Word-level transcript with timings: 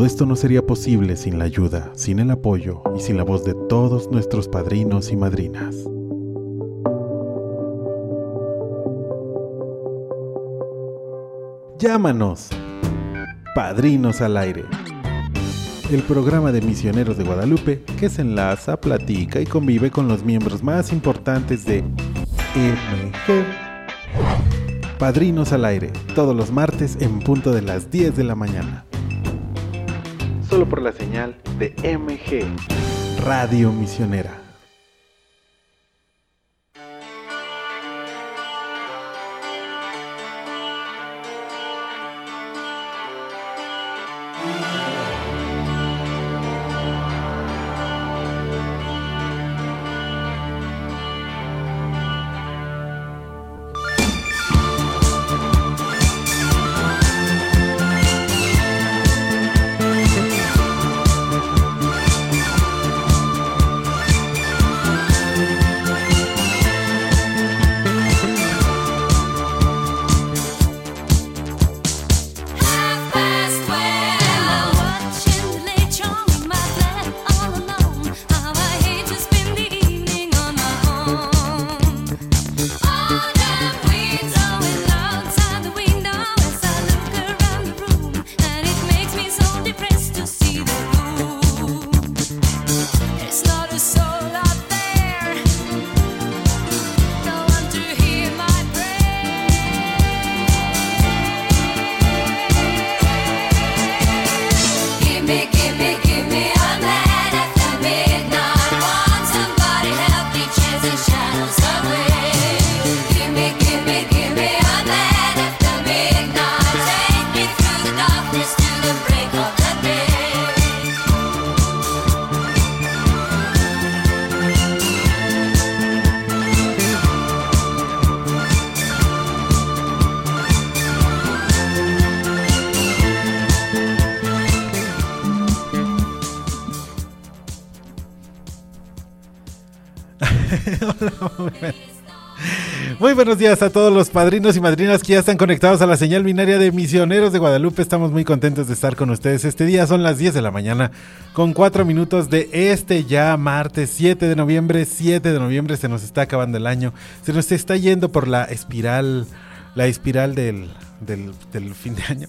Todo 0.00 0.06
esto 0.06 0.24
no 0.24 0.34
sería 0.34 0.64
posible 0.64 1.14
sin 1.14 1.38
la 1.38 1.44
ayuda, 1.44 1.92
sin 1.94 2.20
el 2.20 2.30
apoyo 2.30 2.82
y 2.96 3.00
sin 3.00 3.18
la 3.18 3.22
voz 3.22 3.44
de 3.44 3.52
todos 3.68 4.10
nuestros 4.10 4.48
padrinos 4.48 5.12
y 5.12 5.16
madrinas. 5.16 5.76
Llámanos, 11.78 12.48
Padrinos 13.54 14.22
al 14.22 14.38
Aire. 14.38 14.64
El 15.90 16.02
programa 16.04 16.50
de 16.50 16.62
misioneros 16.62 17.18
de 17.18 17.24
Guadalupe 17.24 17.82
que 17.98 18.08
se 18.08 18.22
enlaza, 18.22 18.80
platica 18.80 19.38
y 19.38 19.44
convive 19.44 19.90
con 19.90 20.08
los 20.08 20.24
miembros 20.24 20.62
más 20.62 20.94
importantes 20.94 21.66
de 21.66 21.82
MG 22.54 23.44
Padrinos 24.98 25.52
al 25.52 25.66
Aire, 25.66 25.92
todos 26.14 26.34
los 26.34 26.50
martes 26.50 26.96
en 27.00 27.18
punto 27.18 27.52
de 27.52 27.60
las 27.60 27.90
10 27.90 28.16
de 28.16 28.24
la 28.24 28.34
mañana. 28.34 28.86
Solo 30.50 30.68
por 30.68 30.82
la 30.82 30.90
señal 30.90 31.36
de 31.60 31.72
MG, 31.96 32.44
Radio 33.24 33.70
Misionera. 33.70 34.49
Días 143.40 143.62
a 143.62 143.70
todos 143.70 143.90
los 143.90 144.10
padrinos 144.10 144.54
y 144.58 144.60
madrinas 144.60 145.02
que 145.02 145.14
ya 145.14 145.20
están 145.20 145.38
conectados 145.38 145.80
a 145.80 145.86
la 145.86 145.96
señal 145.96 146.22
binaria 146.22 146.58
de 146.58 146.72
Misioneros 146.72 147.32
de 147.32 147.38
Guadalupe. 147.38 147.80
Estamos 147.80 148.12
muy 148.12 148.22
contentos 148.22 148.66
de 148.66 148.74
estar 148.74 148.96
con 148.96 149.08
ustedes. 149.08 149.46
Este 149.46 149.64
día 149.64 149.86
son 149.86 150.02
las 150.02 150.18
10 150.18 150.34
de 150.34 150.42
la 150.42 150.50
mañana 150.50 150.90
con 151.32 151.54
4 151.54 151.86
minutos 151.86 152.28
de 152.28 152.50
este 152.52 153.04
ya 153.04 153.34
martes 153.38 153.94
7 153.94 154.28
de 154.28 154.36
noviembre. 154.36 154.84
7 154.84 155.32
de 155.32 155.38
noviembre 155.38 155.78
se 155.78 155.88
nos 155.88 156.02
está 156.02 156.20
acabando 156.20 156.58
el 156.58 156.66
año. 156.66 156.92
Se 157.22 157.32
nos 157.32 157.50
está 157.50 157.78
yendo 157.78 158.12
por 158.12 158.28
la 158.28 158.44
espiral, 158.44 159.26
la 159.74 159.86
espiral 159.86 160.34
del, 160.34 160.68
del, 161.00 161.74
fin 161.74 161.94
de 161.94 162.02
año. 162.10 162.28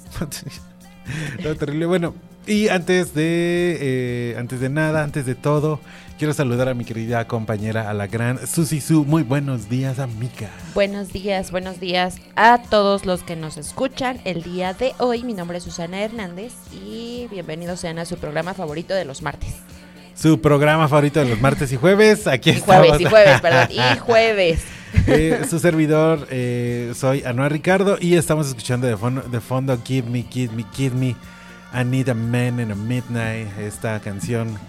terrible. 1.60 1.88
Bueno, 1.88 2.16
y 2.48 2.70
antes 2.70 3.14
de, 3.14 3.78
eh, 3.82 4.36
antes 4.40 4.62
de 4.62 4.70
nada, 4.70 5.04
antes 5.04 5.26
de 5.26 5.36
todo, 5.36 5.82
quiero 6.22 6.36
saludar 6.36 6.70
a 6.70 6.76
mi 6.76 6.86
querida 6.86 7.26
compañera, 7.26 7.90
a 7.90 7.96
la 7.96 8.06
gran 8.06 8.46
Susi 8.46 8.80
Su. 8.80 9.06
Muy 9.06 9.24
buenos 9.24 9.70
días, 9.70 9.98
amiga. 9.98 10.52
Buenos 10.76 11.12
días, 11.12 11.50
buenos 11.50 11.80
días 11.80 12.18
a 12.36 12.62
todos 12.62 13.08
los 13.08 13.24
que 13.24 13.36
nos 13.36 13.58
escuchan 13.58 14.22
el 14.24 14.44
día 14.44 14.76
de 14.76 14.94
hoy. 15.00 15.24
Mi 15.24 15.34
nombre 15.34 15.58
es 15.58 15.64
Susana 15.64 16.00
Hernández 16.04 16.54
y 16.72 17.28
bienvenidos 17.32 17.80
sean 17.80 17.98
a 17.98 18.06
su 18.06 18.18
programa 18.18 18.54
favorito 18.54 18.94
de 18.94 19.04
los 19.04 19.24
martes. 19.24 19.50
Su 20.14 20.40
programa 20.40 20.88
favorito 20.88 21.20
de 21.22 21.26
los 21.28 21.42
martes 21.42 21.72
y 21.72 21.78
jueves. 21.78 22.28
Aquí 22.28 22.52
y 22.52 22.60
Jueves, 22.60 23.02
y 23.02 23.06
jueves, 23.06 23.42
perdón. 23.42 23.68
Y 23.72 23.98
jueves. 24.02 24.64
Eh, 25.08 25.42
su 25.50 25.58
servidor, 25.58 26.28
eh, 26.30 26.94
soy 26.94 27.24
Anuar 27.24 27.52
Ricardo 27.52 27.98
y 28.00 28.16
estamos 28.16 28.48
escuchando 28.48 28.86
de 28.86 28.96
fondo, 28.96 29.24
de 29.24 29.42
fondo 29.42 29.76
Give 29.84 30.08
Me, 30.08 30.24
Give 30.30 30.54
Me, 30.54 30.66
Give 30.72 30.96
Me 30.96 31.16
I 31.74 31.84
Need 31.84 32.10
a 32.10 32.14
Man 32.14 32.60
in 32.60 32.72
a 32.72 32.76
Midnight, 32.76 33.58
esta 33.58 34.00
canción 34.02 34.60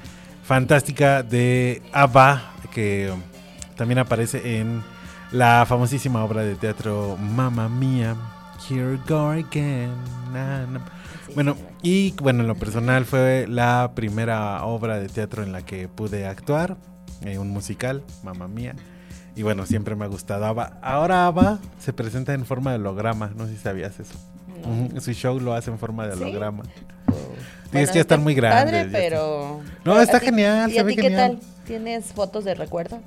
fantástica 0.43 1.23
de 1.23 1.83
ABBA 1.93 2.43
que 2.73 3.13
también 3.77 3.99
aparece 3.99 4.61
en 4.61 4.83
la 5.31 5.65
famosísima 5.67 6.25
obra 6.25 6.43
de 6.43 6.55
teatro 6.57 7.17
Mamma 7.17 7.69
Mia, 7.69 8.17
Here 8.69 8.99
Go 9.09 9.31
Again. 9.31 9.93
Bueno, 11.35 11.57
y 11.83 12.13
bueno, 12.23 12.41
en 12.41 12.49
lo 12.49 12.55
personal 12.55 13.05
fue 13.05 13.47
la 13.49 13.93
primera 13.95 14.65
obra 14.65 14.99
de 14.99 15.09
teatro 15.09 15.43
en 15.43 15.53
la 15.53 15.63
que 15.63 15.89
pude 15.89 16.27
actuar, 16.27 16.77
eh, 17.23 17.39
un 17.39 17.51
musical, 17.51 18.03
Mamma 18.23 18.49
Mia. 18.49 18.75
Y 19.35 19.43
bueno, 19.43 19.65
siempre 19.65 19.97
me 19.97 20.05
ha 20.05 20.09
gustado 20.09 20.45
ABBA. 20.45 20.79
Ahora 20.83 21.27
ABBA 21.27 21.59
se 21.79 21.93
presenta 21.95 22.35
en 22.35 22.45
forma 22.45 22.73
de 22.73 22.77
holograma, 22.77 23.31
no 23.35 23.47
sé 23.47 23.55
si 23.55 23.59
sabías 23.59 23.99
eso. 23.99 24.15
Su 25.01 25.13
show 25.13 25.41
lo 25.41 25.55
hace 25.55 25.71
en 25.71 25.79
forma 25.79 26.07
de 26.07 26.13
holograma. 26.13 26.63
Tienes 27.73 27.91
que 27.91 28.01
estar 28.01 28.19
muy 28.19 28.35
grande. 28.35 28.73
Padre, 28.73 28.89
pero. 28.93 29.61
No, 29.85 30.01
está 30.01 30.21
genial. 30.21 30.71
¿Y 30.71 30.79
a 30.79 30.87
ti 30.87 30.95
qué 30.95 31.11
tal? 31.11 31.41
¿Tienes 31.67 32.07
fotos 32.07 32.45
de 32.45 32.55
recuerdo? 32.55 33.01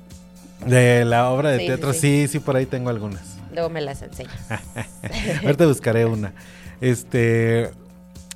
De 0.66 1.04
la 1.04 1.30
obra 1.30 1.50
de 1.50 1.58
teatro, 1.58 1.92
sí, 1.92 2.26
sí, 2.28 2.40
por 2.40 2.56
ahí 2.56 2.66
tengo 2.66 2.90
algunas. 2.90 3.36
Luego 3.52 3.70
me 3.70 3.80
las 3.80 4.02
enseñas. 4.02 4.34
Ahorita 5.44 5.66
buscaré 5.66 6.04
una. 6.04 6.32
Este. 6.80 7.70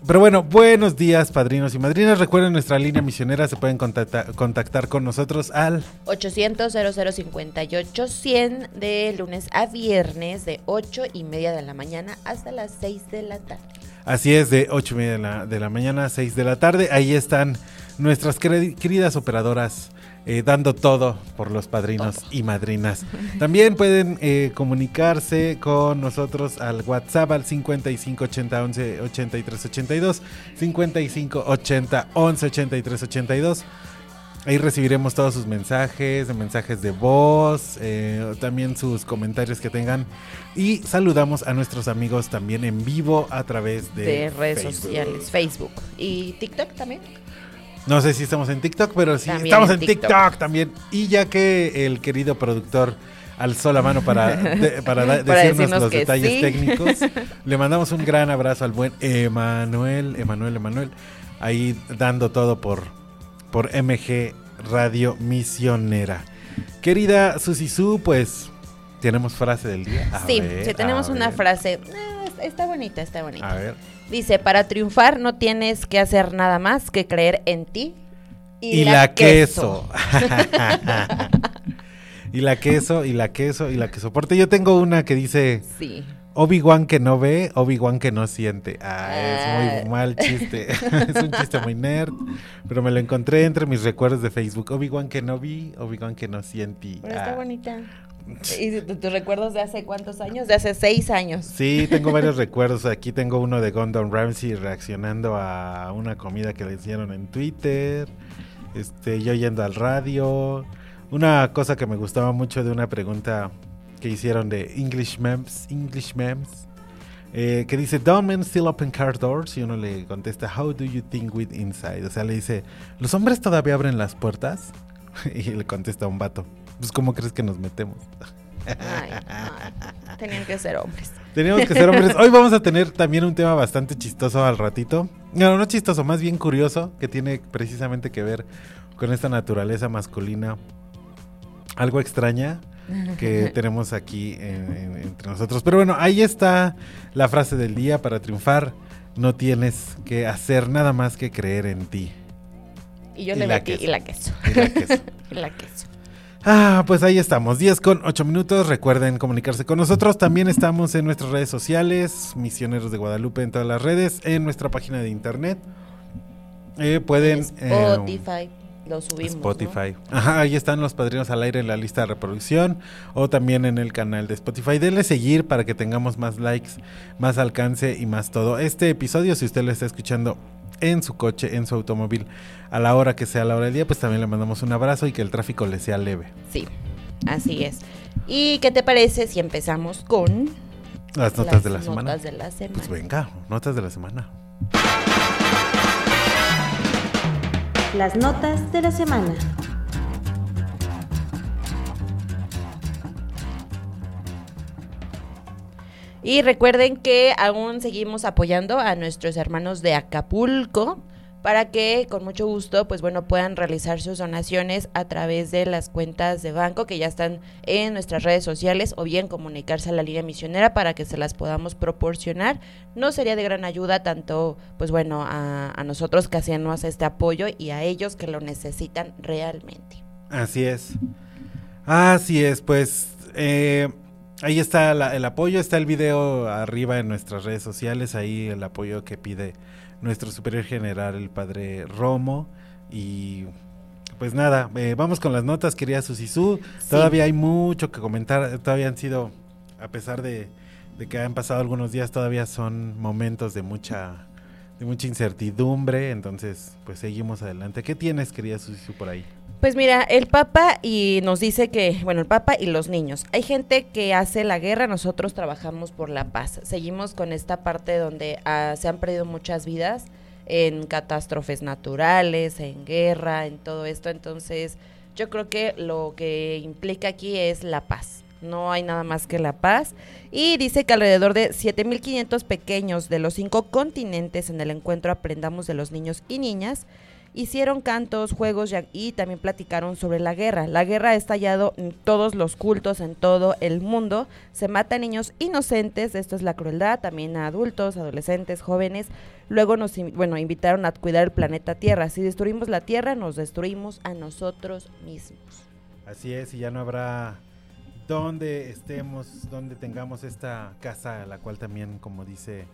Pero 0.06 0.19
bueno, 0.19 0.43
buenos 0.43 0.97
días, 0.97 1.31
padrinos 1.31 1.75
y 1.75 1.79
madrinas. 1.79 2.19
Recuerden 2.19 2.55
nuestra 2.55 2.79
línea 2.79 3.02
misionera, 3.02 3.47
se 3.49 3.56
pueden 3.56 3.76
contactar, 3.76 4.32
contactar 4.35 4.88
con 4.88 5.05
nosotros 5.05 5.50
al 5.50 5.85
800 6.06 6.73
0058 6.73 8.08
100 8.08 8.69
de 8.75 9.14
lunes 9.19 9.49
a 9.52 9.67
viernes 9.67 10.47
de 10.47 10.61
8 10.64 11.02
y 11.12 11.25
media 11.25 11.52
de 11.52 11.62
la 11.62 11.75
mañana 11.75 12.17
hasta 12.25 12.50
las 12.50 12.73
6 12.81 13.11
de 13.11 13.23
la 13.23 13.38
tarde. 13.38 13.62
Así 14.06 14.35
es, 14.35 14.49
de 14.49 14.69
8 14.70 14.94
y 14.94 14.97
media 14.97 15.12
de 15.12 15.19
la, 15.19 15.47
de 15.47 15.61
la 15.61 15.69
mañana 15.69 16.06
a 16.06 16.08
6 16.08 16.35
de 16.35 16.44
la 16.44 16.56
tarde. 16.56 16.88
Ahí 16.91 17.14
están 17.14 17.58
nuestras 17.99 18.38
queridas 18.38 19.17
operadoras 19.17 19.91
eh, 20.32 20.44
dando 20.44 20.76
todo 20.76 21.18
por 21.36 21.50
los 21.50 21.66
padrinos 21.66 22.18
y 22.30 22.44
madrinas. 22.44 23.04
También 23.40 23.74
pueden 23.74 24.16
eh, 24.20 24.52
comunicarse 24.54 25.58
con 25.58 26.00
nosotros 26.00 26.60
al 26.60 26.82
WhatsApp 26.82 27.32
al 27.32 27.44
5580 27.44 28.62
11 28.62 29.00
83 29.00 29.66
82, 29.66 30.22
5580 30.54 32.08
11 32.14 32.46
83 32.46 33.02
82. 33.02 33.64
Ahí 34.46 34.56
recibiremos 34.56 35.14
todos 35.14 35.34
sus 35.34 35.46
mensajes, 35.48 36.32
mensajes 36.32 36.80
de 36.80 36.92
voz, 36.92 37.76
eh, 37.80 38.34
también 38.38 38.76
sus 38.76 39.04
comentarios 39.04 39.60
que 39.60 39.68
tengan. 39.68 40.06
Y 40.54 40.76
saludamos 40.78 41.42
a 41.42 41.54
nuestros 41.54 41.88
amigos 41.88 42.28
también 42.28 42.62
en 42.62 42.84
vivo 42.84 43.26
a 43.30 43.42
través 43.42 43.96
de, 43.96 44.30
redes 44.30 44.62
sociales, 44.62 45.28
Facebook 45.28 45.72
y 45.98 46.36
TikTok 46.38 46.72
también. 46.74 47.00
No 47.86 48.00
sé 48.00 48.14
si 48.14 48.24
estamos 48.24 48.48
en 48.48 48.60
TikTok, 48.60 48.92
pero 48.94 49.18
sí 49.18 49.30
estamos 49.30 49.70
en, 49.70 49.80
TikTok. 49.80 50.36
también. 50.36 50.72
Y 50.90 51.08
ya 51.08 51.26
que 51.26 51.86
el 51.86 52.00
querido 52.00 52.36
productor 52.36 52.94
alzó 53.38 53.72
la 53.72 53.82
mano 53.82 54.02
para, 54.02 54.38
para, 54.84 55.22
decirnos, 55.22 55.80
los 55.80 55.90
detalles 55.90 56.40
técnicos, 56.40 56.98
le 57.44 57.58
mandamos 57.58 57.90
un 57.92 58.04
gran 58.04 58.30
abrazo 58.30 58.64
al 58.64 58.72
buen 58.72 58.92
Emanuel, 59.00 60.16
Emanuel, 60.18 60.56
Emanuel, 60.56 60.90
ahí 61.40 61.78
dando 61.88 62.30
todo 62.30 62.60
por 62.60 63.00
por 63.50 63.70
MG 63.74 64.34
Radio 64.70 65.16
Misionera. 65.18 66.24
Querida 66.82 67.38
Susi 67.38 67.68
Su, 67.68 68.00
pues 68.02 68.50
tenemos 69.00 69.34
frase 69.34 69.68
del 69.68 69.84
día. 69.84 70.10
sí, 70.26 70.42
sí, 70.64 70.74
tenemos 70.74 71.08
una 71.08 71.30
frase. 71.30 71.80
Ah, 71.94 72.26
está 72.42 72.66
bonita, 72.66 73.02
está 73.02 73.22
bonita. 73.22 73.50
A 73.50 73.54
ver. 73.54 73.74
Dice, 74.10 74.38
para 74.38 74.66
triunfar 74.66 75.20
no 75.20 75.36
tienes 75.36 75.86
que 75.86 75.98
hacer 75.98 76.34
nada 76.34 76.58
más 76.58 76.90
que 76.90 77.06
creer 77.06 77.42
en 77.46 77.64
ti. 77.64 77.94
Y, 78.60 78.84
la, 78.84 79.14
queso. 79.14 79.88
y 82.32 82.40
la 82.40 82.56
queso, 82.56 83.04
y 83.04 83.12
la 83.12 83.32
queso, 83.32 83.70
y 83.70 83.76
la 83.76 83.90
que 83.90 84.00
soporte. 84.00 84.36
Yo 84.36 84.48
tengo 84.48 84.78
una 84.78 85.04
que 85.04 85.14
dice... 85.14 85.62
Sí. 85.78 86.04
Obi-Wan 86.32 86.86
que 86.86 87.00
no 87.00 87.18
ve, 87.18 87.50
Obi-Wan 87.54 87.98
que 87.98 88.12
no 88.12 88.26
siente. 88.28 88.78
Ah, 88.80 89.16
es 89.18 89.46
muy 89.48 89.68
ah. 89.68 89.90
mal 89.90 90.16
chiste. 90.16 90.70
es 91.08 91.22
un 91.22 91.32
chiste 91.32 91.58
muy 91.60 91.74
nerd. 91.74 92.12
Pero 92.68 92.82
me 92.82 92.90
lo 92.92 93.00
encontré 93.00 93.44
entre 93.44 93.66
mis 93.66 93.82
recuerdos 93.82 94.22
de 94.22 94.30
Facebook. 94.30 94.70
Obi-Wan 94.70 95.08
que 95.08 95.22
no 95.22 95.38
vi, 95.38 95.72
Obi-Wan 95.76 96.14
que 96.14 96.28
no 96.28 96.42
siente. 96.42 96.98
Pero 97.02 97.14
está 97.14 97.32
ah. 97.32 97.36
bonita. 97.36 97.80
¿Y 98.58 98.81
tus 98.81 99.12
recuerdos 99.12 99.55
de 99.55 99.61
hace 99.61 99.84
cuántos 99.84 100.20
años? 100.20 100.49
De 100.49 100.55
hace 100.55 100.75
seis 100.75 101.11
años. 101.11 101.44
Sí, 101.44 101.87
tengo 101.88 102.12
varios 102.12 102.37
recuerdos. 102.37 102.87
Aquí 102.87 103.12
tengo 103.12 103.38
uno 103.38 103.61
de 103.61 103.70
Gordon 103.70 104.12
Ramsay 104.12 104.55
reaccionando 104.55 105.37
a 105.37 105.93
una 105.93 106.17
comida 106.17 106.52
que 106.52 106.64
le 106.64 106.75
hicieron 106.75 107.12
en 107.12 107.26
Twitter. 107.26 108.08
Este, 108.75 109.22
yo 109.22 109.34
yendo 109.34 109.62
al 109.62 109.75
radio. 109.75 110.64
Una 111.11 111.52
cosa 111.52 111.76
que 111.76 111.87
me 111.87 111.96
gustaba 111.96 112.32
mucho 112.32 112.62
de 112.62 112.70
una 112.70 112.88
pregunta 112.88 113.50
que 114.00 114.08
hicieron 114.08 114.49
de 114.49 114.73
English 114.76 115.19
Memes, 115.19 115.66
English 115.69 116.14
Memes, 116.14 116.69
eh, 117.32 117.64
que 117.69 117.76
dice, 117.76 117.99
Do 117.99 118.23
men 118.23 118.43
still 118.43 118.66
open 118.66 118.90
car 118.90 119.19
doors? 119.19 119.56
Y 119.56 119.62
uno 119.62 119.76
le 119.76 120.05
contesta, 120.06 120.50
How 120.56 120.73
do 120.73 120.84
you 120.84 121.02
think 121.02 121.34
with 121.34 121.52
inside? 121.52 122.05
O 122.05 122.11
sea, 122.11 122.25
le 122.25 122.34
dice, 122.34 122.64
¿los 122.99 123.12
hombres 123.14 123.40
todavía 123.40 123.75
abren 123.75 123.99
las 123.99 124.14
puertas? 124.14 124.73
y 125.34 125.43
le 125.50 125.64
contesta 125.64 126.06
un 126.06 126.19
vato, 126.19 126.46
pues 126.80 126.90
¿cómo 126.92 127.14
crees 127.14 127.32
que 127.32 127.42
nos 127.42 127.58
metemos? 127.58 127.96
Tenían 130.18 130.44
que 130.44 130.58
ser 130.58 130.76
hombres. 130.76 131.12
Teníamos 131.34 131.66
que 131.66 131.74
ser 131.74 131.88
hombres. 131.88 132.16
Hoy 132.18 132.30
vamos 132.30 132.52
a 132.52 132.60
tener 132.60 132.90
también 132.90 133.24
un 133.24 133.34
tema 133.34 133.54
bastante 133.54 133.96
chistoso 133.96 134.44
al 134.44 134.58
ratito. 134.58 135.08
No, 135.34 135.56
no 135.56 135.64
chistoso, 135.66 136.04
más 136.04 136.20
bien 136.20 136.38
curioso, 136.38 136.92
que 136.98 137.06
tiene 137.06 137.40
precisamente 137.50 138.10
que 138.10 138.22
ver 138.22 138.46
con 138.96 139.12
esta 139.12 139.28
naturaleza 139.28 139.88
masculina 139.88 140.56
algo 141.76 142.00
extraña 142.00 142.60
que 143.18 143.50
tenemos 143.54 143.92
aquí 143.92 144.36
entre 144.40 145.30
nosotros. 145.30 145.62
Pero 145.62 145.76
bueno, 145.76 145.96
ahí 145.98 146.22
está 146.22 146.76
la 147.14 147.28
frase 147.28 147.56
del 147.56 147.74
día 147.74 148.02
para 148.02 148.20
triunfar. 148.20 148.72
No 149.16 149.34
tienes 149.34 149.96
que 150.04 150.26
hacer 150.26 150.68
nada 150.68 150.92
más 150.92 151.16
que 151.16 151.30
creer 151.30 151.66
en 151.66 151.86
ti. 151.86 152.12
Y 153.16 153.26
yo 153.26 153.34
le 153.34 153.46
metí 153.46 153.72
y 153.72 153.86
la 153.86 154.00
queso. 154.00 154.32
Y 155.30 155.34
la 155.34 155.50
queso. 155.50 155.84
Ah, 156.44 156.84
pues 156.87 157.02
ahí 157.02 157.19
estamos, 157.19 157.58
10 157.58 157.81
con 157.82 158.00
8 158.02 158.25
minutos. 158.25 158.66
Recuerden 158.66 159.19
comunicarse 159.19 159.66
con 159.66 159.78
nosotros. 159.78 160.16
También 160.16 160.48
estamos 160.48 160.94
en 160.94 161.04
nuestras 161.04 161.31
redes 161.31 161.50
sociales, 161.50 162.32
Misioneros 162.34 162.90
de 162.90 162.96
Guadalupe 162.96 163.42
en 163.42 163.50
todas 163.50 163.66
las 163.66 163.82
redes, 163.82 164.20
en 164.25 164.44
nuestra 164.44 164.70
página 164.70 165.02
de 165.02 165.10
internet. 165.10 165.58
Eh, 166.78 167.00
pueden. 167.00 167.40
Spotify. 167.40 168.48
Lo 168.87 169.02
subimos. 169.02 169.34
Spotify. 169.34 169.94
Ajá, 170.10 170.40
ahí 170.40 170.56
están 170.56 170.81
los 170.81 170.94
padrinos 170.94 171.28
al 171.28 171.42
aire 171.42 171.60
en 171.60 171.66
la 171.66 171.76
lista 171.76 172.00
de 172.00 172.06
reproducción 172.06 172.78
o 173.12 173.28
también 173.28 173.66
en 173.66 173.76
el 173.76 173.92
canal 173.92 174.26
de 174.26 174.34
Spotify. 174.34 174.78
Denle 174.78 175.04
seguir 175.04 175.46
para 175.46 175.64
que 175.64 175.75
tengamos 175.75 176.16
más 176.16 176.38
likes, 176.38 176.70
más 177.19 177.37
alcance 177.37 177.98
y 178.00 178.06
más 178.06 178.31
todo. 178.31 178.58
Este 178.58 178.88
episodio, 178.88 179.34
si 179.34 179.44
usted 179.44 179.62
lo 179.62 179.72
está 179.72 179.84
escuchando 179.84 180.38
en 180.81 181.02
su 181.02 181.17
coche, 181.17 181.56
en 181.56 181.67
su 181.67 181.75
automóvil, 181.75 182.26
a 182.70 182.78
la 182.78 182.94
hora 182.94 183.17
que 183.17 183.26
sea 183.26 183.44
la 183.44 183.56
hora 183.56 183.67
del 183.67 183.75
día, 183.75 183.87
pues 183.87 183.99
también 183.99 184.20
le 184.20 184.26
mandamos 184.26 184.62
un 184.62 184.72
abrazo 184.72 185.06
y 185.06 185.12
que 185.12 185.22
el 185.22 185.31
tráfico 185.31 185.67
le 185.67 185.78
sea 185.78 185.99
leve. 185.99 186.32
Sí, 186.52 186.67
así 187.26 187.64
es. 187.64 187.78
¿Y 188.26 188.58
qué 188.58 188.70
te 188.70 188.82
parece 188.82 189.26
si 189.26 189.40
empezamos 189.40 190.05
con 190.06 190.50
las 191.14 191.37
notas, 191.37 191.62
de, 191.64 191.70
la 191.70 191.78
notas 191.81 192.22
de 192.22 192.32
la 192.32 192.50
semana? 192.50 192.75
Pues 192.75 192.88
venga, 192.88 193.31
notas 193.49 193.75
de 193.75 193.82
la 193.82 193.90
semana. 193.90 194.31
Las 197.96 198.16
notas 198.16 198.73
de 198.73 198.82
la 198.82 198.93
semana. 198.93 199.34
Y 206.22 206.43
recuerden 206.43 206.96
que 206.96 207.34
aún 207.38 207.81
seguimos 207.81 208.25
apoyando 208.25 208.78
a 208.78 208.94
nuestros 208.94 209.37
hermanos 209.37 209.81
de 209.82 209.94
Acapulco 209.94 211.02
para 211.43 211.70
que 211.70 212.06
con 212.11 212.25
mucho 212.25 212.46
gusto, 212.46 212.87
pues 212.87 213.00
bueno, 213.00 213.26
puedan 213.26 213.56
realizar 213.56 214.00
sus 214.00 214.19
donaciones 214.19 214.90
a 214.93 215.06
través 215.06 215.50
de 215.50 215.64
las 215.64 215.88
cuentas 215.88 216.43
de 216.43 216.52
banco 216.52 216.87
que 216.87 216.99
ya 216.99 217.06
están 217.06 217.40
en 217.62 217.94
nuestras 217.94 218.22
redes 218.22 218.44
sociales 218.44 218.93
o 218.96 219.05
bien 219.05 219.28
comunicarse 219.28 219.88
a 219.88 219.93
la 219.93 220.02
línea 220.02 220.22
misionera 220.22 220.75
para 220.75 220.94
que 220.94 221.06
se 221.06 221.17
las 221.17 221.32
podamos 221.32 221.75
proporcionar. 221.75 222.61
No 222.94 223.12
sería 223.12 223.37
de 223.37 223.43
gran 223.43 223.64
ayuda 223.64 224.02
tanto, 224.02 224.58
pues 224.76 224.90
bueno, 224.90 225.25
a, 225.26 225.82
nosotros 225.84 226.28
que 226.28 226.37
hacemos 226.37 226.84
este 226.84 227.06
apoyo 227.06 227.46
y 227.56 227.70
a 227.70 227.82
ellos 227.82 228.14
que 228.14 228.26
lo 228.26 228.40
necesitan 228.40 229.14
realmente. 229.19 230.05
Así 230.28 230.64
es. 230.64 230.93
Así 231.87 232.44
es, 232.44 232.61
pues 232.61 233.08
eh, 233.34 233.88
ahí 234.42 234.59
está 234.59 234.92
el 234.92 235.25
apoyo, 235.25 235.61
está 235.61 235.76
el 235.76 235.87
video 235.87 236.49
arriba 236.49 236.99
en 236.99 237.09
nuestras 237.09 237.44
redes 237.44 237.62
sociales, 237.62 238.14
ahí 238.14 238.49
el 238.49 238.62
apoyo 238.62 239.04
que 239.04 239.18
pide 239.18 239.54
nuestro 240.00 240.30
superior 240.30 240.64
general, 240.64 241.14
el 241.14 241.30
padre 241.30 241.85
Romo. 241.87 242.49
Y 242.90 243.47
pues 244.18 244.35
nada, 244.35 244.70
eh, 244.76 244.94
vamos 244.97 245.20
con 245.20 245.32
las 245.32 245.44
notas, 245.44 245.75
querida 245.75 246.02
Susisú. 246.02 246.61
Todavía 246.88 247.25
hay 247.25 247.32
mucho 247.32 247.90
que 247.90 248.00
comentar, 248.00 248.59
todavía 248.59 248.88
han 248.88 248.97
sido, 248.97 249.30
a 249.80 249.88
pesar 249.88 250.23
de, 250.23 250.49
de, 250.99 251.06
que 251.06 251.18
han 251.18 251.35
pasado 251.35 251.61
algunos 251.61 251.92
días, 251.92 252.11
todavía 252.11 252.47
son 252.47 253.00
momentos 253.00 253.54
de 253.54 253.62
mucha 253.62 254.26
de 254.78 254.87
mucha 254.87 255.06
incertidumbre, 255.06 256.11
entonces 256.11 256.73
pues 256.87 256.99
seguimos 256.99 257.42
adelante. 257.42 257.82
¿Qué 257.82 257.94
tienes, 257.94 258.32
querida 258.32 258.59
Susisú, 258.59 258.94
por 258.94 259.11
ahí? 259.11 259.26
Pues 259.61 259.76
mira, 259.76 260.00
el 260.00 260.26
Papa 260.26 260.79
y 260.81 261.21
nos 261.23 261.38
dice 261.38 261.69
que, 261.69 262.00
bueno, 262.02 262.23
el 262.23 262.26
Papa 262.26 262.55
y 262.59 262.64
los 262.64 262.88
niños. 262.88 263.26
Hay 263.31 263.43
gente 263.43 263.85
que 263.85 264.14
hace 264.14 264.43
la 264.43 264.59
guerra, 264.59 264.87
nosotros 264.87 265.35
trabajamos 265.35 265.93
por 265.93 266.09
la 266.09 266.33
paz. 266.33 266.61
Seguimos 266.62 267.12
con 267.12 267.31
esta 267.31 267.59
parte 267.59 267.99
donde 267.99 268.38
ah, 268.47 268.75
se 268.79 268.88
han 268.88 268.97
perdido 268.97 269.26
muchas 269.26 269.67
vidas 269.67 270.07
en 270.47 270.87
catástrofes 270.87 271.61
naturales, 271.61 272.59
en 272.59 272.87
guerra, 272.87 273.45
en 273.45 273.59
todo 273.59 273.85
esto. 273.85 274.09
Entonces, 274.09 274.79
yo 275.14 275.29
creo 275.29 275.50
que 275.50 275.75
lo 275.76 276.14
que 276.17 276.59
implica 276.64 277.09
aquí 277.09 277.37
es 277.37 277.62
la 277.62 277.83
paz. 277.83 278.25
No 278.40 278.73
hay 278.73 278.83
nada 278.83 279.05
más 279.05 279.26
que 279.26 279.38
la 279.38 279.52
paz. 279.52 279.95
Y 280.31 280.57
dice 280.57 280.85
que 280.85 280.95
alrededor 280.95 281.35
de 281.35 281.50
7.500 281.50 282.45
pequeños 282.45 283.11
de 283.11 283.19
los 283.19 283.35
cinco 283.35 283.64
continentes 283.64 284.49
en 284.49 284.59
el 284.62 284.71
encuentro 284.71 285.12
Aprendamos 285.12 285.67
de 285.67 285.75
los 285.75 285.93
Niños 285.93 286.23
y 286.29 286.38
Niñas 286.38 286.87
hicieron 287.34 287.80
cantos, 287.80 288.32
juegos 288.32 288.75
y 288.92 289.12
también 289.12 289.38
platicaron 289.38 289.96
sobre 289.96 290.20
la 290.20 290.34
guerra. 290.34 290.66
La 290.66 290.84
guerra 290.84 291.10
ha 291.10 291.14
estallado 291.14 291.72
en 291.76 291.92
todos 291.92 292.34
los 292.34 292.56
cultos 292.56 293.00
en 293.00 293.14
todo 293.14 293.56
el 293.60 293.80
mundo. 293.80 294.26
Se 294.52 294.68
mata 294.68 294.96
a 294.96 294.99
niños 294.99 295.32
inocentes, 295.38 296.14
esto 296.14 296.37
es 296.37 296.42
la 296.42 296.54
crueldad, 296.54 297.00
también 297.00 297.37
a 297.37 297.46
adultos, 297.46 297.96
adolescentes, 297.96 298.62
jóvenes. 298.62 299.06
Luego 299.49 299.76
nos 299.76 299.96
bueno, 300.14 300.38
invitaron 300.38 300.84
a 300.84 300.92
cuidar 300.92 301.25
el 301.25 301.32
planeta 301.32 301.75
Tierra. 301.75 302.08
Si 302.10 302.22
destruimos 302.22 302.68
la 302.68 302.80
Tierra, 302.80 303.14
nos 303.14 303.37
destruimos 303.37 304.00
a 304.04 304.14
nosotros 304.14 304.90
mismos. 305.04 305.62
Así 306.06 306.32
es, 306.32 306.54
y 306.54 306.58
ya 306.58 306.70
no 306.70 306.80
habrá 306.80 307.38
donde 308.08 308.70
estemos, 308.70 309.49
donde 309.50 309.76
tengamos 309.76 310.25
esta 310.25 310.75
casa, 310.80 311.25
la 311.26 311.38
cual 311.38 311.58
también, 311.58 311.99
como 311.99 312.25
dice 312.25 312.66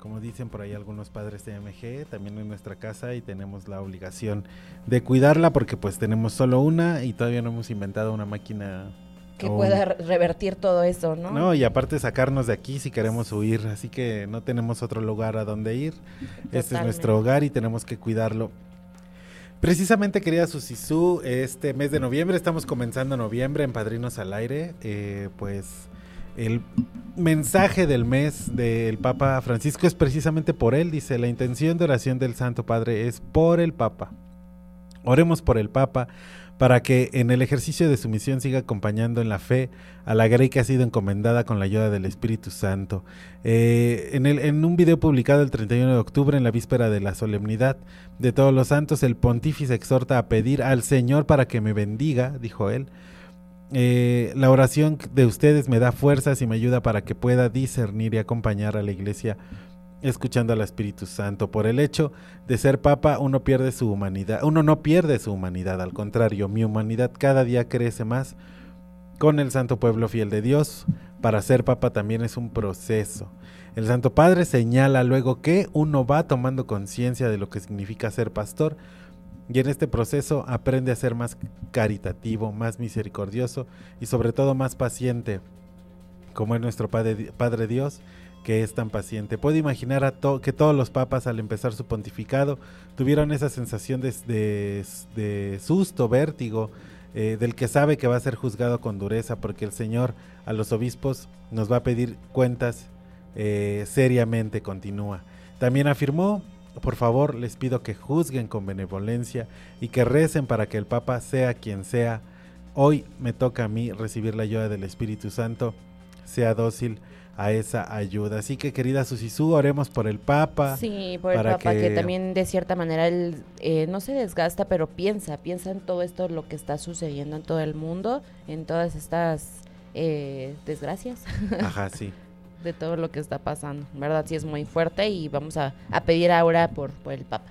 como 0.00 0.18
dicen 0.18 0.48
por 0.48 0.62
ahí 0.62 0.72
algunos 0.72 1.10
padres 1.10 1.44
de 1.44 1.60
MG, 1.60 2.06
también 2.06 2.38
en 2.38 2.48
nuestra 2.48 2.76
casa 2.76 3.14
y 3.14 3.20
tenemos 3.20 3.68
la 3.68 3.80
obligación 3.80 4.44
de 4.86 5.02
cuidarla 5.02 5.52
porque 5.52 5.76
pues 5.76 5.98
tenemos 5.98 6.32
solo 6.32 6.60
una 6.60 7.04
y 7.04 7.12
todavía 7.12 7.42
no 7.42 7.50
hemos 7.50 7.70
inventado 7.70 8.12
una 8.12 8.24
máquina 8.24 8.90
que 9.38 9.46
pueda 9.48 9.84
revertir 9.84 10.56
todo 10.56 10.82
eso, 10.82 11.16
¿no? 11.16 11.30
No, 11.30 11.54
y 11.54 11.64
aparte 11.64 11.98
sacarnos 11.98 12.46
de 12.46 12.52
aquí 12.52 12.78
si 12.78 12.90
queremos 12.90 13.32
huir, 13.32 13.66
así 13.68 13.88
que 13.88 14.26
no 14.26 14.42
tenemos 14.42 14.82
otro 14.82 15.00
lugar 15.00 15.36
a 15.36 15.44
donde 15.44 15.76
ir. 15.76 15.94
Este 16.52 16.76
es 16.76 16.82
nuestro 16.82 17.18
hogar 17.18 17.42
y 17.42 17.48
tenemos 17.48 17.84
que 17.86 17.96
cuidarlo. 17.96 18.50
Precisamente, 19.60 20.20
querida 20.20 20.46
Susisú, 20.46 21.20
este 21.24 21.74
mes 21.74 21.90
de 21.90 22.00
noviembre, 22.00 22.36
estamos 22.36 22.66
comenzando 22.66 23.16
noviembre 23.16 23.64
en 23.64 23.72
Padrinos 23.72 24.18
al 24.18 24.32
Aire, 24.32 24.74
eh, 24.82 25.28
pues 25.36 25.88
el 26.36 26.62
mensaje 27.16 27.86
del 27.86 28.04
mes 28.04 28.54
del 28.54 28.98
Papa 28.98 29.40
Francisco 29.42 29.86
es 29.86 29.94
precisamente 29.94 30.54
por 30.54 30.74
él, 30.74 30.90
dice, 30.90 31.18
la 31.18 31.28
intención 31.28 31.78
de 31.78 31.84
oración 31.84 32.18
del 32.18 32.34
Santo 32.34 32.64
Padre 32.64 33.06
es 33.06 33.20
por 33.20 33.60
el 33.60 33.72
Papa. 33.72 34.12
Oremos 35.04 35.42
por 35.42 35.58
el 35.58 35.70
Papa 35.70 36.08
para 36.60 36.82
que 36.82 37.08
en 37.14 37.30
el 37.30 37.40
ejercicio 37.40 37.88
de 37.88 37.96
su 37.96 38.10
misión 38.10 38.42
siga 38.42 38.58
acompañando 38.58 39.22
en 39.22 39.30
la 39.30 39.38
fe 39.38 39.70
a 40.04 40.14
la 40.14 40.28
grey 40.28 40.50
que 40.50 40.60
ha 40.60 40.64
sido 40.64 40.82
encomendada 40.82 41.44
con 41.44 41.58
la 41.58 41.64
ayuda 41.64 41.88
del 41.88 42.04
Espíritu 42.04 42.50
Santo. 42.50 43.02
Eh, 43.44 44.10
en, 44.12 44.26
en 44.26 44.62
un 44.62 44.76
video 44.76 45.00
publicado 45.00 45.42
el 45.42 45.50
31 45.50 45.90
de 45.90 45.98
octubre, 45.98 46.36
en 46.36 46.44
la 46.44 46.50
víspera 46.50 46.90
de 46.90 47.00
la 47.00 47.14
solemnidad 47.14 47.78
de 48.18 48.32
todos 48.32 48.52
los 48.52 48.68
santos, 48.68 49.02
el 49.02 49.16
pontífice 49.16 49.72
exhorta 49.72 50.18
a 50.18 50.28
pedir 50.28 50.62
al 50.62 50.82
Señor 50.82 51.24
para 51.24 51.48
que 51.48 51.62
me 51.62 51.72
bendiga, 51.72 52.36
dijo 52.38 52.68
él. 52.68 52.88
Eh, 53.72 54.32
la 54.34 54.50
oración 54.50 54.98
de 55.12 55.26
ustedes 55.26 55.68
me 55.68 55.78
da 55.78 55.92
fuerzas 55.92 56.42
y 56.42 56.46
me 56.46 56.56
ayuda 56.56 56.82
para 56.82 57.02
que 57.04 57.14
pueda 57.14 57.48
discernir 57.48 58.14
y 58.14 58.18
acompañar 58.18 58.76
a 58.76 58.82
la 58.82 58.90
iglesia 58.90 59.36
escuchando 60.02 60.52
al 60.52 60.60
Espíritu 60.60 61.06
Santo. 61.06 61.50
Por 61.50 61.66
el 61.66 61.78
hecho 61.78 62.12
de 62.48 62.58
ser 62.58 62.80
papa, 62.80 63.18
uno 63.18 63.44
pierde 63.44 63.70
su 63.70 63.90
humanidad. 63.90 64.42
Uno 64.42 64.62
no 64.62 64.82
pierde 64.82 65.18
su 65.18 65.32
humanidad, 65.32 65.80
al 65.80 65.92
contrario, 65.92 66.48
mi 66.48 66.64
humanidad 66.64 67.12
cada 67.16 67.44
día 67.44 67.68
crece 67.68 68.04
más 68.04 68.36
con 69.18 69.38
el 69.38 69.50
Santo 69.50 69.78
Pueblo 69.78 70.08
fiel 70.08 70.30
de 70.30 70.42
Dios. 70.42 70.86
Para 71.20 71.42
ser 71.42 71.64
papa 71.64 71.90
también 71.90 72.22
es 72.22 72.36
un 72.36 72.50
proceso. 72.50 73.30
El 73.76 73.86
Santo 73.86 74.14
Padre 74.14 74.46
señala 74.46 75.04
luego 75.04 75.42
que 75.42 75.68
uno 75.72 76.04
va 76.04 76.26
tomando 76.26 76.66
conciencia 76.66 77.28
de 77.28 77.38
lo 77.38 77.50
que 77.50 77.60
significa 77.60 78.10
ser 78.10 78.32
pastor 78.32 78.76
y 79.52 79.58
en 79.58 79.68
este 79.68 79.88
proceso 79.88 80.44
aprende 80.46 80.92
a 80.92 80.96
ser 80.96 81.14
más 81.14 81.36
caritativo, 81.72 82.52
más 82.52 82.78
misericordioso 82.78 83.66
y 84.00 84.06
sobre 84.06 84.32
todo 84.32 84.54
más 84.54 84.76
paciente, 84.76 85.40
como 86.34 86.54
es 86.54 86.60
nuestro 86.60 86.88
Padre, 86.88 87.32
Padre 87.36 87.66
Dios 87.66 88.00
que 88.44 88.62
es 88.62 88.74
tan 88.74 88.90
paciente. 88.90 89.38
Puedo 89.38 89.56
imaginar 89.56 90.04
a 90.04 90.14
que 90.40 90.52
todos 90.52 90.74
los 90.74 90.90
papas 90.90 91.26
al 91.26 91.38
empezar 91.38 91.72
su 91.72 91.84
pontificado 91.84 92.58
tuvieron 92.96 93.32
esa 93.32 93.48
sensación 93.48 94.00
de, 94.00 95.58
susto, 95.60 96.08
vértigo, 96.08 96.70
eh, 97.14 97.36
del 97.38 97.54
que 97.54 97.68
sabe 97.68 97.96
que 97.96 98.06
va 98.06 98.16
a 98.16 98.20
ser 98.20 98.36
juzgado 98.36 98.80
con 98.80 98.98
dureza, 98.98 99.36
porque 99.36 99.64
el 99.64 99.72
Señor 99.72 100.14
a 100.46 100.52
los 100.52 100.72
obispos 100.72 101.28
nos 101.50 101.70
va 101.70 101.76
a 101.76 101.82
pedir 101.82 102.16
cuentas 102.32 102.86
eh, 103.34 103.84
seriamente, 103.86 104.62
continúa. 104.62 105.22
También 105.58 105.86
afirmó, 105.86 106.42
por 106.80 106.96
favor, 106.96 107.34
les 107.34 107.56
pido 107.56 107.82
que 107.82 107.94
juzguen 107.94 108.48
con 108.48 108.66
benevolencia 108.66 109.46
y 109.80 109.88
que 109.88 110.04
recen 110.04 110.46
para 110.46 110.66
que 110.68 110.78
el 110.78 110.86
Papa 110.86 111.20
sea 111.20 111.54
quien 111.54 111.84
sea. 111.84 112.22
Hoy 112.74 113.04
me 113.18 113.32
toca 113.32 113.64
a 113.64 113.68
mí 113.68 113.92
recibir 113.92 114.34
la 114.34 114.44
ayuda 114.44 114.68
del 114.68 114.84
Espíritu 114.84 115.30
Santo, 115.30 115.74
sea 116.24 116.54
dócil 116.54 116.98
a 117.36 117.52
esa 117.52 117.94
ayuda. 117.94 118.40
Así 118.40 118.56
que 118.56 118.72
querida 118.72 119.04
Susisú, 119.04 119.52
oremos 119.52 119.88
por 119.88 120.06
el 120.06 120.18
Papa. 120.18 120.76
Sí, 120.76 121.18
por 121.22 121.34
el 121.34 121.42
Papa, 121.42 121.72
que... 121.72 121.90
también 121.90 122.34
de 122.34 122.44
cierta 122.44 122.76
manera 122.76 123.08
él 123.08 123.42
eh, 123.60 123.86
no 123.88 124.00
se 124.00 124.12
desgasta, 124.12 124.66
pero 124.66 124.86
piensa, 124.86 125.38
piensa 125.38 125.70
en 125.70 125.80
todo 125.80 126.02
esto, 126.02 126.28
lo 126.28 126.46
que 126.48 126.56
está 126.56 126.78
sucediendo 126.78 127.36
en 127.36 127.42
todo 127.42 127.60
el 127.60 127.74
mundo, 127.74 128.22
en 128.46 128.66
todas 128.66 128.94
estas 128.94 129.62
eh, 129.94 130.54
desgracias. 130.66 131.24
Ajá, 131.60 131.90
sí. 131.90 132.12
de 132.62 132.72
todo 132.72 132.96
lo 132.96 133.10
que 133.10 133.20
está 133.20 133.38
pasando. 133.38 133.86
¿Verdad? 133.94 134.24
Sí 134.26 134.34
es 134.34 134.44
muy 134.44 134.64
fuerte 134.64 135.08
y 135.08 135.28
vamos 135.28 135.56
a, 135.56 135.74
pedir 136.04 136.32
ahora 136.32 136.68
por, 136.68 136.90
por 136.90 137.12
el 137.12 137.24
Papa. 137.24 137.50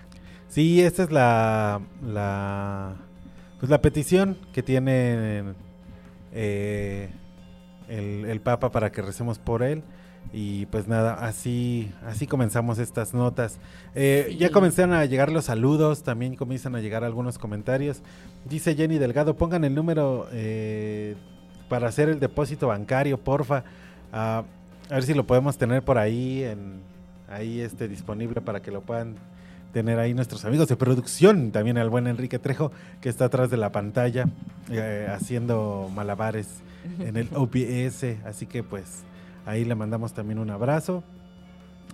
Sí, 0.50 0.82
esta 0.82 1.04
es 1.04 1.12
la, 1.12 1.82
la, 2.04 2.96
pues 3.60 3.70
la 3.70 3.82
petición 3.82 4.38
que 4.52 4.64
tiene 4.64 5.54
eh, 6.34 7.10
el, 7.88 8.42
Papa 8.42 8.72
para 8.72 8.92
que 8.92 9.02
recemos 9.02 9.38
por 9.40 9.64
él. 9.64 9.84
Y 10.32 10.68
pues 10.68 10.88
nada, 10.88 11.14
así, 11.26 11.92
así 12.06 12.28
comenzamos 12.28 12.78
estas 12.78 13.14
notas. 13.14 13.60
Eh, 13.96 14.36
ya 14.40 14.52
comenzaron 14.52 14.94
a 14.94 15.06
llegar 15.06 15.32
los 15.32 15.46
saludos, 15.46 16.04
también 16.04 16.36
comienzan 16.36 16.76
a 16.76 16.82
llegar 16.82 17.04
algunos 17.04 17.38
comentarios. 17.38 18.02
Dice 18.46 18.76
Jenny 18.76 18.98
Delgado, 18.98 19.36
pongan 19.36 19.64
el 19.64 19.74
número 19.74 20.28
eh, 20.32 21.16
para 21.68 21.88
hacer 21.88 22.10
el 22.10 22.20
depósito 22.20 22.68
bancario, 22.68 23.18
porfa. 23.18 23.64
Ah, 24.12 24.44
a 24.90 24.96
ver 24.96 25.04
si 25.04 25.14
lo 25.14 25.26
podemos 25.26 25.58
tener 25.58 25.84
por 25.84 25.98
ahí, 25.98 26.44
en, 26.44 26.82
ahí 27.30 27.62
este, 27.62 27.88
disponible 27.88 28.42
para 28.42 28.62
que 28.62 28.72
lo 28.72 28.82
puedan 28.82 29.16
tener 29.72 30.00
ahí 30.00 30.14
nuestros 30.14 30.46
amigos 30.46 30.68
de 30.68 30.76
producción. 30.76 31.52
También 31.52 31.78
al 31.78 31.90
buen 31.90 32.08
Enrique 32.08 32.40
Trejo, 32.40 32.72
que 33.02 33.10
está 33.10 33.26
atrás 33.26 33.50
de 33.50 33.58
la 33.58 33.72
pantalla, 33.72 34.26
eh, 34.72 35.08
haciendo 35.12 35.90
malabares 35.94 36.48
en 37.00 37.18
el 37.18 37.30
OPS. 37.36 38.26
Así 38.26 38.46
que 38.46 38.64
pues 38.64 39.04
ahí 39.46 39.66
le 39.66 39.76
mandamos 39.76 40.14
también 40.14 40.40
un 40.40 40.50
abrazo. 40.50 41.04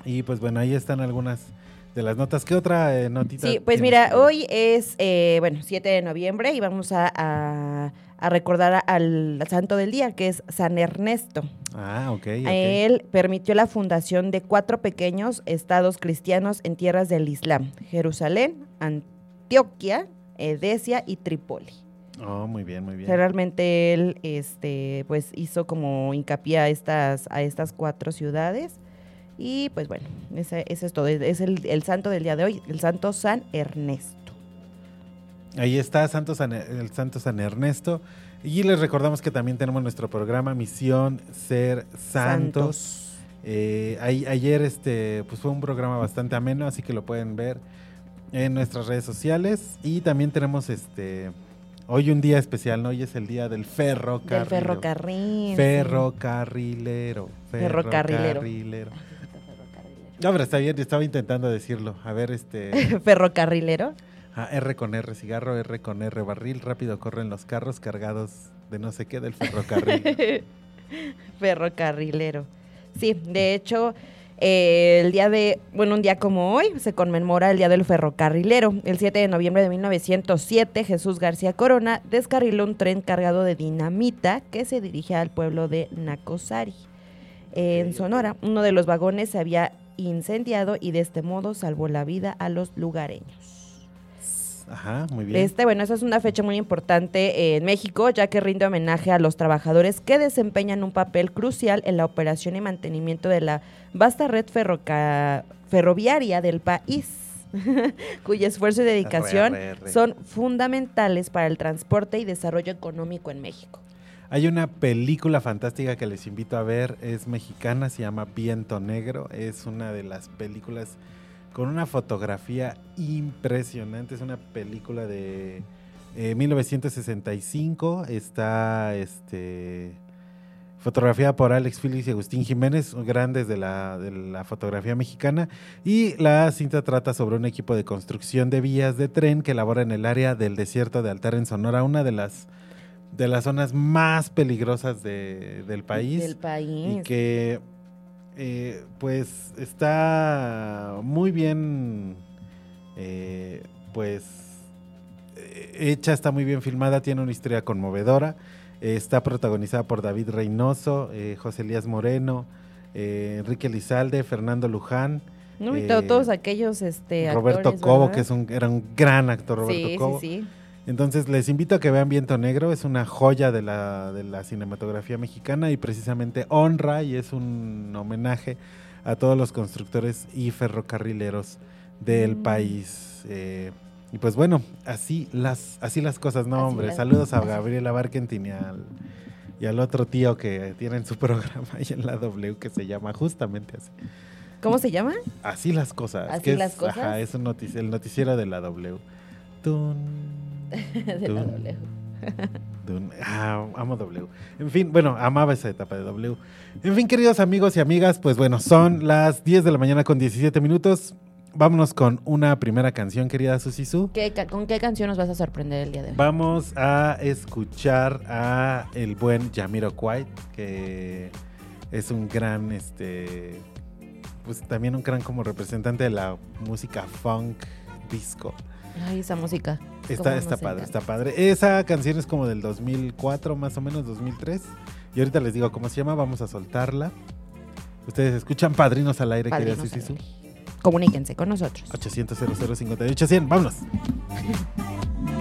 Y 0.06 0.24
pues 0.24 0.40
bueno, 0.40 0.60
ahí 0.60 0.74
están 0.74 1.02
algunas 1.02 1.48
de 1.96 2.04
las 2.04 2.16
notas. 2.16 2.46
¿Qué 2.46 2.56
otra 2.56 3.00
eh, 3.00 3.10
notita? 3.10 3.48
Sí, 3.48 3.60
pues 3.60 3.82
mira, 3.82 4.12
hoy 4.16 4.46
es, 4.50 4.96
eh, 5.00 5.38
bueno, 5.40 5.60
7 5.64 5.90
de 5.90 6.02
noviembre 6.02 6.54
y 6.54 6.60
vamos 6.60 6.92
a, 6.92 7.92
recordar 8.30 8.84
al, 8.88 9.44
santo 9.50 9.78
del 9.78 9.92
día, 9.92 10.16
que 10.16 10.28
es 10.28 10.44
San 10.48 10.78
Ernesto. 10.78 11.44
Ah, 11.74 12.12
ok. 12.12 12.28
Él 12.28 13.06
permitió 13.12 13.54
la 13.56 13.68
fundación 13.68 14.32
de 14.32 14.42
cuatro 14.42 14.82
pequeños 14.82 15.44
estados 15.46 15.98
cristianos 15.98 16.62
en 16.64 16.76
tierras 16.76 17.10
del 17.10 17.28
Islam, 17.28 17.72
Jerusalén, 17.90 18.66
Antioquia, 18.80 20.08
Edesia 20.38 21.04
y 21.06 21.18
Trípoli. 21.18 21.74
Oh, 22.26 22.48
muy 22.48 22.64
bien, 22.64 22.84
muy 22.84 22.96
bien. 22.96 23.10
realmente 23.10 23.94
él 23.94 24.18
este, 24.24 25.04
pues 25.08 25.32
hizo 25.36 25.68
como 25.68 26.14
hincapié 26.14 26.60
a 26.60 26.70
estas, 26.70 27.28
a 27.30 27.42
estas 27.42 27.74
cuatro 27.74 28.12
ciudades. 28.12 28.80
Y 29.38 29.70
pues 29.74 29.88
bueno, 29.88 30.06
ese, 30.36 30.64
es 30.68 30.94
todo. 30.94 31.08
Es 31.08 31.42
el, 31.42 31.84
santo 31.84 32.10
del 32.10 32.24
día 32.24 32.36
de 32.36 32.46
hoy, 32.46 32.62
el 32.70 32.80
santo 32.80 33.12
San 33.12 33.44
Ernesto. 33.52 34.25
Ahí 35.58 35.78
está 35.78 36.08
Santo 36.08 36.34
el 36.42 36.92
santo 36.92 37.20
San 37.20 37.40
Ernesto. 37.40 38.02
Y 38.44 38.64
les 38.64 38.80
recordamos 38.80 39.22
que 39.22 39.32
también 39.32 39.58
tenemos 39.58 39.82
nuestro 39.82 40.10
programa 40.10 40.54
Misión 40.54 41.22
Ser 41.32 41.86
Santos. 41.98 43.14
Eh, 43.44 43.98
ayer 44.02 44.62
este, 44.62 45.24
pues 45.28 45.40
fue 45.40 45.52
un 45.52 45.62
programa 45.62 45.98
bastante 45.98 46.36
ameno, 46.36 46.68
así 46.68 46.82
que 46.82 46.94
lo 46.94 47.06
pueden 47.06 47.36
ver 47.36 47.60
en 48.32 48.54
nuestras 48.54 48.88
redes 48.88 49.06
sociales. 49.06 49.78
Y 49.84 50.02
también 50.02 50.32
tenemos 50.32 50.70
este 50.70 51.32
Hoy 51.88 52.10
un 52.10 52.20
día 52.20 52.40
especial, 52.40 52.82
¿no? 52.82 52.90
Hoy 52.90 53.04
es 53.04 53.16
el 53.16 53.28
día 53.28 53.48
del 53.48 53.64
ferrocarril. 53.64 54.40
Del 54.40 54.60
ferrocarril. 54.60 55.56
Ferrocarrilero. 55.56 57.30
Ferrocarrilero. 57.52 58.92
No, 60.20 60.32
pero 60.32 60.44
está 60.44 60.58
bien, 60.58 60.80
estaba 60.80 61.04
intentando 61.04 61.48
decirlo. 61.48 61.96
A 62.04 62.12
ver, 62.12 62.32
este... 62.32 63.00
¿Ferrocarrilero? 63.04 63.94
Ah, 64.36 64.50
R 64.52 64.76
con 64.76 64.94
R, 64.94 65.16
cigarro, 65.16 65.58
R 65.58 65.80
con 65.80 66.02
R, 66.02 66.22
barril, 66.22 66.60
rápido 66.60 67.00
corren 67.00 67.30
los 67.30 67.46
carros 67.46 67.80
cargados 67.80 68.50
de 68.70 68.80
no 68.80 68.92
sé 68.92 69.06
qué 69.06 69.22
del 69.22 69.34
ferrocarril. 69.34 70.44
Ferrocarrilero. 71.40 72.46
Sí, 73.00 73.14
de 73.14 73.54
hecho, 73.54 73.94
eh, 74.38 75.02
el 75.06 75.14
día 75.14 75.30
de, 75.30 75.60
bueno, 75.74 75.96
un 75.96 76.02
día 76.02 76.20
como 76.20 76.54
hoy 76.54 76.66
se 76.80 76.92
conmemora 76.92 77.52
el 77.52 77.58
Día 77.58 77.70
del 77.70 77.86
Ferrocarrilero. 77.86 78.74
El 78.84 78.98
7 78.98 79.20
de 79.20 79.28
noviembre 79.30 79.64
de 79.64 79.70
1907, 79.70 80.84
Jesús 80.84 81.20
García 81.20 81.54
Corona 81.54 82.02
descarriló 82.10 82.66
un 82.66 82.76
tren 82.76 83.02
cargado 83.02 83.44
de 83.44 83.56
dinamita 83.56 84.42
que 84.52 84.66
se 84.66 84.82
dirigía 84.82 85.22
al 85.22 85.30
pueblo 85.30 85.70
de 85.70 85.88
Nacosari. 85.96 86.76
En 87.54 87.94
Sonora, 87.94 88.36
uno 88.42 88.62
de 88.62 88.74
los 88.74 88.86
vagones 88.86 89.30
se 89.30 89.40
había 89.40 89.72
incendiado 89.96 90.76
y 90.78 90.92
de 90.92 91.00
este 91.00 91.22
modo 91.22 91.54
salvó 91.54 91.88
la 91.88 92.04
vida 92.04 92.36
a 92.38 92.50
los 92.50 92.74
lugareños. 92.76 93.45
Ajá, 94.70 95.08
muy 95.12 95.26
bien. 95.26 95.42
Este, 95.42 95.64
bueno, 95.66 95.84
esa 95.84 95.94
es 95.94 96.02
una 96.02 96.20
fecha 96.20 96.42
muy 96.42 96.56
importante 96.56 97.56
en 97.56 97.66
México, 97.66 98.10
ya 98.10 98.28
que 98.28 98.40
rinde 98.40 98.66
homenaje 98.66 99.12
a 99.12 99.20
los 99.20 99.38
trabajadores 99.38 100.02
que 100.02 100.18
desempeñan 100.18 100.84
un 100.84 100.92
papel 100.92 101.32
crucial 101.32 101.82
en 101.86 101.98
la 101.98 102.06
operación 102.06 102.56
y 102.56 102.62
mantenimiento 102.62 103.30
de 103.30 103.42
la 103.42 103.62
vasta 103.94 104.28
red 104.28 104.46
ferroviaria 105.70 106.42
del 106.42 106.60
país. 106.60 107.22
cuyo 108.24 108.48
esfuerzo 108.48 108.82
y 108.82 108.86
dedicación 108.86 109.56
son 109.86 110.16
fundamentales 110.26 111.30
para 111.30 111.48
el 111.48 111.58
transporte 111.58 112.20
y 112.20 112.26
desarrollo 112.26 112.72
económico 112.72 113.32
en 113.32 113.42
México. 113.42 113.80
Hay 114.30 114.48
una 114.48 114.68
película 114.68 115.40
fantástica 115.40 115.96
que 115.96 116.08
les 116.08 116.26
invito 116.28 116.58
a 116.58 116.64
ver, 116.64 116.98
es 117.02 117.28
mexicana, 117.28 117.90
se 117.90 118.02
llama 118.02 118.26
Viento 118.26 118.80
Negro, 118.80 119.30
es 119.32 119.66
una 119.66 119.94
de 119.94 120.04
las 120.04 120.30
películas 120.30 120.98
con 121.56 121.70
una 121.70 121.86
fotografía 121.86 122.76
impresionante, 122.98 124.14
es 124.16 124.20
una 124.20 124.36
película 124.36 125.06
de 125.08 125.64
eh, 126.18 126.36
1965, 126.36 128.06
está 128.10 128.94
este 128.96 129.94
Fotografía 130.80 131.34
por 131.36 131.54
Alex 131.54 131.80
Félix 131.80 132.08
y 132.08 132.12
Agustín 132.12 132.44
Jiménez, 132.44 132.94
grandes 132.94 133.48
de 133.48 133.56
la, 133.58 133.98
de 133.98 134.12
la 134.12 134.44
fotografía 134.44 134.96
mexicana. 134.96 135.48
Y 135.84 136.16
la 136.22 136.52
cinta 136.52 136.84
trata 136.84 137.14
sobre 137.16 137.38
un 137.38 137.46
equipo 137.46 137.74
de 137.76 137.84
construcción 137.86 138.50
de 138.52 138.60
vías 138.62 138.96
de 138.98 139.08
tren 139.08 139.42
que 139.42 139.54
labora 139.56 139.82
en 139.82 139.92
el 139.92 140.06
área 140.06 140.36
del 140.36 140.56
desierto 140.58 141.02
de 141.02 141.10
Altar 141.10 141.34
en 141.36 141.46
Sonora, 141.48 141.82
una 141.84 142.04
de 142.04 142.12
las, 142.12 142.48
de 143.18 143.28
las 143.30 143.46
zonas 143.46 143.74
más 143.74 144.30
peligrosas 144.30 145.02
de- 145.02 145.64
del 145.64 145.84
país. 145.84 146.22
Del 146.22 146.36
país. 146.36 146.98
Y 147.00 147.02
que 147.04 147.62
eh, 148.38 148.84
pues 149.00 149.54
está 149.58 150.98
muy 151.04 151.32
bien 151.32 152.16
eh, 152.98 153.64
pues 153.94 154.24
eh, 155.38 155.72
hecha, 155.92 156.14
está 156.14 156.32
muy 156.32 156.44
bien 156.46 156.62
filmada, 156.62 157.02
tiene 157.02 157.22
una 157.22 157.32
historia 157.32 157.64
conmovedora. 157.64 158.36
eh, 158.82 158.96
está 158.96 159.24
protagonizada 159.24 159.84
por 159.84 160.02
David 160.02 160.30
Reynoso, 160.30 161.10
eh, 161.14 161.36
José 161.40 161.62
Elías 161.64 161.88
Moreno, 161.88 162.46
Enrique 162.94 163.68
Lizalde, 163.68 164.24
Fernando 164.24 164.68
Luján, 164.70 165.22
¿no? 165.60 165.78
Y 165.78 165.86
to- 165.88 166.04
todos 166.04 166.30
aquellos 166.30 166.82
este, 166.82 167.34
Roberto 167.34 167.60
actores, 167.70 167.82
Cobo, 167.82 168.00
¿verdad? 168.02 168.14
que 168.16 168.22
es 168.22 168.32
un, 168.32 168.48
era 168.50 168.70
un 168.70 168.84
gran 168.96 169.30
actor, 169.30 169.58
Roberto 169.60 169.88
sí, 169.90 169.96
Cobo. 169.98 170.20
sí, 170.22 170.42
sí. 170.42 170.48
Entonces 170.88 171.28
les 171.28 171.50
invito 171.50 171.76
a 171.76 171.80
que 171.80 171.90
vean 171.90 172.10
Viento 172.10 172.38
Negro, 172.38 172.72
es 172.72 172.84
una 172.86 173.06
joya 173.06 173.52
de 173.52 173.62
la, 173.64 174.12
de 174.14 174.24
la 174.24 174.44
cinematografía 174.44 175.18
mexicana 175.18 175.72
y 175.72 175.78
precisamente 175.78 176.46
honra 176.50 177.02
y 177.02 177.16
es 177.16 177.34
un 177.34 177.92
homenaje 177.96 178.58
a 179.04 179.16
todos 179.16 179.36
los 179.38 179.52
constructores 179.52 180.28
y 180.36 180.52
ferrocarrileros 180.52 181.58
del 182.02 182.36
Mm. 182.36 182.44
país. 182.44 183.24
Eh, 183.28 183.72
y 184.12 184.20
pues 184.20 184.36
bueno, 184.36 184.62
así 184.86 185.28
las, 185.34 185.80
así 185.82 186.02
las 186.02 186.20
cosas, 186.20 186.46
no 186.46 186.58
Así 186.58 186.66
hombre. 186.66 186.88
las 186.88 186.96
Saludos 186.98 187.34
a. 187.34 187.42
Gabriela 187.42 187.92
Barkentin 187.92 188.46
y 188.46 188.52
al, 188.52 188.84
y 189.60 189.66
al 189.66 189.80
otro 189.80 190.06
tío 190.06 190.38
que 190.38 190.76
tienen 190.78 191.06
su 191.06 191.16
programa 191.20 191.68
ahí 191.74 191.86
en 191.90 192.06
la 192.06 192.18
W 192.18 192.58
que 192.58 192.70
se 192.70 192.86
llama 192.86 193.12
justamente 193.14 193.78
así. 193.78 193.90
¿Cómo 194.62 194.78
se 194.78 194.92
llama? 194.92 195.14
Así 195.42 195.74
las 195.74 195.94
cosas. 195.94 196.30
¿Así 196.30 196.42
que 196.44 196.52
es- 196.54 196.60
las 196.60 196.76
cosas? 196.76 196.98
Ajá, 197.00 197.20
es 197.20 197.34
un 197.34 197.44
notici- 197.44 197.76
el 197.78 197.90
noticiero 197.90 198.38
de 198.38 198.46
la 198.46 198.60
W. 198.62 198.98
Tun, 199.64 199.96
De 201.20 201.28
la 201.28 201.44
W. 201.44 201.76
Ah, 203.24 203.66
amo 203.76 203.98
W. 203.98 204.28
En 204.60 204.70
fin, 204.70 204.92
bueno, 204.92 205.16
amaba 205.18 205.54
esa 205.54 205.70
etapa 205.70 205.96
de 205.96 206.04
W. 206.04 206.36
En 206.84 206.96
fin, 206.96 207.08
queridos 207.08 207.40
amigos 207.40 207.76
y 207.78 207.80
amigas, 207.80 208.20
pues 208.20 208.38
bueno, 208.38 208.60
son 208.60 209.08
las 209.08 209.44
10 209.44 209.64
de 209.64 209.72
la 209.72 209.78
mañana 209.78 210.04
con 210.04 210.20
17 210.20 210.62
minutos. 210.62 211.16
Vámonos 211.56 211.94
con 211.94 212.20
una 212.26 212.60
primera 212.60 212.92
canción, 212.92 213.28
querida 213.30 213.58
Susisu. 213.60 214.12
¿Qué 214.14 214.34
¿Con 214.50 214.68
qué 214.68 214.78
canción 214.80 215.08
nos 215.08 215.18
vas 215.18 215.30
a 215.30 215.36
sorprender 215.36 215.88
el 215.88 215.94
día 215.94 216.04
de 216.04 216.10
hoy? 216.10 216.16
Vamos 216.18 216.74
a 216.76 217.18
escuchar 217.22 218.22
a 218.28 218.88
el 218.94 219.16
buen 219.16 219.54
Jamiroquai, 219.54 220.26
que 220.54 221.32
es 221.92 222.12
un 222.12 222.28
gran, 222.28 222.74
este, 222.74 223.62
pues 224.44 224.62
también 224.62 224.96
un 224.96 225.02
gran 225.02 225.22
como 225.22 225.44
representante 225.44 226.04
de 226.04 226.10
la 226.10 226.36
música 226.68 227.04
funk, 227.04 227.56
disco. 228.12 228.54
Ay, 229.08 229.20
esa 229.20 229.36
música. 229.36 229.80
Está, 230.10 230.38
está 230.38 230.58
padre, 230.58 230.84
encanta. 230.84 231.00
está 231.00 231.02
padre. 231.02 231.50
Esa 231.50 231.84
canción 231.84 232.18
es 232.18 232.26
como 232.26 232.48
del 232.48 232.62
2004, 232.62 233.56
más 233.56 233.78
o 233.78 233.82
menos, 233.82 234.06
2003. 234.06 234.62
Y 235.16 235.20
ahorita 235.20 235.40
les 235.40 235.54
digo 235.54 235.72
cómo 235.72 235.90
se 235.90 235.98
llama, 235.98 236.16
vamos 236.16 236.42
a 236.42 236.48
soltarla. 236.48 237.12
Ustedes 238.08 238.36
escuchan 238.36 238.74
Padrinos 238.74 239.20
al 239.22 239.32
aire, 239.32 239.50
querida. 239.50 239.76
Comuníquense 240.82 241.36
con 241.36 241.50
nosotros. 241.50 241.90
800 241.92 242.38
58 242.78 243.28
100 243.28 243.50
vámonos. 243.50 243.76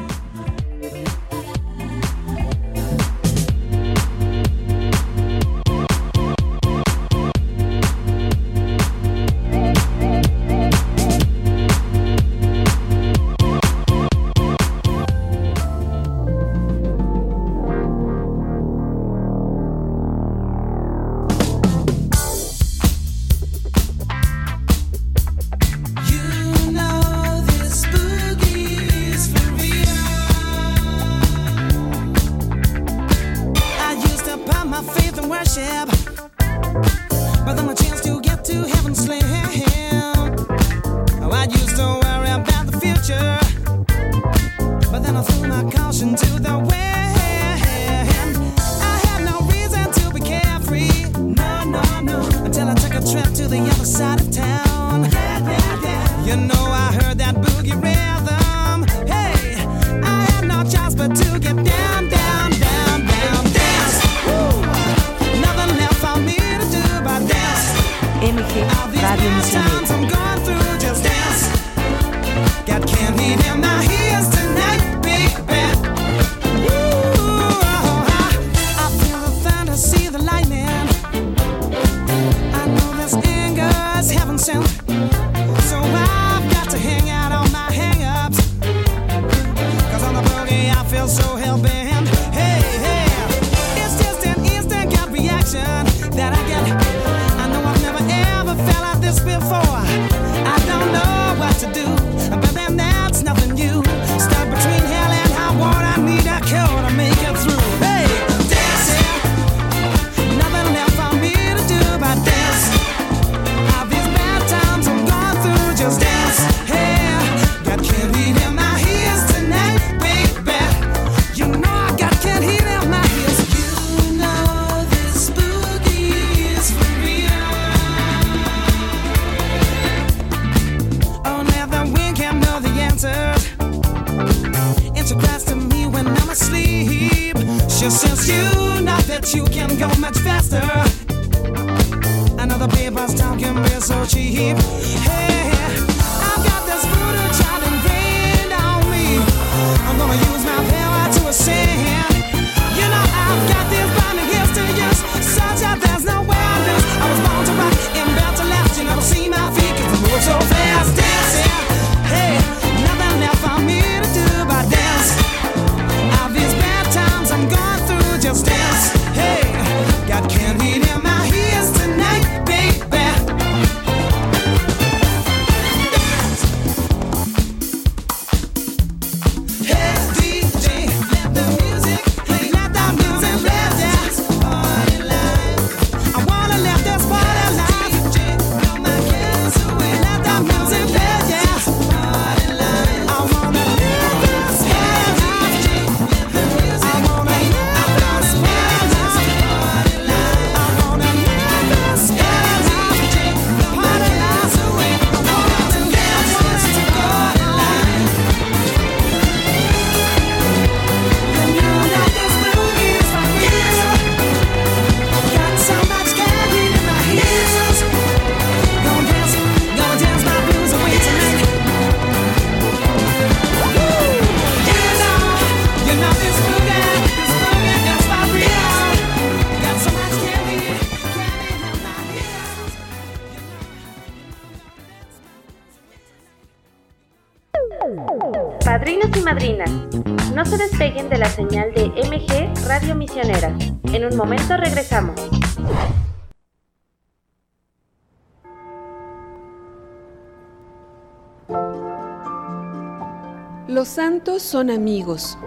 son 254.45 254.71
amigos, 254.71 255.39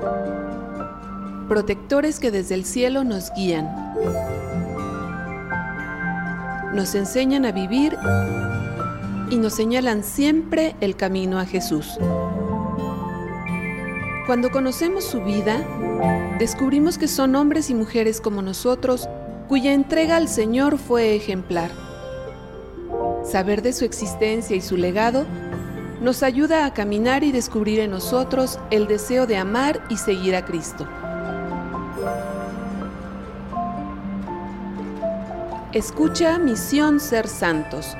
protectores 1.48 2.20
que 2.20 2.32
desde 2.32 2.56
el 2.56 2.66
cielo 2.66 3.04
nos 3.04 3.32
guían, 3.34 3.70
nos 6.74 6.96
enseñan 6.96 7.46
a 7.46 7.52
vivir 7.52 7.96
y 9.30 9.38
nos 9.38 9.54
señalan 9.54 10.04
siempre 10.04 10.76
el 10.82 10.96
camino 10.96 11.40
a 11.40 11.46
Jesús. 11.46 11.98
Cuando 14.26 14.50
conocemos 14.50 15.06
su 15.06 15.24
vida, 15.24 15.64
descubrimos 16.40 16.98
que 16.98 17.08
son 17.08 17.36
hombres 17.36 17.70
y 17.70 17.76
mujeres 17.76 18.20
como 18.20 18.42
nosotros 18.42 19.08
cuya 19.48 19.74
entrega 19.74 20.18
al 20.18 20.28
Señor 20.28 20.78
fue 20.78 21.16
ejemplar. 21.16 21.72
Saber 23.24 23.62
de 23.62 23.74
su 23.74 23.86
existencia 23.86 24.56
y 24.56 24.62
su 24.62 24.76
legado 24.76 25.26
nos 26.02 26.22
ayuda 26.24 26.66
a 26.66 26.74
caminar 26.74 27.24
y 27.24 27.32
descubrir 27.32 27.80
en 27.80 27.92
nosotros 27.92 28.60
el 28.70 28.88
deseo 28.88 29.26
de 29.26 29.38
amar 29.38 29.82
y 29.90 29.98
seguir 29.98 30.36
a 30.36 30.46
Cristo. 30.46 30.88
Escucha 35.74 36.38
Misión 36.40 37.00
Ser 37.00 37.28
Santos, 37.28 37.96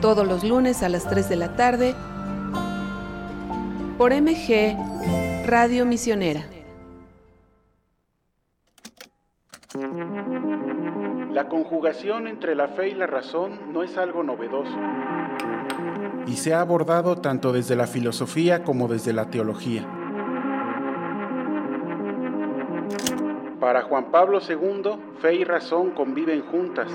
todos 0.00 0.26
los 0.26 0.44
lunes 0.44 0.82
a 0.82 0.88
las 0.88 1.08
3 1.08 1.28
de 1.28 1.36
la 1.36 1.56
tarde, 1.56 1.94
por 3.96 4.12
MG 4.12 4.76
Radio 5.46 5.86
Misionera. 5.86 6.44
La 11.32 11.48
conjugación 11.48 12.26
entre 12.26 12.54
la 12.54 12.68
fe 12.68 12.88
y 12.88 12.94
la 12.94 13.06
razón 13.06 13.72
no 13.72 13.82
es 13.82 13.96
algo 13.96 14.22
novedoso 14.22 14.76
y 16.28 16.36
se 16.36 16.52
ha 16.52 16.60
abordado 16.60 17.16
tanto 17.16 17.52
desde 17.52 17.74
la 17.74 17.86
filosofía 17.86 18.62
como 18.62 18.86
desde 18.86 19.14
la 19.14 19.30
teología. 19.30 19.86
Para 23.58 23.82
Juan 23.82 24.10
Pablo 24.10 24.38
II, 24.46 24.90
fe 25.20 25.34
y 25.36 25.44
razón 25.44 25.90
conviven 25.92 26.42
juntas, 26.42 26.90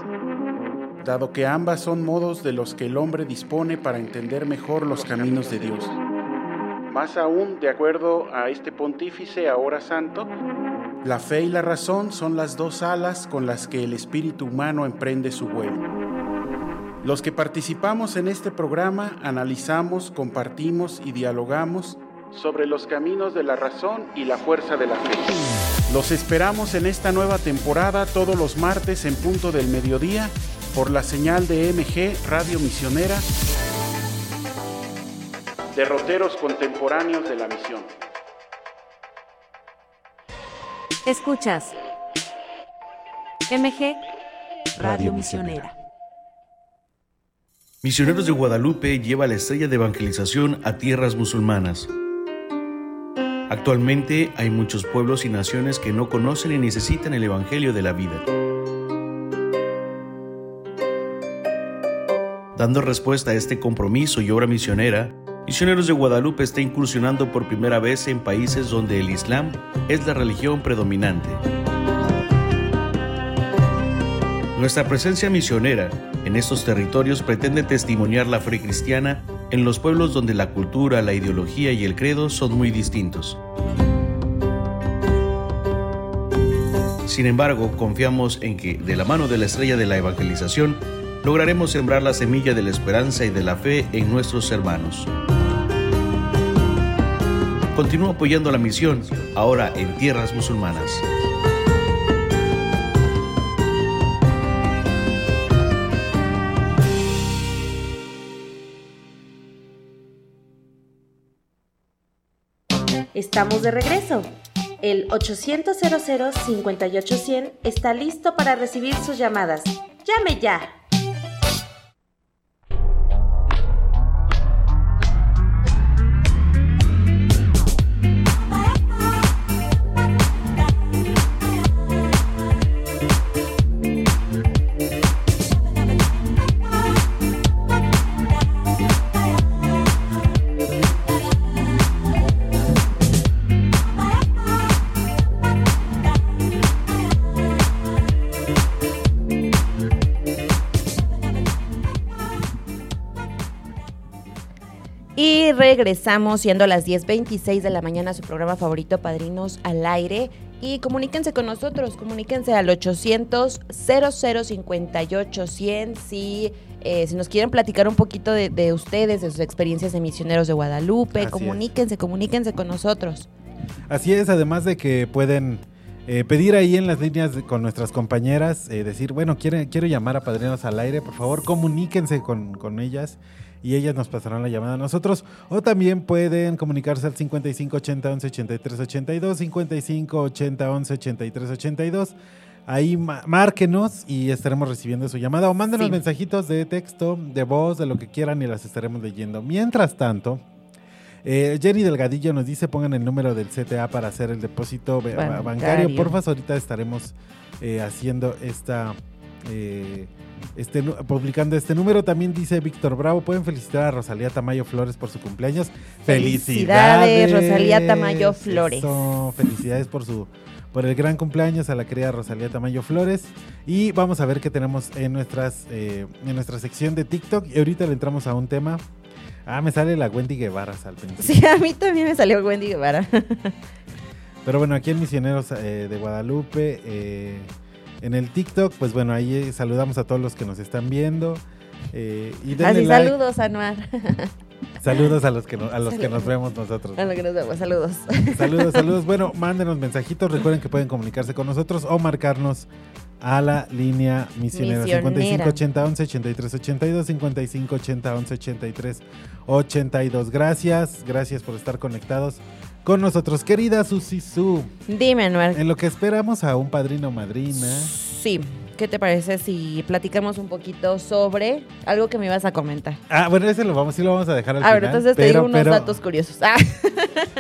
dado 1.04 1.32
que 1.32 1.46
ambas 1.46 1.82
son 1.82 2.06
modos 2.06 2.44
de 2.44 2.54
los 2.54 2.76
que 2.76 2.86
el 2.86 2.96
hombre 2.96 3.26
dispone 3.26 3.78
para 3.78 3.98
entender 3.98 4.46
mejor 4.46 4.86
los 4.86 5.04
caminos 5.04 5.50
de 5.50 5.60
Dios. 5.60 5.90
Más 6.94 7.18
aún, 7.18 7.60
de 7.60 7.70
acuerdo 7.70 8.28
a 8.34 8.50
este 8.50 8.72
pontífice 8.72 9.50
ahora 9.50 9.82
santo, 9.82 10.28
la 11.06 11.20
fe 11.20 11.42
y 11.42 11.50
la 11.50 11.64
razón 11.64 12.12
son 12.12 12.38
las 12.38 12.56
dos 12.56 12.84
alas 12.84 13.28
con 13.28 13.48
las 13.48 13.68
que 13.68 13.84
el 13.84 13.94
espíritu 13.94 14.46
humano 14.46 14.86
emprende 14.86 15.32
su 15.32 15.48
vuelo. 15.48 16.03
Los 17.04 17.22
que 17.22 17.34
participamos 17.34 18.16
en 18.16 18.30
este 18.30 18.50
programa 18.50 19.18
analizamos, 19.24 20.10
compartimos 20.12 21.02
y 21.04 21.12
dialogamos 21.12 21.98
sobre 22.32 22.66
los 22.66 22.88
caminos 22.88 23.34
de 23.34 23.44
la 23.44 23.58
razón 23.58 24.08
y 24.16 24.24
la 24.24 24.38
fuerza 24.38 24.78
de 24.78 24.88
la 24.88 24.96
fe. 24.96 25.12
Los 25.92 26.12
esperamos 26.12 26.76
en 26.76 26.86
esta 26.86 27.12
nueva 27.12 27.38
temporada 27.40 28.06
todos 28.06 28.38
los 28.38 28.58
martes 28.58 29.04
en 29.04 29.16
punto 29.16 29.52
del 29.52 29.68
mediodía 29.68 30.30
por 30.74 30.90
la 30.90 31.04
señal 31.04 31.46
de 31.46 31.74
MG 31.74 32.16
Radio 32.30 32.58
Misionera, 32.60 33.18
derroteros 35.76 36.38
contemporáneos 36.38 37.28
de 37.28 37.36
la 37.36 37.48
misión. 37.50 37.84
Escuchas 41.06 41.74
MG 43.52 43.94
Radio 44.80 45.12
Misionera. 45.12 45.83
Misioneros 47.86 48.26
de 48.26 48.32
Guadalupe 48.32 49.02
lleva 49.02 49.28
la 49.28 49.34
estrella 49.34 49.68
de 49.68 49.76
evangelización 49.76 50.62
a 50.64 50.78
tierras 50.78 51.18
musulmanas. 51.18 51.90
Actualmente 53.50 54.32
hay 54.38 54.50
muchos 54.50 54.86
pueblos 54.86 55.26
y 55.26 55.30
naciones 55.30 55.80
que 55.80 55.92
no 55.92 56.08
conocen 56.08 56.54
y 56.54 56.58
necesitan 56.58 57.14
el 57.14 57.26
Evangelio 57.26 57.74
de 57.74 57.82
la 57.82 57.92
vida. 57.92 58.24
Dando 62.58 62.80
respuesta 62.80 63.32
a 63.32 63.34
este 63.34 63.60
compromiso 63.60 64.22
y 64.22 64.32
obra 64.32 64.48
misionera, 64.48 65.14
Misioneros 65.46 65.86
de 65.86 65.92
Guadalupe 65.92 66.44
está 66.44 66.62
incursionando 66.62 67.34
por 67.34 67.50
primera 67.50 67.80
vez 67.80 68.08
en 68.08 68.22
países 68.22 68.70
donde 68.70 69.02
el 69.02 69.10
Islam 69.10 69.52
es 69.90 70.08
la 70.08 70.14
religión 70.14 70.64
predominante. 70.64 71.28
Nuestra 74.58 74.88
presencia 74.88 75.30
misionera 75.30 75.90
en 76.26 76.36
estos 76.36 76.66
territorios 76.66 77.22
pretende 77.22 77.64
testimoniar 77.64 78.28
la 78.28 78.40
fe 78.40 78.62
cristiana 78.62 79.24
en 79.52 79.66
los 79.66 79.80
pueblos 79.80 80.14
donde 80.14 80.34
la 80.34 80.50
cultura, 80.50 81.02
la 81.02 81.14
ideología 81.14 81.72
y 81.72 81.86
el 81.86 81.96
credo 81.96 82.30
son 82.30 82.54
muy 82.54 82.72
distintos. 82.72 83.38
Sin 87.06 87.26
embargo, 87.26 87.72
confiamos 87.78 88.40
en 88.42 88.58
que, 88.58 88.76
de 88.76 88.96
la 88.96 89.06
mano 89.06 89.28
de 89.28 89.38
la 89.38 89.46
estrella 89.46 89.78
de 89.78 89.86
la 89.86 89.98
evangelización, 89.98 90.78
lograremos 91.24 91.72
sembrar 91.72 92.02
la 92.02 92.14
semilla 92.14 92.54
de 92.54 92.64
la 92.64 92.72
esperanza 92.72 93.26
y 93.26 93.30
de 93.30 93.44
la 93.44 93.56
fe 93.56 93.86
en 93.92 94.12
nuestros 94.12 94.52
hermanos. 94.52 95.08
Continúa 97.76 98.12
apoyando 98.12 98.52
la 98.52 98.58
misión, 98.58 99.02
ahora 99.36 99.72
en 99.76 99.96
tierras 99.98 100.34
musulmanas. 100.34 100.90
Estamos 113.14 113.62
de 113.62 113.72
regreso. 113.72 114.22
El 114.82 115.08
800 115.12 115.78
58100 115.78 117.54
está 117.64 117.94
listo 117.94 118.36
para 118.36 118.56
recibir 118.56 118.96
sus 118.96 119.18
llamadas. 119.18 119.64
¡Llame 120.06 120.40
ya! 120.40 120.83
Regresamos 155.76 156.42
siendo 156.42 156.68
las 156.68 156.86
10.26 156.86 157.62
de 157.62 157.70
la 157.72 157.82
mañana 157.82 158.12
a 158.12 158.14
su 158.14 158.22
programa 158.22 158.56
favorito 158.56 159.00
Padrinos 159.00 159.60
al 159.64 159.84
Aire. 159.86 160.30
Y 160.62 160.80
comuníquense 160.80 161.34
con 161.34 161.46
nosotros, 161.48 161.98
comuníquense 161.98 162.54
al 162.54 162.70
800 162.70 163.60
0058 163.70 165.48
100 165.48 165.96
si, 165.96 166.52
eh, 166.82 167.08
si 167.08 167.16
nos 167.16 167.28
quieren 167.28 167.50
platicar 167.50 167.88
un 167.88 167.96
poquito 167.96 168.32
de, 168.32 168.50
de 168.50 168.72
ustedes, 168.74 169.22
de 169.22 169.32
sus 169.32 169.40
experiencias 169.40 169.92
de 169.94 170.00
misioneros 170.02 170.48
de 170.48 170.54
Guadalupe. 170.54 171.20
Así 171.20 171.26
es. 171.26 171.32
comuníquense, 171.32 171.98
comuníquense 171.98 172.54
con 172.54 172.68
nosotros. 172.68 173.30
Así 173.90 174.14
es, 174.14 174.30
además 174.30 174.64
de 174.66 174.78
que 174.78 175.08
pueden 175.08 175.60
eh, 176.08 176.24
pedir 176.26 176.56
ahí 176.56 176.76
en 176.78 176.86
las 176.88 177.00
líneas 177.00 177.34
de- 177.36 177.44
con 177.44 177.62
nuestras 177.62 177.92
compañeras, 177.92 178.70
eh, 178.70 178.84
decir, 178.84 179.14
bueno, 179.14 179.38
quiere- 179.38 179.70
quiero 179.70 179.88
llamar 179.88 180.18
a 180.18 180.22
Padrinos 180.22 180.66
al 180.66 180.80
Aire, 180.80 181.02
por 181.02 181.14
favor 181.14 181.44
comuníquense 181.44 182.22
con, 182.22 182.54
con 182.56 182.80
ellas 182.80 183.18
y 183.64 183.76
ellas 183.76 183.96
nos 183.96 184.10
pasarán 184.10 184.42
la 184.44 184.50
llamada 184.50 184.74
a 184.76 184.78
nosotros. 184.78 185.24
O 185.50 185.62
también 185.62 186.02
pueden 186.02 186.58
comunicarse 186.58 187.08
al 187.08 187.16
55 187.16 187.78
80 187.78 188.12
11 188.12 188.28
83 188.28 188.80
82, 188.80 189.38
55 189.38 190.20
80 190.22 190.70
11 190.72 190.94
83 190.94 191.50
82. 191.50 192.16
Ahí 192.66 192.96
márquenos 192.98 194.04
y 194.08 194.30
estaremos 194.32 194.70
recibiendo 194.70 195.10
su 195.10 195.18
llamada 195.18 195.50
o 195.50 195.54
mándenos 195.54 195.88
Sí. 195.88 195.92
mensajitos 195.92 196.48
de 196.48 196.66
texto, 196.66 197.18
de 197.34 197.44
voz, 197.44 197.78
de 197.78 197.86
lo 197.86 197.98
que 197.98 198.08
quieran 198.08 198.42
y 198.42 198.48
las 198.48 198.64
estaremos 198.66 199.02
leyendo. 199.02 199.42
Mientras 199.42 199.96
tanto, 199.98 200.40
eh, 201.26 201.58
Jenny 201.62 201.84
Delgadillo 201.84 202.32
nos 202.34 202.46
dice 202.46 202.68
pongan 202.68 202.94
el 202.94 203.04
número 203.04 203.34
del 203.36 203.48
CTA 203.48 203.88
para 203.90 204.08
hacer 204.10 204.30
el 204.30 204.40
depósito 204.42 205.02
ba- 205.02 205.10
Bancario. 205.16 205.44
bancario. 205.44 205.96
Porfa, 205.96 206.20
ahorita 206.26 206.56
estaremos 206.56 207.14
eh, 207.62 207.82
haciendo 207.82 208.36
esta, 208.42 208.94
eh, 209.50 210.08
este, 210.56 210.84
publicando 210.84 211.56
este 211.56 211.76
número. 211.76 212.04
También 212.04 212.34
dice 212.34 212.60
Víctor 212.60 212.96
Bravo, 212.96 213.22
pueden 213.22 213.44
felicitar 213.44 213.84
a 213.84 213.92
Rosalía 213.92 214.30
Tamayo 214.30 214.66
Flores 214.66 214.98
por 214.98 215.10
su 215.10 215.20
cumpleaños. 215.20 215.72
Felicidades, 216.06 217.32
Rosalía 217.32 217.86
Tamayo 217.86 218.34
Flores. 218.34 218.80
Eso, 218.80 219.34
felicidades 219.36 219.88
por 219.88 220.06
su 220.06 220.28
por 220.72 220.88
el 220.88 220.96
gran 220.96 221.18
cumpleaños 221.18 221.70
a 221.70 221.76
la 221.76 221.86
querida 221.86 222.12
Rosalía 222.12 222.50
Tamayo 222.50 222.82
Flores. 222.82 223.26
Y 223.66 223.92
vamos 223.92 224.20
a 224.20 224.26
ver 224.26 224.42
qué 224.42 224.50
tenemos 224.50 224.90
en 224.96 225.14
nuestras 225.14 225.68
eh, 225.70 226.08
en 226.26 226.36
nuestra 226.36 226.60
sección 226.60 226.96
de 226.96 227.06
TikTok. 227.06 227.46
Y 227.54 227.60
ahorita 227.60 227.86
le 227.86 227.94
entramos 227.94 228.28
a 228.28 228.34
un 228.34 228.48
tema. 228.48 228.78
Ah, 229.46 229.62
me 229.62 229.72
sale 229.72 229.96
la 229.98 230.08
Wendy 230.08 230.38
Guevara 230.38 230.74
al 230.86 230.96
principio. 230.96 231.24
Sí, 231.24 231.46
a 231.46 231.58
mí 231.58 231.74
también 231.74 232.08
me 232.08 232.16
salió 232.16 232.44
Wendy 232.44 232.68
Guevara. 232.68 233.08
Pero 234.46 234.60
bueno, 234.60 234.76
aquí 234.76 234.92
en 234.92 235.00
Misioneros 235.00 235.52
eh, 235.52 235.88
de 235.90 235.98
Guadalupe, 235.98 236.82
eh, 236.86 237.38
en 238.04 238.14
el 238.14 238.30
TikTok, 238.30 238.74
pues 238.78 238.94
bueno, 238.94 239.14
ahí 239.14 239.34
eh, 239.34 239.52
saludamos 239.52 239.98
a 239.98 240.04
todos 240.04 240.22
los 240.22 240.36
que 240.36 240.46
nos 240.46 240.60
están 240.60 240.90
viendo. 240.90 241.36
eh, 241.94 242.34
y 242.46 242.56
denle 242.56 242.66
Así, 242.82 242.86
like. 242.86 243.10
saludos, 243.10 243.40
Anuar. 243.40 243.76
Saludos 244.82 245.24
a 245.26 245.32
los 245.32 245.46
que, 245.48 245.56
no- 245.58 245.70
a 245.72 245.80
los 245.80 245.94
que 245.94 246.10
nos 246.10 246.26
vemos 246.26 246.54
nosotros. 246.56 246.98
A 246.98 247.06
lo 247.06 247.14
que 247.16 247.24
nos 247.24 247.34
vemos, 247.34 247.58
saludos. 247.58 247.92
Saludos, 248.38 248.74
saludos. 248.74 249.06
Bueno, 249.06 249.32
mándenos 249.36 249.78
mensajitos. 249.78 250.30
Recuerden 250.32 250.60
que 250.62 250.68
pueden 250.70 250.88
comunicarse 250.90 251.34
con 251.34 251.48
nosotros 251.48 251.86
o 251.90 252.00
marcarnos 252.00 252.68
a 253.22 253.42
la 253.42 253.68
línea 253.72 254.28
misionera 254.38 254.84
Misionera. 254.84 255.10
5580 255.10 255.86
11 255.86 256.04
83 256.04 256.54
82 256.56 257.06
5580 257.08 258.16
11 258.16 258.34
83 258.34 259.00
82. 259.48 260.30
Gracias, 260.32 261.04
gracias 261.08 261.44
por 261.44 261.56
estar 261.56 261.80
conectados 261.80 262.36
con 262.84 263.02
nosotros. 263.02 263.44
Querida 263.44 263.84
Susi 263.84 264.22
Su, 264.22 264.64
Dime, 264.88 265.26
Anuar. 265.26 265.60
en 265.60 265.68
lo 265.68 265.76
que 265.76 265.86
esperamos 265.88 266.44
a 266.44 266.56
un 266.56 266.70
padrino 266.70 267.08
o 267.08 267.12
madrina. 267.12 267.68
Sí, 268.22 268.40
¿qué 268.78 268.88
te 268.88 269.00
parece 269.00 269.38
si 269.38 269.84
platicamos 269.88 270.38
un 270.38 270.48
poquito 270.48 271.00
sobre 271.00 271.64
algo 271.86 272.08
que 272.08 272.18
me 272.18 272.26
ibas 272.26 272.46
a 272.46 272.52
comentar? 272.52 272.96
Ah, 273.10 273.28
bueno, 273.30 273.50
ese 273.50 273.64
lo 273.64 273.74
vamos, 273.74 273.96
sí 273.96 274.04
lo 274.04 274.14
vamos 274.14 274.30
a 274.30 274.36
dejar 274.36 274.56
al 274.58 274.64
A 274.64 274.74
ver, 274.74 274.82
final. 274.84 274.96
entonces 274.96 275.16
te 275.16 275.26
digo 275.26 275.42
unos 275.44 275.52
pero- 275.62 275.72
datos 275.72 276.00
curiosos. 276.02 276.38
Ah, 276.42 276.56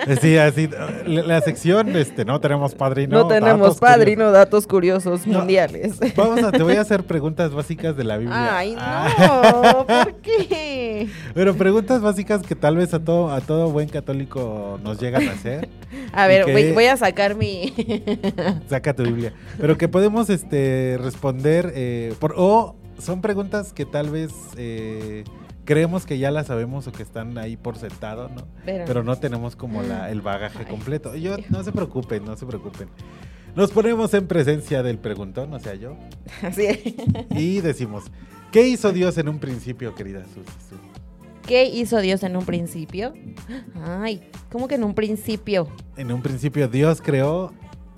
eh, 0.07 0.17
Sí, 0.21 0.37
así, 0.37 0.67
la, 1.07 1.23
la 1.23 1.41
sección, 1.41 1.95
este, 1.95 2.25
no 2.25 2.39
tenemos 2.39 2.75
padrino. 2.75 3.19
no, 3.19 3.27
tenemos 3.27 3.59
datos 3.59 3.79
padrino, 3.79 4.31
datos 4.31 4.67
curiosos 4.67 5.25
mundiales. 5.27 5.99
Vamos 6.15 6.43
a, 6.43 6.51
te 6.51 6.61
voy 6.63 6.75
a 6.75 6.81
hacer 6.81 7.03
preguntas 7.03 7.51
básicas 7.53 7.95
de 7.97 8.03
la 8.03 8.17
Biblia. 8.17 8.57
Ay, 8.57 8.75
Ah. 8.77 9.53
no, 9.53 9.85
¿por 9.85 10.13
qué? 10.21 11.09
Pero 11.33 11.55
preguntas 11.55 12.01
básicas 12.01 12.41
que 12.43 12.55
tal 12.55 12.77
vez 12.77 12.93
a 12.93 12.99
todo, 13.03 13.31
a 13.31 13.41
todo 13.41 13.69
buen 13.71 13.89
católico 13.89 14.79
nos 14.83 14.99
llegan 14.99 15.27
a 15.27 15.31
hacer. 15.33 15.69
A 16.11 16.27
ver, 16.27 16.47
¿Y 16.49 16.51
voy, 16.51 16.71
voy 16.73 16.85
a 16.85 16.97
sacar 16.97 17.35
mi... 17.35 17.71
Saca 18.67 18.93
tu 18.95 19.03
Biblia. 19.03 19.33
Pero 19.59 19.77
que 19.77 19.87
podemos 19.87 20.29
este, 20.29 20.97
responder. 21.01 21.32
Eh, 21.43 22.13
por, 22.19 22.33
o 22.37 22.75
son 22.99 23.21
preguntas 23.21 23.73
que 23.73 23.85
tal 23.85 24.09
vez 24.09 24.31
eh, 24.57 25.23
creemos 25.65 26.05
que 26.05 26.17
ya 26.17 26.31
las 26.31 26.47
sabemos 26.47 26.87
o 26.87 26.91
que 26.91 27.03
están 27.03 27.37
ahí 27.37 27.57
por 27.57 27.77
sentado, 27.77 28.29
¿no? 28.29 28.47
Pero- 28.65 28.85
Pero 28.85 29.03
no 29.03 29.15
tenemos 29.17 29.55
como 29.55 29.81
la, 29.81 30.09
el 30.11 30.21
bagaje 30.21 30.59
Ay. 30.59 30.65
completo. 30.65 31.15
Yo, 31.15 31.35
no 31.49 31.63
se 31.63 31.71
preocupen, 31.71 32.23
no 32.25 32.35
se 32.37 32.45
preocupen. 32.45 32.87
Nos 33.55 33.71
ponemos 33.71 34.13
en 34.15 34.27
presencia 34.27 34.81
del 34.83 34.97
preguntón, 34.97 35.53
o 35.53 35.59
sea, 35.59 35.75
yo. 35.75 35.95
Así. 36.41 36.95
Y 37.31 37.61
decimos, 37.61 38.05
¿qué 38.51 38.67
hizo 38.67 38.91
Dios 38.91 39.17
en 39.17 39.29
un 39.29 39.39
principio, 39.39 39.93
querida 39.95 40.23
Susi? 40.25 40.51
Su? 40.69 40.75
¿Qué 41.47 41.65
hizo 41.65 41.99
Dios 41.99 42.23
en 42.23 42.37
un 42.37 42.45
principio? 42.45 43.13
Ay, 43.85 44.21
¿cómo 44.51 44.67
que 44.67 44.75
en 44.75 44.83
un 44.85 44.93
principio? 44.95 45.67
En 45.97 46.11
un 46.11 46.21
principio 46.21 46.67
Dios 46.69 47.01
creó 47.01 47.51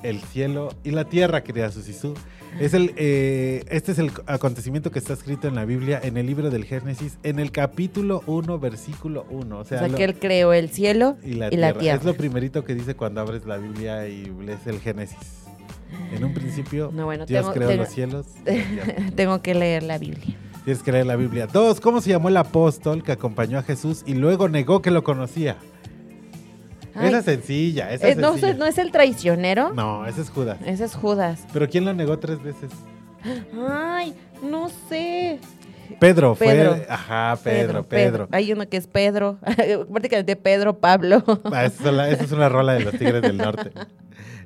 el 0.03 0.19
cielo 0.21 0.73
y 0.83 0.91
la 0.91 1.05
tierra, 1.05 1.43
querida 1.43 1.71
Susi 1.71 1.93
Su. 1.93 2.15
Es 2.59 2.73
el, 2.73 2.93
eh, 2.95 3.63
este 3.69 3.91
es 3.91 3.99
el 3.99 4.11
acontecimiento 4.27 4.89
que 4.89 4.99
está 4.99 5.11
escrito 5.13 5.47
en 5.47 5.55
la 5.55 5.65
Biblia, 5.65 5.99
en 6.01 6.15
el 6.15 6.25
libro 6.25 6.49
del 6.49 6.63
Génesis, 6.63 7.17
en 7.23 7.39
el 7.39 7.51
capítulo 7.51 8.23
1, 8.27 8.59
versículo 8.59 9.25
1. 9.29 9.57
O 9.57 9.59
O 9.61 9.63
sea, 9.65 9.85
lo- 9.87 9.97
que 9.97 10.05
él 10.05 10.15
creó 10.15 10.53
el 10.53 10.69
cielo 10.69 11.17
y 11.23 11.33
la, 11.33 11.49
y 11.53 11.57
la 11.57 11.73
tierra. 11.73 11.97
Es 11.99 12.05
lo 12.05 12.13
primerito 12.15 12.63
que 12.63 12.73
dice 12.73 12.95
cuando 12.95 13.19
abres 13.19 13.45
la 13.45 13.57
Biblia 13.57 14.07
y 14.07 14.25
lees 14.45 14.65
el 14.67 14.79
Génesis. 14.79 15.17
En 16.13 16.23
un 16.23 16.33
principio, 16.33 16.91
No, 16.93 17.05
bueno, 17.05 17.25
Dios 17.25 17.41
tengo- 17.41 17.53
creó 17.53 17.69
tengo- 17.69 17.83
los 17.83 17.93
cielos. 17.93 18.25
Tengo 19.15 19.41
que 19.41 19.53
leer 19.53 19.83
la 19.83 19.97
Biblia. 19.97 20.35
Tienes 20.63 20.81
que 20.81 20.91
leer 20.91 21.05
la 21.05 21.15
Biblia. 21.15 21.47
Dos, 21.47 21.79
¿cómo 21.79 22.01
se 22.01 22.09
llamó 22.09 22.29
el 22.29 22.37
apóstol 22.37 23.03
que 23.03 23.11
acompañó 23.11 23.59
a 23.59 23.63
Jesús 23.63 24.01
y 24.05 24.13
luego 24.15 24.49
negó 24.49 24.81
que 24.81 24.91
lo 24.91 25.03
conocía? 25.03 25.57
Ay, 26.95 27.09
esa 27.09 27.19
es 27.19 27.25
sencilla, 27.25 27.91
esa 27.91 28.07
es 28.07 28.17
no, 28.17 28.31
sencilla. 28.31 28.53
¿No 28.53 28.65
es 28.65 28.77
el 28.77 28.91
traicionero? 28.91 29.73
No, 29.73 30.05
ese 30.05 30.21
es 30.21 30.29
Judas. 30.29 30.57
Ese 30.65 30.85
es 30.85 30.95
Judas. 30.95 31.45
Pero 31.51 31.67
¿quién 31.67 31.85
lo 31.85 31.93
negó 31.93 32.17
tres 32.19 32.41
veces? 32.41 32.71
Ay, 33.67 34.13
no 34.41 34.69
sé. 34.89 35.39
Pedro, 35.99 36.35
fue. 36.35 36.47
Pedro. 36.47 36.77
Ajá, 36.89 37.37
Pedro, 37.43 37.83
Pedro. 37.83 38.27
Hay 38.31 38.51
uno 38.51 38.67
que 38.67 38.77
es 38.77 38.87
Pedro. 38.87 39.37
Prácticamente 39.91 40.35
Pedro 40.35 40.77
Pablo. 40.79 41.23
Ah, 41.45 41.65
esa, 41.65 42.09
es 42.09 42.31
una 42.31 42.49
rola 42.49 42.73
de 42.73 42.81
los 42.81 42.93
Tigres 42.97 43.21
del 43.21 43.37
Norte. 43.37 43.71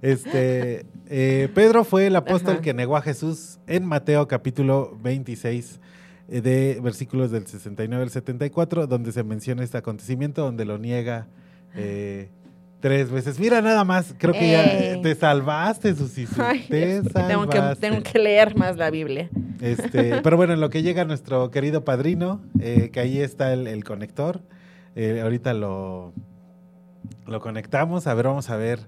Este, 0.02 0.86
eh, 1.08 1.50
Pedro 1.54 1.84
fue 1.84 2.08
el 2.08 2.16
apóstol 2.16 2.56
Ajá. 2.56 2.62
que 2.62 2.74
negó 2.74 2.96
a 2.96 3.02
Jesús 3.02 3.60
en 3.68 3.86
Mateo 3.86 4.28
capítulo 4.28 4.98
26 5.02 5.80
eh, 6.30 6.42
de 6.42 6.80
versículos 6.82 7.32
del 7.32 7.46
69 7.46 8.04
al 8.04 8.10
74, 8.10 8.88
donde 8.88 9.12
se 9.12 9.24
menciona 9.24 9.64
este 9.64 9.78
acontecimiento, 9.78 10.44
donde 10.44 10.64
lo 10.64 10.78
niega 10.78 11.28
eh, 11.76 12.30
tres 12.80 13.12
veces. 13.12 13.39
Mira 13.39 13.62
nada 13.62 13.84
más, 13.84 14.13
creo 14.18 14.34
que 14.34 14.52
ya 14.52 15.02
te 15.02 15.15
salvaste, 15.15 15.94
Susi. 15.96 16.26
Su, 16.26 16.42
Ay, 16.42 16.65
te 16.70 17.02
tengo, 17.02 17.48
que, 17.48 17.62
tengo 17.80 18.02
que 18.04 18.20
leer 18.20 18.56
más 18.56 18.78
la 18.78 18.89
Biblia. 18.89 19.30
Este, 19.62 20.20
pero 20.24 20.38
bueno, 20.38 20.54
en 20.54 20.62
lo 20.62 20.70
que 20.70 20.82
llega 20.82 21.06
nuestro 21.06 21.52
querido 21.52 21.84
padrino, 21.84 22.42
eh, 22.60 22.89
que 22.92 23.00
ahí 23.00 23.20
está 23.20 23.54
el, 23.54 23.68
el 23.68 23.84
conector. 23.84 24.42
eh, 24.96 25.20
ahorita 25.22 25.54
lo, 25.54 26.13
lo 27.28 27.39
conectamos. 27.42 28.08
A 28.08 28.13
ver, 28.13 28.26
vamos 28.28 28.50
a 28.50 28.56
ver. 28.58 28.80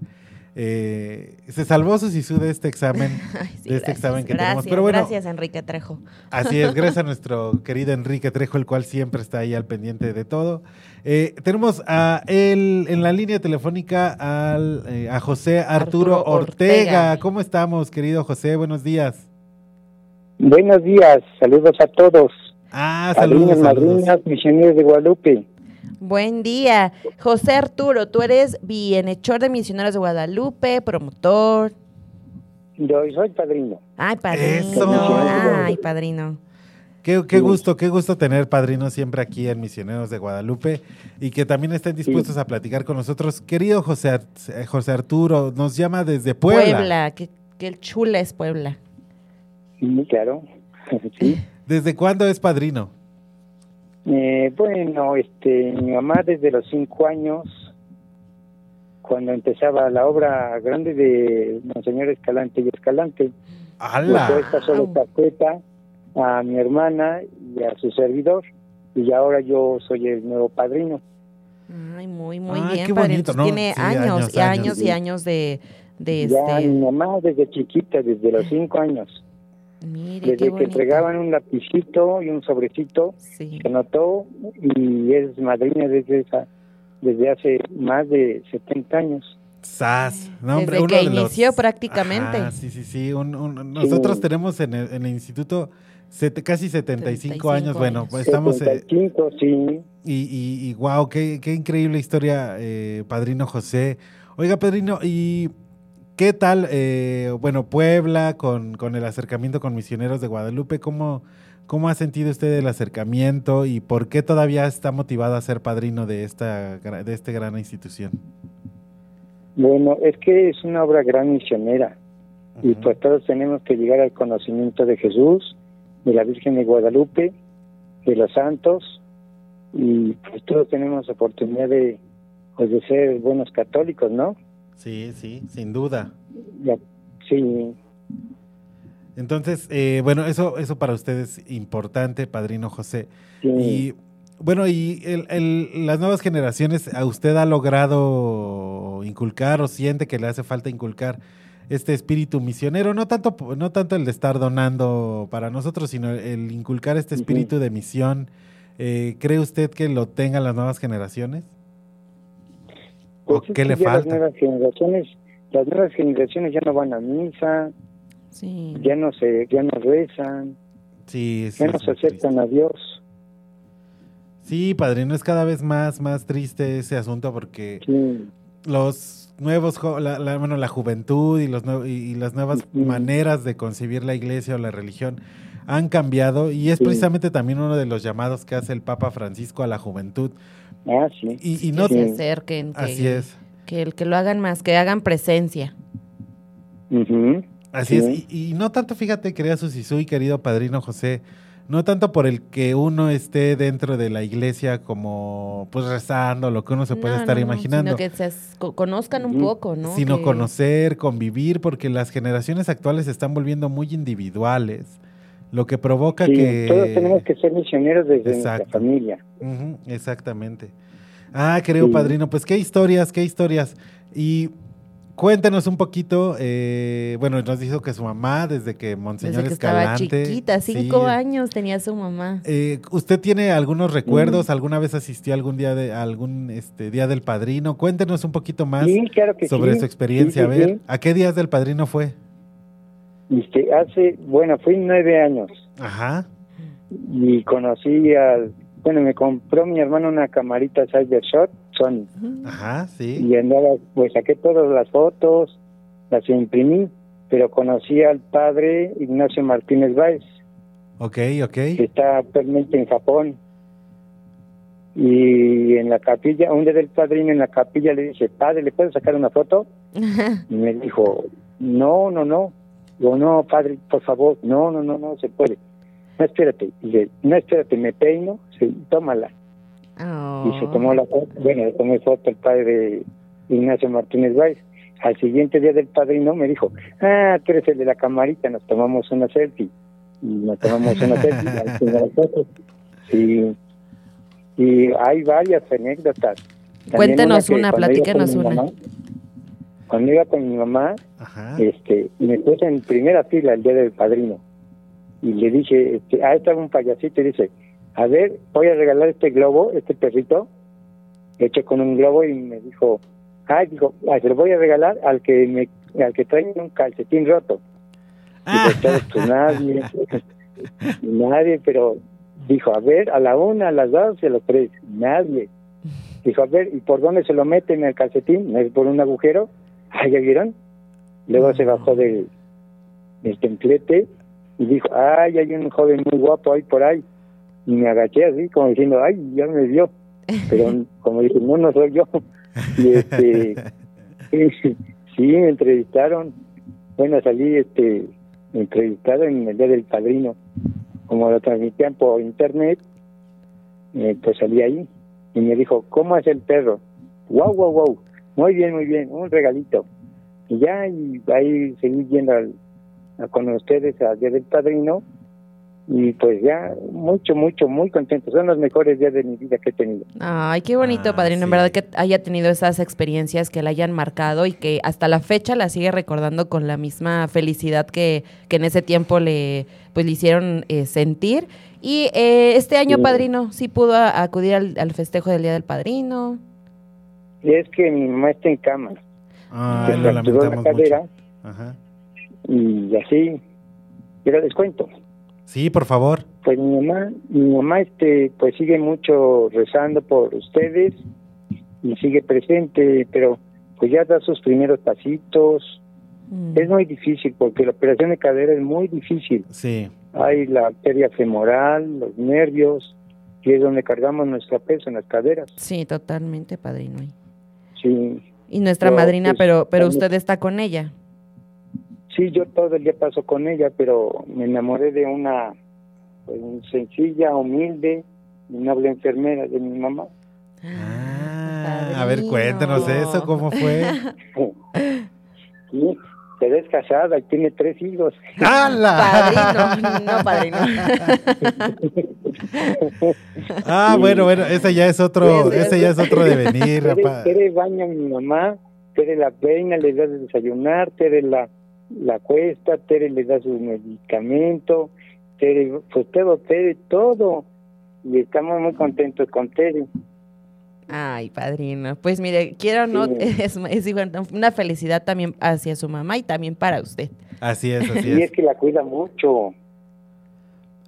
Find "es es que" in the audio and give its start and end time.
468.14-468.42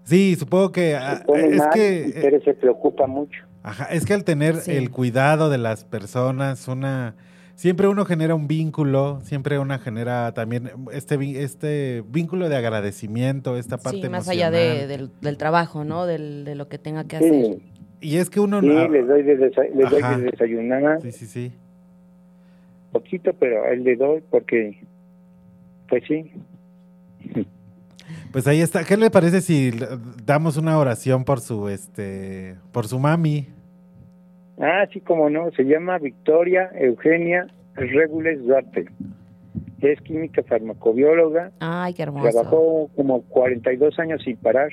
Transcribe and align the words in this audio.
Sí, 0.03 0.35
supongo 0.37 0.71
que 0.71 0.95
ah, 0.95 1.17
Se 1.19 1.25
pone 1.25 1.47
es 1.47 1.57
mal 1.57 1.69
que 1.73 2.11
Tere 2.21 2.41
se 2.41 2.53
preocupa 2.53 3.07
mucho. 3.07 3.43
Ajá, 3.63 3.85
es 3.85 4.05
que 4.05 4.13
al 4.13 4.23
tener 4.25 4.57
Sí. 4.57 4.71
el 4.71 4.91
cuidado 4.91 5.49
de 5.49 5.57
las 5.57 5.85
personas, 5.85 6.67
una 6.67 7.15
siempre 7.55 7.87
uno 7.87 8.03
genera 8.03 8.35
un 8.35 8.47
vínculo, 8.47 9.21
siempre 9.23 9.57
uno 9.59 9.79
genera 9.79 10.33
también 10.33 10.69
este 10.91 11.15
este 11.41 12.03
vínculo 12.09 12.49
de 12.49 12.57
agradecimiento, 12.57 13.55
esta 13.57 13.77
parte 13.77 14.01
Sí, 14.01 14.09
más 14.09 14.27
allá 14.27 14.51
de- 14.51 14.65
emocional. 14.81 14.87
del, 14.89 15.11
del 15.21 15.37
trabajo, 15.37 15.85
¿no? 15.85 16.05
Del, 16.05 16.43
de 16.43 16.55
lo 16.55 16.67
que 16.67 16.77
tenga 16.77 17.05
que 17.05 17.15
hacer. 17.17 17.57
Y 18.03 18.17
es 18.17 18.29
que 18.29 18.39
uno 18.39 18.59
sí, 18.61 18.67
no- 18.67 18.87
les 18.87 19.07
doy 19.07 19.23
de, 19.23 19.37
desa- 19.39 19.69
les 19.73 19.89
doy 19.89 20.01
de 20.01 20.31
desayunar, 20.31 21.01
Sí, 21.01 21.11
sí, 21.11 21.25
sí. 21.25 21.51
poquito, 22.91 23.33
pero 23.33 23.63
a 23.63 23.69
él 23.69 23.83
le 23.83 23.95
doy 23.95 24.21
porque, 24.29 24.79
pues 25.89 26.03
sí. 26.07 26.31
Pues 28.31 28.47
ahí 28.47 28.61
está. 28.61 28.83
¿Qué 28.83 28.97
le 28.97 29.09
parece 29.09 29.41
si 29.41 29.71
damos 30.25 30.57
una 30.57 30.77
oración 30.77 31.23
por 31.23 31.39
su 31.39 31.69
este 31.69 32.55
por 32.71 32.87
su 32.87 32.99
mami? 32.99 33.47
Ah, 34.59 34.85
sí, 34.91 34.99
como 35.01 35.29
no, 35.29 35.49
se 35.51 35.63
llama 35.63 35.97
Victoria 35.99 36.69
Eugenia 36.75 37.47
Regules 37.75 38.43
Duarte. 38.45 38.85
Es 39.81 39.99
química 40.01 40.43
farmacobióloga, 40.43 41.51
Ay, 41.59 41.93
qué 41.93 42.03
hermoso. 42.03 42.29
trabajó 42.31 42.89
como 42.95 43.21
42 43.23 43.97
años 43.99 44.21
sin 44.23 44.37
parar. 44.37 44.69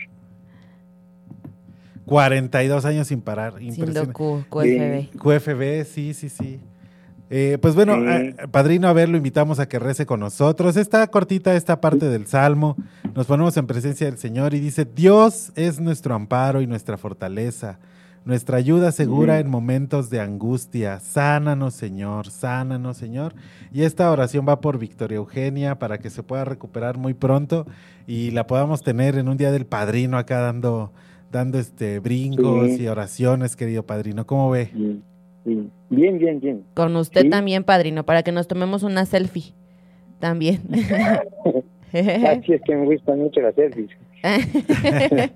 42 2.15 2.85
años 2.85 3.07
sin 3.07 3.21
parar. 3.21 3.55
Siendo 3.59 3.75
Impresionante. 3.77 4.13
Q, 4.13 4.45
QFB. 4.51 5.17
QFB, 5.17 5.85
sí, 5.85 6.13
sí, 6.13 6.29
sí. 6.29 6.59
Eh, 7.31 7.57
pues 7.63 7.77
bueno, 7.77 7.95
Sí. 7.95 8.35
a- 8.43 8.49
padrino, 8.49 8.89
a 8.89 8.93
ver, 8.93 9.09
lo 9.09 9.17
invitamos 9.17 9.61
a 9.61 9.69
que 9.69 9.79
rece 9.79 10.07
con 10.07 10.19
nosotros. 10.19 10.77
Está 10.77 11.07
cortita 11.07 11.55
esta 11.55 11.81
parte 11.81 12.09
del 12.09 12.27
Salmo. 12.27 12.77
Nos 13.15 13.27
ponemos 13.27 13.57
en 13.57 13.69
presencia 13.69 14.07
del 14.09 14.19
Señor 14.19 14.55
y 14.55 14.59
dice, 14.59 14.85
Dios 14.85 15.53
es 15.55 15.79
nuestro 15.79 16.17
amparo 16.17 16.61
y 16.61 16.67
nuestra 16.67 16.97
fortaleza, 16.97 17.79
nuestra 18.25 18.57
ayuda 18.57 18.91
segura 18.91 19.39
en 19.39 19.49
momentos 19.49 20.11
de 20.11 20.21
angustia. 20.21 20.99
Sánanos, 20.99 21.75
Señor, 21.75 22.29
sánanos, 22.31 22.97
Señor. 22.97 23.35
Y 23.73 23.83
esta 23.85 24.11
oración 24.11 24.45
va 24.49 24.61
por 24.61 24.79
Victoria 24.81 25.19
Eugenia 25.19 25.79
para 25.79 25.99
que 25.99 26.11
se 26.11 26.25
pueda 26.25 26.45
recuperar 26.45 26.99
muy 26.99 27.15
pronto 27.15 27.65
y 28.09 28.33
la 28.33 28.49
podamos 28.49 28.83
tener 28.83 29.17
en 29.17 29.29
un 29.29 29.37
día 29.37 29.53
del 29.53 29.67
padrino 29.67 30.19
acá 30.19 30.41
dando, 30.41 30.93
dando 31.31 31.59
este 31.59 31.99
brincos 32.01 32.73
Sí. 32.73 32.83
y 32.85 32.89
oraciones, 32.89 33.57
querido 33.57 33.85
padrino. 33.85 34.27
¿Cómo 34.27 34.51
ve? 34.51 34.71
Sí, 34.75 35.03
sí. 35.45 35.71
Bien, 35.91 36.19
bien, 36.19 36.41
bien. 36.41 36.65
Con 36.75 36.95
usted 36.97 37.23
Sí. 37.23 37.31
también, 37.31 37.65
padrino, 37.65 38.05
para 38.05 38.23
que 38.23 38.33
nos 38.33 38.47
tomemos 38.49 38.83
una 38.83 39.05
selfie. 39.07 39.55
También. 40.19 40.61
Así 41.93 42.53
es 42.53 42.63
que 42.65 42.77
me 42.77 42.85
gustan 42.87 43.19
mucho 43.19 43.41
las 43.41 43.55
selfies. 43.55 43.91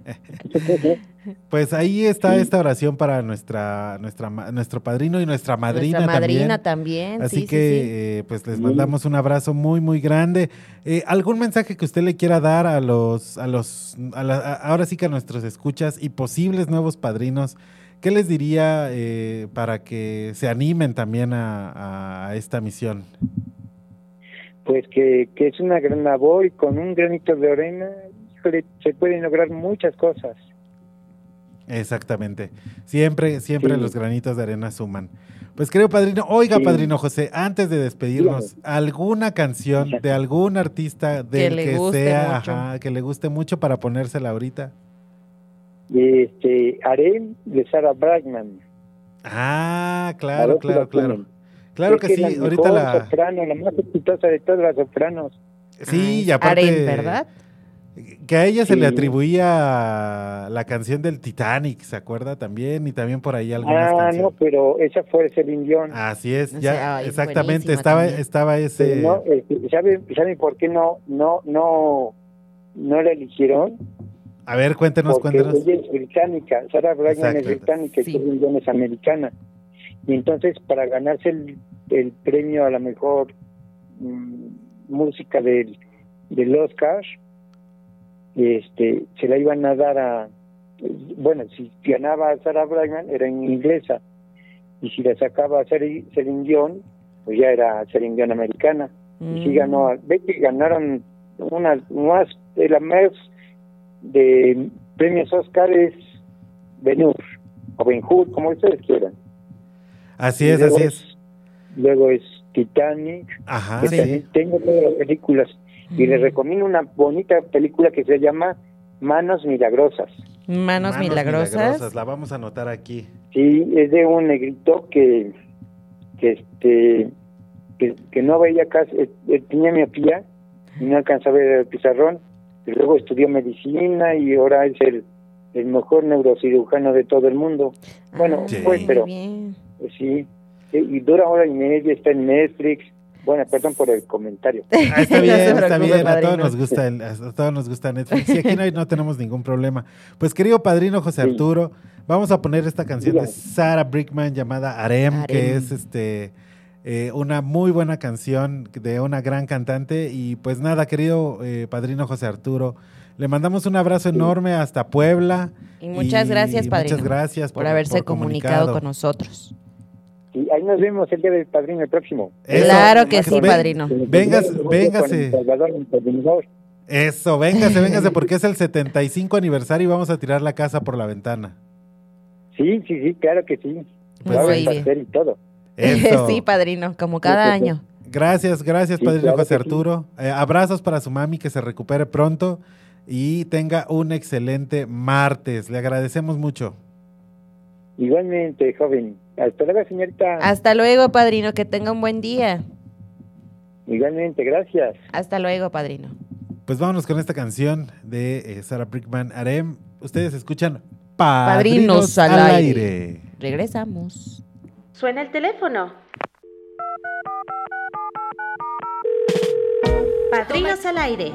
Pues 1.48 1.72
ahí 1.72 2.04
está 2.04 2.34
Sí. 2.34 2.40
esta 2.40 2.58
oración 2.58 2.96
para 2.96 3.22
nuestra, 3.22 3.98
nuestra, 4.00 4.28
ma- 4.30 4.50
nuestro 4.52 4.82
padrino 4.82 5.20
y 5.20 5.26
nuestra 5.26 5.56
madrina, 5.56 5.98
Nuestra 6.00 6.20
madrina 6.20 6.58
también. 6.62 7.18
también. 7.18 7.22
Así 7.22 7.36
sí, 7.36 7.42
sí, 7.42 7.48
que 7.48 7.56
sí. 7.56 7.88
eh, 7.90 8.24
pues 8.28 8.46
les 8.46 8.60
mandamos 8.60 9.04
un 9.04 9.14
abrazo 9.14 9.54
muy 9.54 9.80
muy 9.80 10.00
grande. 10.00 10.50
Eh, 10.84 11.02
¿Algún 11.06 11.38
mensaje 11.38 11.76
que 11.76 11.84
usted 11.84 12.02
le 12.02 12.16
quiera 12.16 12.40
dar 12.40 12.66
a 12.66 12.80
los, 12.80 13.38
a 13.38 13.46
los, 13.46 13.96
a 14.14 14.22
la- 14.22 14.36
a- 14.38 14.54
ahora 14.54 14.86
sí 14.86 14.96
que 14.96 15.06
a 15.06 15.08
nuestros 15.08 15.44
escuchas 15.44 15.96
y 16.02 16.10
posibles 16.10 16.68
nuevos 16.68 16.96
padrinos? 16.96 17.56
¿Qué 18.00 18.10
les 18.10 18.28
diría 18.28 18.88
eh, 18.90 19.48
para 19.54 19.82
que 19.82 20.32
se 20.34 20.48
animen 20.48 20.92
también 20.92 21.32
a, 21.32 22.26
a 22.28 22.34
esta 22.36 22.60
misión? 22.60 23.04
Pues 24.64 24.86
que, 24.88 25.28
que 25.34 25.48
es 25.48 25.60
una 25.60 25.78
gran 25.80 26.04
labor 26.04 26.46
y 26.46 26.50
con 26.50 26.78
un 26.78 26.94
granito 26.94 27.34
de 27.36 27.52
arena 27.52 27.86
se 28.82 28.92
pueden 28.94 29.22
lograr 29.22 29.48
muchas 29.50 29.96
cosas. 29.96 30.36
Exactamente. 31.68 32.50
Siempre, 32.84 33.40
siempre 33.40 33.74
Sí. 33.74 33.80
los 33.80 33.94
granitos 33.94 34.36
de 34.36 34.42
arena 34.42 34.70
suman. 34.70 35.08
Pues 35.54 35.70
creo, 35.70 35.88
padrino, 35.88 36.24
oiga, 36.28 36.56
Sí. 36.56 36.64
padrino 36.64 36.98
José, 36.98 37.30
antes 37.32 37.70
de 37.70 37.78
despedirnos, 37.78 38.56
¿alguna 38.64 39.32
canción 39.32 39.90
de 40.02 40.10
algún 40.10 40.56
artista 40.56 41.22
del 41.22 41.56
le 41.56 41.64
que, 41.64 41.78
sea, 41.92 42.36
ajá, 42.38 42.78
que 42.80 42.90
le 42.90 43.00
guste 43.00 43.28
mucho 43.28 43.60
para 43.60 43.78
ponérsela 43.78 44.30
ahorita? 44.30 44.72
Este, 45.94 46.78
Harem 46.82 47.34
de 47.44 47.64
Sarah 47.70 47.92
Brightman. 47.92 48.58
Ah, 49.22 50.14
claro, 50.18 50.58
claro, 50.58 50.80
la 50.80 50.86
claro. 50.86 51.24
Claro 51.74 51.94
Es 51.96 52.00
que 52.02 52.14
sí, 52.14 52.20
la 52.20 52.28
ahorita 52.28 52.62
mejor 52.62 52.72
la... 52.72 53.04
soprano, 53.04 53.44
la 53.46 53.54
más 53.54 53.74
exitosa 53.78 54.26
de 54.28 54.38
todas 54.40 54.60
las 54.60 54.76
sopranos. 54.76 55.32
Sí, 55.80 55.96
Ay, 56.00 56.20
y 56.22 56.30
aparte... 56.30 56.62
Aren, 56.62 56.86
¿verdad? 56.86 57.26
Que 58.26 58.36
a 58.36 58.46
ella 58.46 58.66
se 58.66 58.74
le 58.74 58.88
Sí. 58.88 58.92
atribuía 58.92 60.48
la 60.50 60.64
canción 60.66 61.00
del 61.00 61.20
Titanic, 61.20 61.80
¿se 61.82 61.94
acuerda 61.94 62.36
también? 62.36 62.86
Y 62.88 62.92
también 62.92 63.20
por 63.20 63.36
ahí 63.36 63.52
algunas 63.52 63.88
Ah, 63.88 63.92
no, 63.92 63.98
canciones. 63.98 64.32
pero 64.40 64.78
esa 64.80 65.02
fue 65.04 65.28
Celine 65.30 65.62
Dion. 65.64 65.90
Así 65.94 66.34
es, 66.34 66.54
O 66.54 66.58
ya, 66.58 66.72
sea, 66.72 66.96
ay, 66.96 67.06
exactamente, 67.08 67.72
estaba, 67.72 68.00
también. 68.02 68.20
estaba 68.20 68.58
ese... 68.58 68.96
no, 68.96 69.22
¿sabe, 69.70 70.00
¿Sabe 70.14 70.36
por 70.36 70.56
qué 70.56 70.68
no, 70.68 70.98
no, 71.06 71.40
no, 71.44 72.14
no 72.74 73.02
la 73.02 73.12
eligieron? 73.12 73.76
A 74.46 74.56
ver, 74.56 74.74
cuéntenos, 74.74 75.18
Porque 75.20 75.38
cuéntenos. 75.38 75.66
ella 75.66 75.80
es 75.80 75.90
británica, 75.92 76.62
Sarah 76.72 76.94
Brightman 76.94 77.36
es 77.36 77.46
británica 77.46 78.00
y 78.00 78.04
Sí. 78.04 78.12
Celine 78.12 78.38
Dion 78.40 78.56
es 78.56 78.66
americana. 78.68 79.32
Y 80.06 80.14
entonces, 80.14 80.56
para 80.66 80.86
ganarse 80.86 81.28
el, 81.28 81.58
el 81.90 82.10
premio 82.24 82.64
a 82.64 82.70
la 82.70 82.78
mejor 82.80 83.32
mm, 84.00 84.48
música 84.88 85.40
del, 85.40 85.78
del 86.28 86.54
Oscar, 86.56 87.02
este, 88.36 89.04
se 89.20 89.28
la 89.28 89.38
iban 89.38 89.64
a 89.64 89.74
dar 89.74 89.98
a, 89.98 90.28
bueno, 91.16 91.44
si 91.56 91.70
ganaba 91.84 92.36
Sarah 92.38 92.64
Brightman 92.64 93.08
era 93.10 93.26
en 93.26 93.44
inglesa, 93.44 94.00
y 94.82 94.90
si 94.90 95.02
la 95.02 95.14
sacaba 95.16 95.60
a 95.60 95.64
Celine 95.64 96.42
Dion, 96.44 96.82
pues 97.24 97.38
ya 97.38 97.50
era 97.50 97.84
Celine 97.92 98.16
Dion 98.16 98.32
americana. 98.32 98.90
Y 99.20 99.42
sí 99.44 99.48
Mm. 99.50 99.54
ganó, 99.54 99.90
ve 100.02 100.18
que 100.18 100.34
ganaron 100.40 101.02
una 101.38 101.80
más, 101.90 102.28
de 102.56 102.68
la 102.68 102.80
más 102.80 103.10
de 104.02 104.68
premios 104.96 105.32
Oscar 105.32 105.70
es 105.72 105.94
Ben-Hur, 106.82 107.14
o 107.76 107.84
Ben-Hur, 107.84 108.30
como 108.32 108.50
ustedes 108.50 108.80
quieran. 108.82 109.14
Así 110.18 110.48
es, 110.48 110.60
luego 110.60 110.76
así 110.76 110.84
es. 110.86 111.16
Luego 111.76 112.10
es 112.10 112.22
Titanic, 112.52 113.26
Ajá, 113.46 113.80
que 113.82 113.88
sí. 113.88 114.24
tengo 114.32 114.58
todas 114.60 114.82
las 114.82 114.94
películas. 114.94 115.48
Y 115.90 116.06
les 116.06 116.20
recomiendo 116.20 116.64
una 116.64 116.82
bonita 116.82 117.40
película 117.52 117.90
que 117.90 118.04
se 118.04 118.18
llama 118.18 118.56
Manos 119.00 119.44
Milagrosas. 119.44 120.10
Manos, 120.46 120.98
milagrosas. 120.98 121.94
La 121.94 122.04
vamos 122.04 122.30
a 122.32 122.34
anotar 122.34 122.68
aquí. 122.68 123.06
Sí, 123.32 123.66
es 123.76 123.90
de 123.90 124.04
un 124.04 124.28
negrito 124.28 124.88
que, 124.90 125.32
que 126.18 126.32
este 126.32 127.08
que, 127.78 127.94
que 128.12 128.22
no 128.22 128.38
veía 128.38 128.66
casi, 128.66 128.94
eh, 128.96 129.08
eh, 129.28 129.42
tenía 129.48 129.72
miopía 129.72 130.22
y 130.80 130.84
no 130.84 130.96
alcanzaba 130.98 131.36
a 131.36 131.38
ver 131.38 131.58
el 131.60 131.66
pizarrón. 131.66 132.18
Y 132.66 132.72
luego 132.72 132.96
estudió 132.96 133.28
medicina 133.28 134.14
y 134.14 134.34
ahora 134.34 134.66
es 134.66 134.78
el, 134.80 135.04
el 135.54 135.64
mejor 135.66 136.04
neurocirujano 136.04 136.92
de 136.92 137.04
todo 137.04 137.26
el 137.28 137.34
mundo. 137.34 137.72
Bueno, 138.16 138.40
Ah, 138.44 138.48
Sí. 138.48 138.56
pues, 138.64 138.80
muy 138.80 138.86
pero 138.86 139.04
bien. 139.06 139.54
pues 139.78 139.92
sí. 139.98 140.26
Y 140.72 141.00
dura 141.00 141.26
hora 141.28 141.46
y 141.46 141.50
media, 141.54 141.92
está 141.92 142.10
en 142.10 142.26
Netflix. 142.26 142.84
Bueno, 143.24 143.44
perdón 143.50 143.74
por 143.74 143.88
el 143.90 144.04
comentario. 144.04 144.64
Ah, 144.94 145.02
está 145.02 145.20
bien, 145.20 145.40
está 145.58 145.78
bien. 145.78 146.06
A 146.06 146.20
todos 146.20 146.38
nos 146.38 146.56
gusta 146.56 146.86
el- 146.86 147.02
a 147.02 147.14
todos 147.32 147.52
nos 147.52 147.68
gusta 147.68 147.92
Netflix. 147.92 148.28
Y 148.28 148.38
aquí 148.38 148.54
no, 148.56 148.62
hay- 148.62 148.72
no 148.72 148.86
tenemos 148.86 149.18
ningún 149.18 149.42
problema. 149.42 149.84
Pues 150.18 150.34
querido 150.34 150.62
padrino 150.62 151.00
José 151.00 151.22
Sí. 151.22 151.30
Arturo, 151.30 151.72
vamos 152.06 152.30
a 152.30 152.40
poner 152.42 152.66
esta 152.66 152.84
canción 152.84 153.16
de. 153.16 153.26
Sarah 153.26 153.84
Brickman 153.84 154.34
llamada 154.34 154.84
Arem, 154.84 155.24
que 155.24 155.56
es 155.56 155.70
este 155.72 156.32
eh, 156.84 157.10
una 157.14 157.40
muy 157.40 157.70
buena 157.70 157.98
canción 157.98 158.68
de 158.72 159.00
una 159.00 159.22
gran 159.22 159.46
cantante. 159.46 160.10
Y 160.12 160.36
pues 160.36 160.60
nada, 160.60 160.86
querido 160.86 161.38
eh, 161.42 161.66
padrino 161.68 162.06
José 162.06 162.26
Arturo, 162.26 162.76
le 163.16 163.26
mandamos 163.28 163.64
un 163.64 163.76
abrazo 163.76 164.10
enorme 164.10 164.52
hasta 164.52 164.88
Puebla. 164.88 165.50
Y 165.80 165.88
muchas 165.88 166.28
gracias, 166.28 166.66
padrino. 166.68 166.96
Muchas 166.96 167.04
gracias 167.04 167.52
por, 167.52 167.66
haberse 167.66 168.02
comunicado 168.02 168.72
con 168.72 168.84
nosotros. 168.84 169.54
Y 170.34 170.50
ahí 170.50 170.62
nos 170.64 170.80
vemos 170.80 171.10
el 171.12 171.22
día 171.22 171.30
del 171.30 171.46
padrino 171.46 171.80
el 171.82 171.88
próximo. 171.88 172.32
Eso, 172.44 172.64
claro 172.64 173.08
que 173.08 173.22
sí, 173.22 173.40
ven- 173.40 173.50
padrino. 173.50 173.88
Vengas, 173.88 174.50
véngase. 174.68 175.30
Eso, 176.88 177.38
véngase, 177.38 177.80
véngase, 177.80 178.10
porque 178.12 178.34
es 178.34 178.44
el 178.44 178.56
75 178.56 179.36
aniversario 179.36 179.86
y 179.88 179.90
vamos 179.90 180.10
a 180.10 180.18
tirar 180.18 180.42
la 180.42 180.52
casa 180.52 180.80
por 180.80 180.96
la 180.98 181.06
ventana. 181.06 181.56
Sí, 182.56 182.80
sí, 182.86 183.00
sí, 183.00 183.14
claro 183.14 183.44
que 183.46 183.56
sí. 183.58 183.86
Pues 184.24 184.36
pastel 184.64 185.00
y 185.02 185.04
todo. 185.06 185.38
Eso. 185.76 186.26
sí, 186.28 186.40
padrino, 186.40 186.94
como 186.98 187.20
cada 187.20 187.52
año. 187.52 187.80
Gracias, 188.10 188.62
gracias, 188.62 188.98
Sí, 189.00 189.04
Padrino 189.04 189.22
claro 189.22 189.38
José 189.38 189.48
sí. 189.48 189.54
Arturo. 189.54 190.04
Eh, 190.18 190.28
abrazos 190.30 190.82
para 190.82 191.00
su 191.00 191.10
mami, 191.10 191.38
que 191.38 191.50
se 191.50 191.60
recupere 191.60 192.06
pronto 192.06 192.60
y 193.06 193.44
tenga 193.46 193.86
un 193.88 194.12
excelente 194.12 194.86
martes. 194.86 195.68
Le 195.70 195.78
agradecemos 195.78 196.38
mucho. 196.38 196.74
Igualmente, 197.98 198.74
joven. 198.74 199.16
Hasta 199.36 199.64
luego, 199.64 199.84
señorita. 199.88 200.36
Hasta 200.38 200.74
luego, 200.74 201.10
padrino, 201.10 201.52
que 201.52 201.64
tenga 201.64 201.92
un 201.92 202.00
buen 202.00 202.20
día. 202.20 202.62
Igualmente, 203.86 204.44
gracias. 204.44 204.96
Hasta 205.12 205.38
luego, 205.38 205.70
padrino. 205.70 206.08
Pues 206.64 206.78
vámonos 206.78 207.06
con 207.06 207.18
esta 207.18 207.34
canción 207.34 207.90
de 208.02 208.38
eh, 208.38 208.62
Sarah 208.62 208.86
Brickman 208.86 209.32
Arem. 209.32 209.76
Ustedes 210.00 210.32
escuchan 210.34 210.82
Padrinos 211.16 212.16
Padrinos, 212.16 212.18
al 212.18 212.32
al 212.32 212.50
aire. 212.56 212.82
aire. 212.82 213.20
Regresamos. 213.38 214.42
Suena 214.92 215.22
el 215.22 215.30
teléfono. 215.30 215.92
Padrinos 220.30 220.84
al 220.86 220.98
aire. 220.98 221.32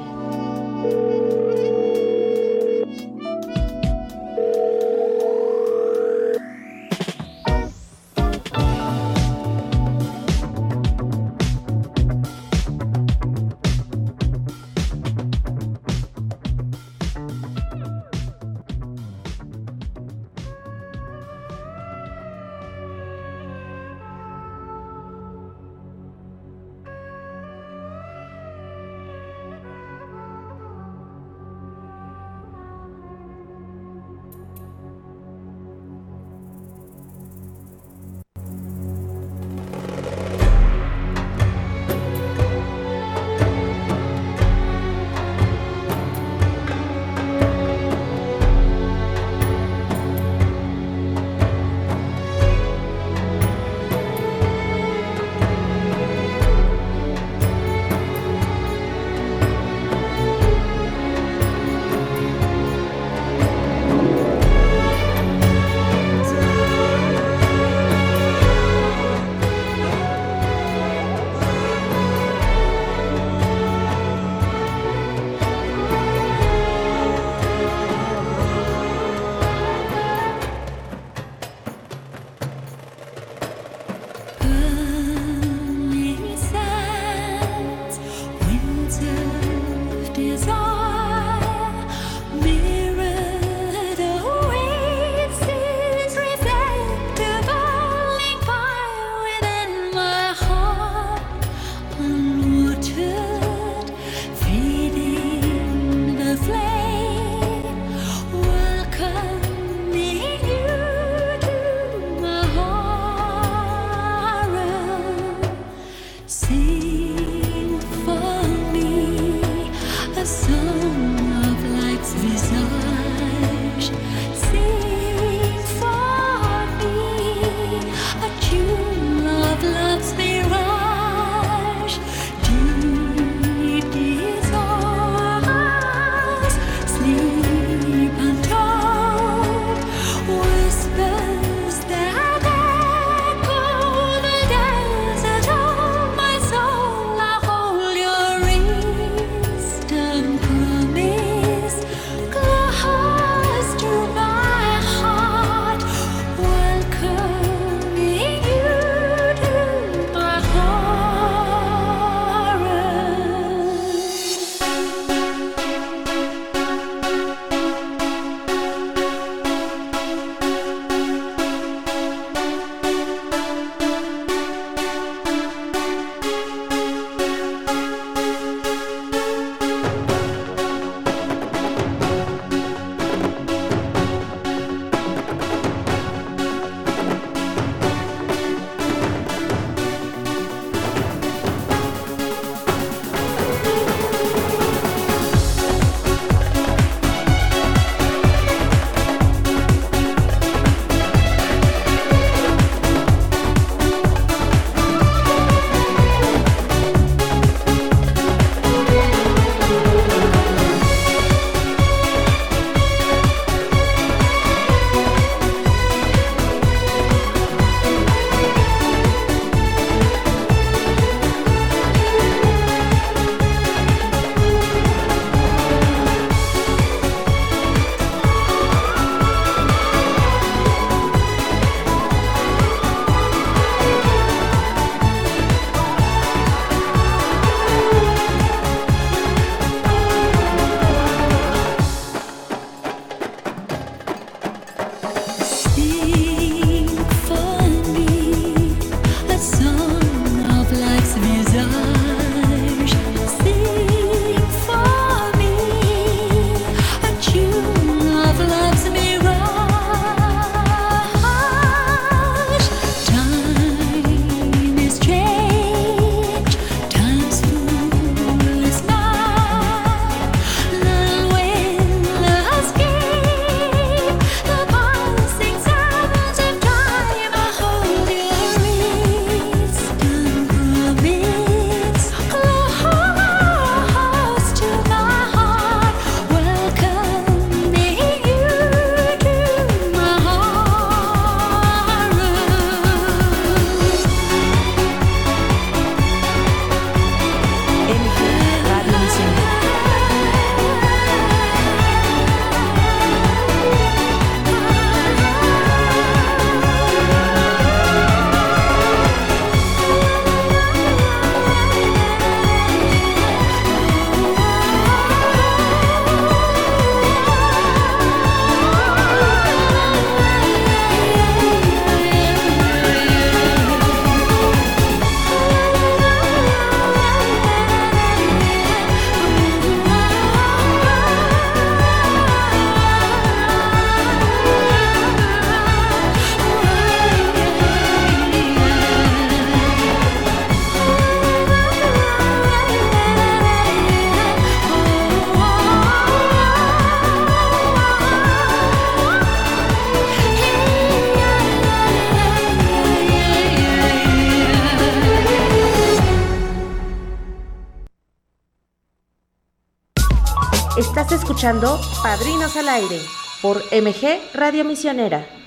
Escuchando 361.40 361.80
Padrinos 362.02 362.54
al 362.58 362.68
Aire 362.68 363.00
por 363.40 363.64
MG 363.72 364.20
Radio 364.34 364.62
Misionera. 364.62 365.39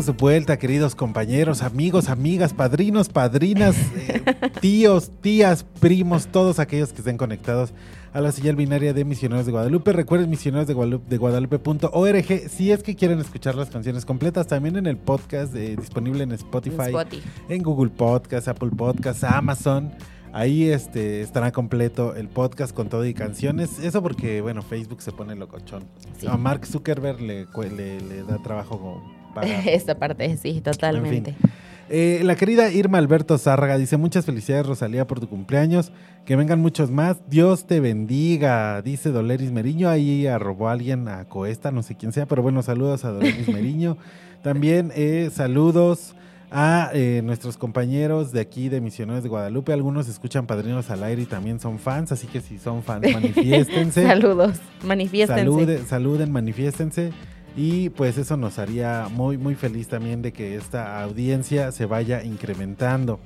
Estamos 0.00 0.16
de 0.16 0.22
vuelta, 0.22 0.58
queridos 0.58 0.94
compañeros, 0.94 1.62
amigos, 1.62 2.08
amigas, 2.08 2.54
padrinos, 2.54 3.10
padrinas, 3.10 3.76
eh, 3.96 4.22
tíos, 4.60 5.10
tías, 5.20 5.64
primos, 5.78 6.28
todos 6.28 6.58
aquellos 6.58 6.92
que 6.92 6.98
estén 6.98 7.18
conectados 7.18 7.74
a 8.14 8.22
la 8.22 8.32
señal 8.32 8.56
binaria 8.56 8.94
de 8.94 9.04
Misioneros 9.04 9.44
de 9.44 9.52
Guadalupe. 9.52 9.92
Recuerden 9.92 10.30
misioneros 10.30 10.66
de 10.66 10.72
Guadalupe, 10.72 11.06
de 11.10 11.18
Guadalupe.org 11.18 12.48
si 12.48 12.72
es 12.72 12.82
que 12.82 12.96
quieren 12.96 13.18
escuchar 13.18 13.56
las 13.56 13.68
canciones 13.68 14.06
completas, 14.06 14.46
también 14.46 14.76
en 14.76 14.86
el 14.86 14.96
podcast 14.96 15.54
eh, 15.54 15.76
disponible 15.76 16.24
en 16.24 16.32
Spotify, 16.32 16.88
Spotify. 16.88 17.22
en 17.50 17.62
Google 17.62 17.90
Podcast, 17.90 18.48
Apple 18.48 18.70
Podcast, 18.74 19.24
Amazon. 19.24 19.92
Ahí 20.32 20.70
este, 20.70 21.20
estará 21.20 21.52
completo 21.52 22.14
el 22.14 22.28
podcast 22.28 22.74
con 22.74 22.88
todo 22.88 23.04
y 23.04 23.12
canciones. 23.12 23.78
Eso 23.80 24.02
porque, 24.02 24.40
bueno, 24.40 24.62
Facebook 24.62 25.02
se 25.02 25.12
pone 25.12 25.34
locochón. 25.34 25.84
Sí. 26.18 26.26
A 26.26 26.38
Mark 26.38 26.64
Zuckerberg 26.66 27.20
le, 27.20 27.46
le, 27.76 28.00
le 28.00 28.22
da 28.22 28.38
trabajo 28.38 29.02
pagar. 29.34 29.62
Esta 29.68 29.98
parte, 29.98 30.36
sí, 30.36 30.60
totalmente. 30.60 31.34
Eh, 31.92 32.20
la 32.22 32.36
querida 32.36 32.70
Irma 32.70 32.98
Alberto 32.98 33.36
Zárraga 33.36 33.76
dice: 33.76 33.96
Muchas 33.96 34.24
felicidades, 34.24 34.64
Rosalía, 34.66 35.06
por 35.06 35.18
tu 35.20 35.28
cumpleaños. 35.28 35.90
Que 36.24 36.36
vengan 36.36 36.60
muchos 36.60 36.90
más. 36.90 37.16
Dios 37.28 37.66
te 37.66 37.80
bendiga. 37.80 38.80
Dice 38.82 39.10
Doleris 39.10 39.50
Meriño. 39.50 39.88
Ahí 39.88 40.26
arrobó 40.28 40.68
a 40.68 40.72
alguien 40.72 41.08
a 41.08 41.24
Coesta, 41.24 41.72
no 41.72 41.82
sé 41.82 41.96
quién 41.96 42.12
sea, 42.12 42.26
pero 42.26 42.42
bueno, 42.42 42.62
saludos 42.62 43.04
a 43.04 43.10
Doleris 43.10 43.48
Meriño. 43.52 43.96
También 44.42 44.92
eh, 44.94 45.30
saludos 45.34 46.14
a 46.52 46.90
eh, 46.94 47.22
nuestros 47.24 47.56
compañeros 47.56 48.32
de 48.32 48.40
aquí 48.40 48.68
de 48.68 48.80
Misioneros 48.80 49.22
de 49.22 49.28
Guadalupe. 49.28 49.72
Algunos 49.72 50.08
escuchan 50.08 50.46
Padrinos 50.46 50.90
al 50.90 51.02
aire 51.02 51.22
y 51.22 51.26
también 51.26 51.58
son 51.60 51.78
fans, 51.78 52.12
así 52.12 52.26
que 52.26 52.40
si 52.40 52.58
son 52.58 52.82
fans, 52.82 53.06
manifiéstense. 53.12 54.04
Saludos, 54.06 54.58
manifiéstense. 54.84 55.40
Salude- 55.42 55.84
saluden, 55.86 56.30
manifiéstense. 56.32 57.12
Y 57.56 57.90
pues 57.90 58.16
eso 58.16 58.36
nos 58.36 58.58
haría 58.58 59.08
muy, 59.10 59.36
muy 59.36 59.54
feliz 59.54 59.88
también 59.88 60.22
de 60.22 60.32
que 60.32 60.54
esta 60.56 61.02
audiencia 61.02 61.72
se 61.72 61.84
vaya 61.86 62.22
incrementando. 62.24 63.18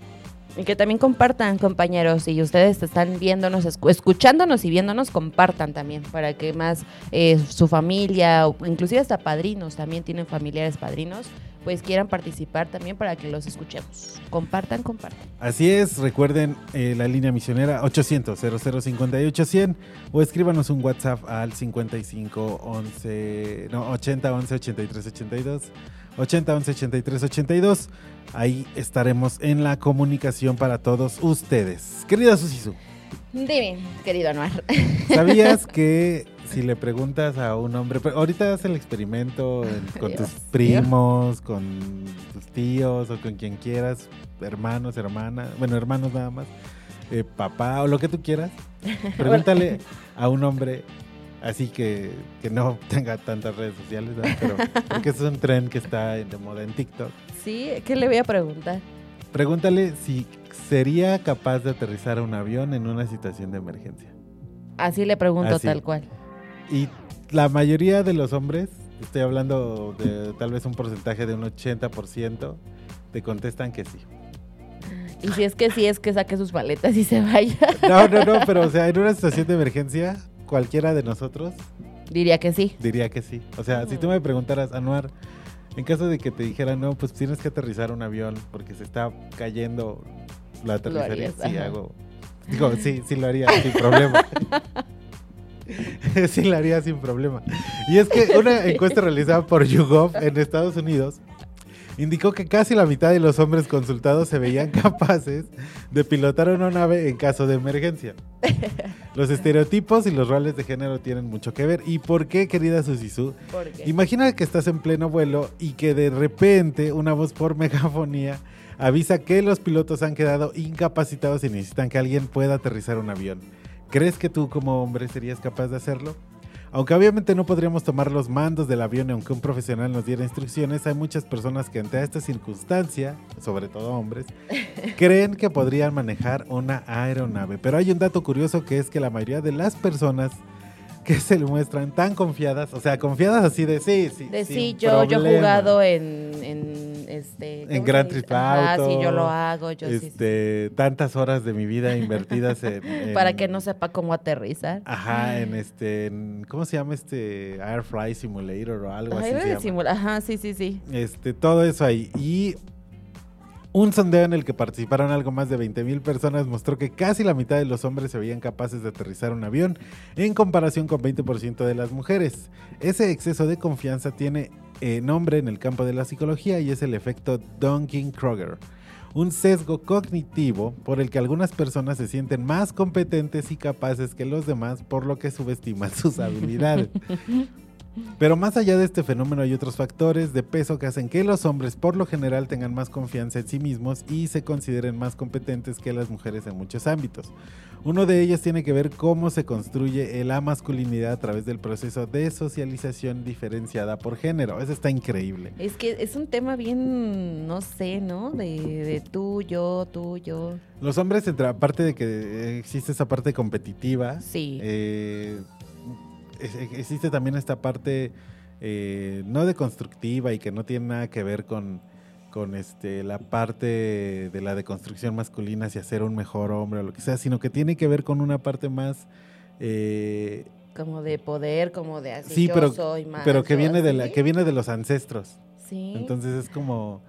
Y 0.57 0.62
que 0.62 0.77
también 0.77 0.99
compartan, 0.99 1.59
compañeros. 1.59 2.22
Si 2.22 2.41
ustedes 2.41 2.81
están 2.83 3.18
viéndonos, 3.18 3.64
escu- 3.66 3.91
escuchándonos 3.91 4.64
y 4.64 4.70
viéndonos, 4.70 5.11
compartan 5.11 5.72
también 5.72 6.03
para 6.05 6.35
que 6.35 6.53
más 6.53 6.85
eh, 7.11 7.41
su 7.49 7.66
familia, 7.66 8.47
inclusive 8.64 9.01
hasta 9.01 9.18
padrinos, 9.18 9.75
también 9.75 10.05
tienen 10.05 10.27
familiares 10.27 10.77
padrinos, 10.77 11.27
pues 11.65 11.83
quieran 11.83 12.09
participar 12.09 12.69
también 12.69 12.97
para 12.97 13.17
que 13.17 13.31
los 13.31 13.47
escuchemos. 13.47 14.21
Compartan, 14.31 14.83
compartan. 14.83 15.19
Así 15.41 15.71
es, 15.71 15.99
recuerden 15.99 16.57
eh, 16.75 16.95
la 16.97 17.09
línea 17.09 17.33
misionera 17.33 17.83
800 17.83 18.39
0058 18.39 19.45
100 19.45 19.77
o 20.12 20.23
escríbanos 20.23 20.71
un 20.71 20.85
WhatsApp 20.85 21.25
al 21.29 21.53
55 21.53 22.61
11 22.62 23.69
no 23.73 23.91
80 23.91 24.33
11 24.33 24.55
83 24.55 25.07
82 25.07 25.62
80 26.17 26.55
11 26.55 26.71
83 26.71 27.23
82. 27.23 27.89
Ahí 28.33 28.67
estaremos 28.77 29.39
en 29.41 29.65
la 29.65 29.79
comunicación 29.79 30.57
para 30.57 30.79
todos 30.79 31.19
ustedes. 31.23 32.05
Querida 32.09 32.37
Susisu, 32.37 32.75
Dime, 33.33 33.79
querido 34.05 34.31
Anuar. 34.31 34.65
¿sabías 35.09 35.67
que 35.73 36.27
si 36.47 36.62
le 36.62 36.76
preguntas 36.76 37.38
a 37.38 37.57
un 37.57 37.74
hombre, 37.76 38.01
pero 38.01 38.18
ahorita 38.18 38.55
haz 38.55 38.64
el 38.64 38.76
experimento 38.76 39.64
en- 39.68 40.01
con 40.01 40.14
tus 40.14 40.28
primos, 40.51 41.40
con 41.40 41.62
tus 42.32 42.47
tíos 42.47 43.11
o 43.11 43.20
con 43.20 43.34
quien 43.34 43.57
quieras, 43.57 44.09
hermanos, 44.40 44.97
hermanas, 44.97 45.49
bueno, 45.59 45.76
hermanos 45.76 46.12
nada 46.12 46.30
más, 46.30 46.47
eh, 47.11 47.24
papá 47.24 47.82
o 47.82 47.86
lo 47.86 47.99
que 47.99 48.09
tú 48.09 48.22
quieras, 48.22 48.51
pregúntale 49.16 49.78
a 50.16 50.28
un 50.28 50.42
hombre 50.45 50.84
así 51.42 51.68
que, 51.68 52.11
que 52.40 52.51
no 52.51 52.78
tenga 52.88 53.16
tantas 53.18 53.55
redes 53.57 53.74
sociales, 53.76 54.16
¿verdad? 54.16 54.36
pero 54.40 54.57
porque 54.88 55.11
es 55.11 55.20
un 55.20 55.36
tren 55.38 55.68
que 55.68 55.78
está 55.78 56.12
de 56.14 56.36
moda 56.38 56.62
en 56.62 56.72
TikTok. 56.72 57.11
Sí, 57.42 57.70
¿qué 57.84 57.97
le 57.97 58.07
voy 58.09 58.16
a 58.16 58.24
preguntar? 58.24 58.80
Pregúntale 59.32 59.95
si 60.05 60.26
sería 60.68 61.18
capaz 61.22 61.59
de 61.59 61.70
aterrizar 61.70 62.20
un 62.20 62.32
avión 62.34 62.72
en 62.72 62.86
una 62.86 63.07
situación 63.07 63.51
de 63.51 63.59
emergencia. 63.59 64.11
Así 64.78 65.05
le 65.05 65.16
pregunto 65.16 65.57
Así. 65.57 65.66
tal 65.66 65.82
cual. 65.82 66.03
Y 66.71 66.89
la 67.31 67.49
mayoría 67.49 68.03
de 68.03 68.12
los 68.15 68.33
hombres, 68.33 68.69
estoy 69.01 69.23
hablando 69.23 69.95
de 69.99 70.33
tal 70.39 70.53
vez 70.53 70.65
un 70.67 70.75
porcentaje 70.75 71.27
de 71.27 71.35
un 71.35 71.43
80%, 71.43 72.55
te 73.12 73.23
contestan 73.23 73.73
que 73.73 73.85
sí. 73.85 73.99
Y 75.23 75.29
si 75.29 75.45
es 75.45 75.55
que 75.55 75.71
sí, 75.71 75.87
es 75.87 76.01
que 76.01 76.12
saque 76.12 76.37
sus 76.37 76.53
maletas 76.53 76.97
y 76.97 77.05
se 77.05 77.21
vaya. 77.21 77.57
No, 77.89 78.09
no, 78.09 78.25
no, 78.25 78.41
pero 78.47 78.62
o 78.62 78.71
sea, 78.71 78.89
en 78.89 78.99
una 78.99 79.15
situación 79.15 79.47
de 79.47 79.55
emergencia, 79.55 80.17
cualquiera 80.47 80.93
de 80.95 81.03
nosotros 81.03 81.55
Diría 82.11 82.39
que 82.39 82.53
sí. 82.53 82.77
diría 82.81 83.09
que 83.09 83.23
sí. 83.23 83.41
O 83.57 83.65
sea, 83.65 83.87
si 83.87 83.97
tú 83.97 84.09
me 84.09 84.21
preguntaras, 84.21 84.73
Anuar, 84.73 85.11
en 85.77 85.85
caso 85.85 86.07
de 86.07 86.19
que 86.19 86.31
te 86.31 86.43
dijera, 86.43 86.77
no, 86.77 86.93
pues 86.93 87.12
tienes 87.15 87.39
que 87.39 87.49
aterrizar 87.49 87.91
un 87.91 88.03
avión 88.03 88.35
porque 88.53 88.75
se 88.75 88.85
está 88.85 89.11
cayendo, 89.39 90.05
¿lo 90.65 90.75
aterrizaría? 90.75 91.12
harías, 91.31 91.35
Sí, 91.43 91.57
ajá. 91.57 91.65
hago. 91.67 91.93
Digo, 92.49 92.73
sí, 92.79 93.03
sí 93.09 93.17
lo 93.17 93.27
haría 93.27 93.49
sin 93.62 93.73
problema. 93.73 94.23
sí 96.29 96.43
lo 96.43 96.57
haría 96.57 96.81
sin 96.83 96.99
problema. 96.99 97.43
Y 97.89 97.99
es 97.99 98.09
que 98.09 98.37
una 98.39 98.65
encuesta 98.67 99.01
realizada 99.01 99.47
por 99.47 99.65
YouGov 99.65 100.17
en 100.17 100.37
Estados 100.39 100.77
Unidos 100.77 101.17
indicó 101.97 102.33
que 102.33 102.47
casi 102.47 102.75
la 102.75 102.87
mitad 102.87 103.11
de 103.11 103.21
los 103.21 103.39
hombres 103.39 103.69
consultados 103.69 104.29
se 104.29 104.39
veían 104.39 104.71
capaces 104.83 105.45
de 105.91 106.05
pilotar 106.05 106.49
una 106.49 106.71
nave 106.71 107.09
en 107.09 107.17
caso 107.17 107.47
de 107.47 107.55
emergencia. 107.55 108.15
Los 109.15 109.31
estereotipos 109.31 110.07
y 110.07 110.11
los 110.11 110.29
roles 110.29 110.57
de 110.57 110.65
género 110.65 110.99
tienen 110.99 111.27
mucho 111.27 111.55
que 111.55 111.67
ver. 111.67 111.83
¿Y 111.87 111.99
por 111.99 112.27
qué, 112.27 112.49
querida 112.49 112.83
Susisu? 112.83 113.35
Imagina 113.87 114.35
que 114.35 114.45
estás 114.45 114.67
en 114.67 114.81
pleno 114.81 115.09
vuelo 115.09 115.51
y 115.59 115.73
que 115.73 115.95
de 115.95 116.11
repente 116.11 116.93
una 116.93 117.12
voz 117.12 117.33
por 117.33 117.57
megafonía 117.57 118.39
avisa 118.77 119.19
que 119.19 119.41
los 119.41 119.61
pilotos 119.61 120.03
han 120.03 120.15
quedado 120.15 120.53
incapacitados 120.55 121.45
y 121.45 121.49
necesitan 121.49 121.89
que 121.89 121.99
alguien 121.99 122.27
pueda 122.27 122.55
aterrizar 122.55 122.99
un 122.99 123.09
avión. 123.09 123.41
¿Crees 123.91 124.18
que 124.18 124.28
tú 124.28 124.49
como 124.49 124.82
hombre 124.82 125.09
serías 125.09 125.41
capaz 125.41 125.68
de 125.68 125.76
hacerlo? 125.76 126.16
Aunque 126.74 126.93
obviamente 126.93 127.37
no 127.37 127.47
podríamos 127.47 127.85
tomar 127.85 128.11
los 128.11 128.28
mandos 128.28 128.66
del 128.66 128.82
avión 128.82 129.09
aunque 129.12 129.32
un 129.32 129.41
profesional 129.41 129.93
nos 129.93 130.07
diera 130.07 130.24
instrucciones, 130.24 130.85
hay 130.89 130.95
muchas 130.95 131.24
personas 131.24 131.70
que 131.70 131.78
ante 131.78 132.03
esta 132.03 132.20
circunstancia, 132.20 133.14
sobre 133.41 133.68
todo 133.68 133.93
hombres, 133.93 134.26
creen 134.99 135.37
que 135.37 135.51
podrían 135.51 135.95
manejar 135.95 136.45
una 136.49 136.82
aeronave. 136.89 137.59
Pero 137.59 137.76
hay 137.76 137.93
un 137.93 138.01
dato 138.01 138.24
curioso 138.24 138.64
que 138.64 138.78
es 138.78 138.91
que 138.91 138.99
la 138.99 139.11
mayoría 139.11 139.41
de 139.41 139.53
las 139.53 139.76
personas 139.76 140.32
que 141.07 141.15
se 141.21 141.39
le 141.39 141.45
muestran 141.47 141.93
tan 141.93 142.15
confiadas, 142.15 142.73
o 142.75 142.81
sea, 142.81 142.99
confiadas 142.99 143.45
así 143.45 143.65
de 143.65 143.81
sí, 143.81 144.11
sí. 144.17 144.25
de 144.27 144.45
sí, 144.45 144.75
yo, 144.79 145.05
yo 145.05 145.25
he 145.25 145.37
jugado 145.37 145.83
en, 145.83 146.33
en 146.43 147.05
este. 147.09 147.67
¿cómo 147.69 147.75
se 147.75 147.81
Grand 147.93 148.09
dice? 148.09 148.21
Theft 148.23 148.33
Ajá, 148.33 148.73
Auto, 148.75 148.89
sí, 148.89 148.99
yo 149.03 149.13
lo 149.13 149.29
hago, 149.29 149.73
yo 149.73 149.89
sí, 149.89 149.99
sí. 150.01 150.07
este, 150.07 150.71
tantas 150.75 151.17
horas 151.17 151.45
de 151.45 151.53
mi 151.53 151.67
vida 151.67 151.97
invertidas 151.97 152.63
en, 152.65 152.85
en- 152.87 153.15
Para 153.15 153.35
que 153.35 153.47
no 153.49 153.61
sepa 153.61 153.91
cómo 153.91 154.13
aterrizar. 154.13 154.83
Ajá, 154.85 155.39
en 155.41 155.55
este, 155.55 156.07
en- 156.07 156.45
¿cómo 156.49 156.65
se 156.65 156.77
llama 156.77 156.95
este 156.95 157.59
Airfly 157.63 158.15
Simulator 158.15 158.85
o 158.87 158.93
algo 158.93 159.19
Ay, 159.19 159.33
así? 159.33 159.61
se 159.61 159.69
llama? 159.69 159.83
Ajá, 159.91 160.21
sí, 160.21 160.39
sí, 160.39 160.55
sí. 160.55 160.81
Este, 160.91 161.33
todo 161.35 161.65
eso 161.65 161.85
ahí. 161.85 162.11
Y 162.19 162.57
un 163.75 163.93
sondeo 163.93 164.25
en 164.25 164.33
el 164.33 164.45
que 164.45 164.55
participaron 164.55 165.11
algo 165.11 165.33
más 165.33 165.49
de 165.49 165.57
20 165.57 165.83
mil 165.83 166.01
personas 166.01 166.47
mostró 166.47 166.79
que 166.79 166.91
casi 166.91 167.25
la 167.25 167.35
mitad 167.35 167.57
de 167.57 167.64
los 167.64 167.85
hombres 167.85 168.12
se 168.12 168.18
veían 168.20 168.39
capaces 168.39 168.85
de 168.85 168.91
aterrizar 168.91 169.33
un 169.33 169.43
avión 169.43 169.77
en 170.14 170.33
comparación 170.33 170.87
con 170.87 171.03
20% 171.03 171.57
de 171.57 171.75
las 171.75 171.91
mujeres. 171.91 172.51
Ese 172.79 173.11
exceso 173.11 173.49
de 173.49 173.57
confianza 173.57 174.12
tiene 174.12 174.53
eh, 174.81 175.01
nombre 175.01 175.39
en 175.39 175.49
el 175.49 175.59
campo 175.59 175.85
de 175.85 175.93
la 175.93 176.05
psicología 176.05 176.61
y 176.61 176.70
es 176.70 176.83
el 176.83 176.95
efecto 176.95 177.41
Dunking-Kruger. 177.59 178.59
Un 179.12 179.33
sesgo 179.33 179.83
cognitivo 179.83 180.72
por 180.85 181.01
el 181.01 181.11
que 181.11 181.18
algunas 181.18 181.51
personas 181.51 181.99
se 181.99 182.07
sienten 182.07 182.47
más 182.47 182.72
competentes 182.72 183.51
y 183.51 183.57
capaces 183.57 184.14
que 184.14 184.25
los 184.25 184.47
demás, 184.47 184.85
por 184.85 185.05
lo 185.05 185.18
que 185.18 185.33
subestiman 185.33 185.91
sus 185.91 186.18
habilidades. 186.20 186.91
Pero 188.18 188.36
más 188.36 188.57
allá 188.57 188.76
de 188.76 188.84
este 188.84 189.03
fenómeno 189.03 189.42
hay 189.42 189.53
otros 189.55 189.76
factores 189.76 190.32
de 190.32 190.42
peso 190.42 190.78
que 190.78 190.86
hacen 190.86 191.09
que 191.09 191.24
los 191.24 191.45
hombres 191.45 191.76
por 191.76 191.97
lo 191.97 192.07
general 192.07 192.49
tengan 192.49 192.74
más 192.74 192.88
confianza 192.88 193.38
en 193.38 193.49
sí 193.49 193.59
mismos 193.59 194.05
y 194.11 194.26
se 194.28 194.42
consideren 194.45 194.99
más 194.99 195.16
competentes 195.16 195.78
que 195.78 195.92
las 195.92 196.11
mujeres 196.11 196.47
en 196.47 196.57
muchos 196.57 196.86
ámbitos. 196.86 197.30
Uno 197.86 198.07
de 198.07 198.22
ellos 198.22 198.40
tiene 198.40 198.64
que 198.64 198.72
ver 198.72 198.88
cómo 198.88 199.28
se 199.28 199.45
construye 199.45 200.24
la 200.24 200.40
masculinidad 200.40 201.12
a 201.12 201.18
través 201.18 201.45
del 201.45 201.59
proceso 201.59 202.07
de 202.07 202.30
socialización 202.30 203.24
diferenciada 203.24 203.99
por 203.99 204.16
género. 204.16 204.59
Eso 204.62 204.72
está 204.72 204.88
increíble. 204.88 205.53
Es 205.59 205.76
que 205.76 205.95
es 206.01 206.16
un 206.16 206.26
tema 206.26 206.57
bien, 206.57 207.47
no 207.47 207.61
sé, 207.61 208.01
¿no? 208.01 208.30
De, 208.30 208.47
de 208.86 209.03
tú, 209.03 209.42
yo, 209.42 209.86
tú, 209.92 210.16
yo. 210.16 210.55
Los 210.80 210.97
hombres, 210.97 211.28
entre, 211.28 211.47
aparte 211.47 211.82
de 211.82 211.95
que 211.95 212.59
existe 212.59 212.92
esa 212.92 213.07
parte 213.07 213.34
competitiva, 213.34 214.18
Sí. 214.22 214.59
eh, 214.62 215.40
existe 216.72 217.11
también 217.11 217.36
esta 217.36 217.61
parte 217.61 218.12
eh, 218.61 219.22
no 219.26 219.45
deconstructiva 219.47 220.32
y 220.32 220.38
que 220.38 220.53
no 220.53 220.64
tiene 220.64 220.86
nada 220.86 221.09
que 221.09 221.22
ver 221.22 221.45
con, 221.45 221.80
con 222.30 222.55
este, 222.55 223.03
la 223.05 223.18
parte 223.18 224.30
de 224.32 224.40
la 224.42 224.55
deconstrucción 224.55 225.14
masculina 225.14 225.66
hacia 225.66 225.82
ser 225.82 226.03
un 226.03 226.14
mejor 226.14 226.51
hombre 226.53 226.80
o 226.80 226.82
lo 226.82 226.92
que 226.92 227.01
sea, 227.01 227.16
sino 227.16 227.38
que 227.38 227.51
tiene 227.51 227.76
que 227.76 227.88
ver 227.88 228.05
con 228.05 228.20
una 228.20 228.38
parte 228.38 228.68
más... 228.68 229.07
eh, 229.61 230.45
Como 230.76 231.03
de 231.03 231.18
poder, 231.18 231.72
como 231.72 232.01
de 232.01 232.12
así. 232.14 232.34
sí, 232.34 232.49
yo 232.49 232.55
pero, 232.55 232.72
soy 232.72 233.07
más. 233.07 233.22
pero 233.24 233.42
que 233.45 233.57
viene, 233.57 233.82
de 233.82 233.92
la, 233.92 234.11
que 234.11 234.22
viene 234.22 234.45
de 234.45 234.53
los 234.53 234.68
ancestros. 234.68 235.38
Sí. 235.68 235.95
Entonces 235.97 236.45
es 236.45 236.51
como, 236.51 237.01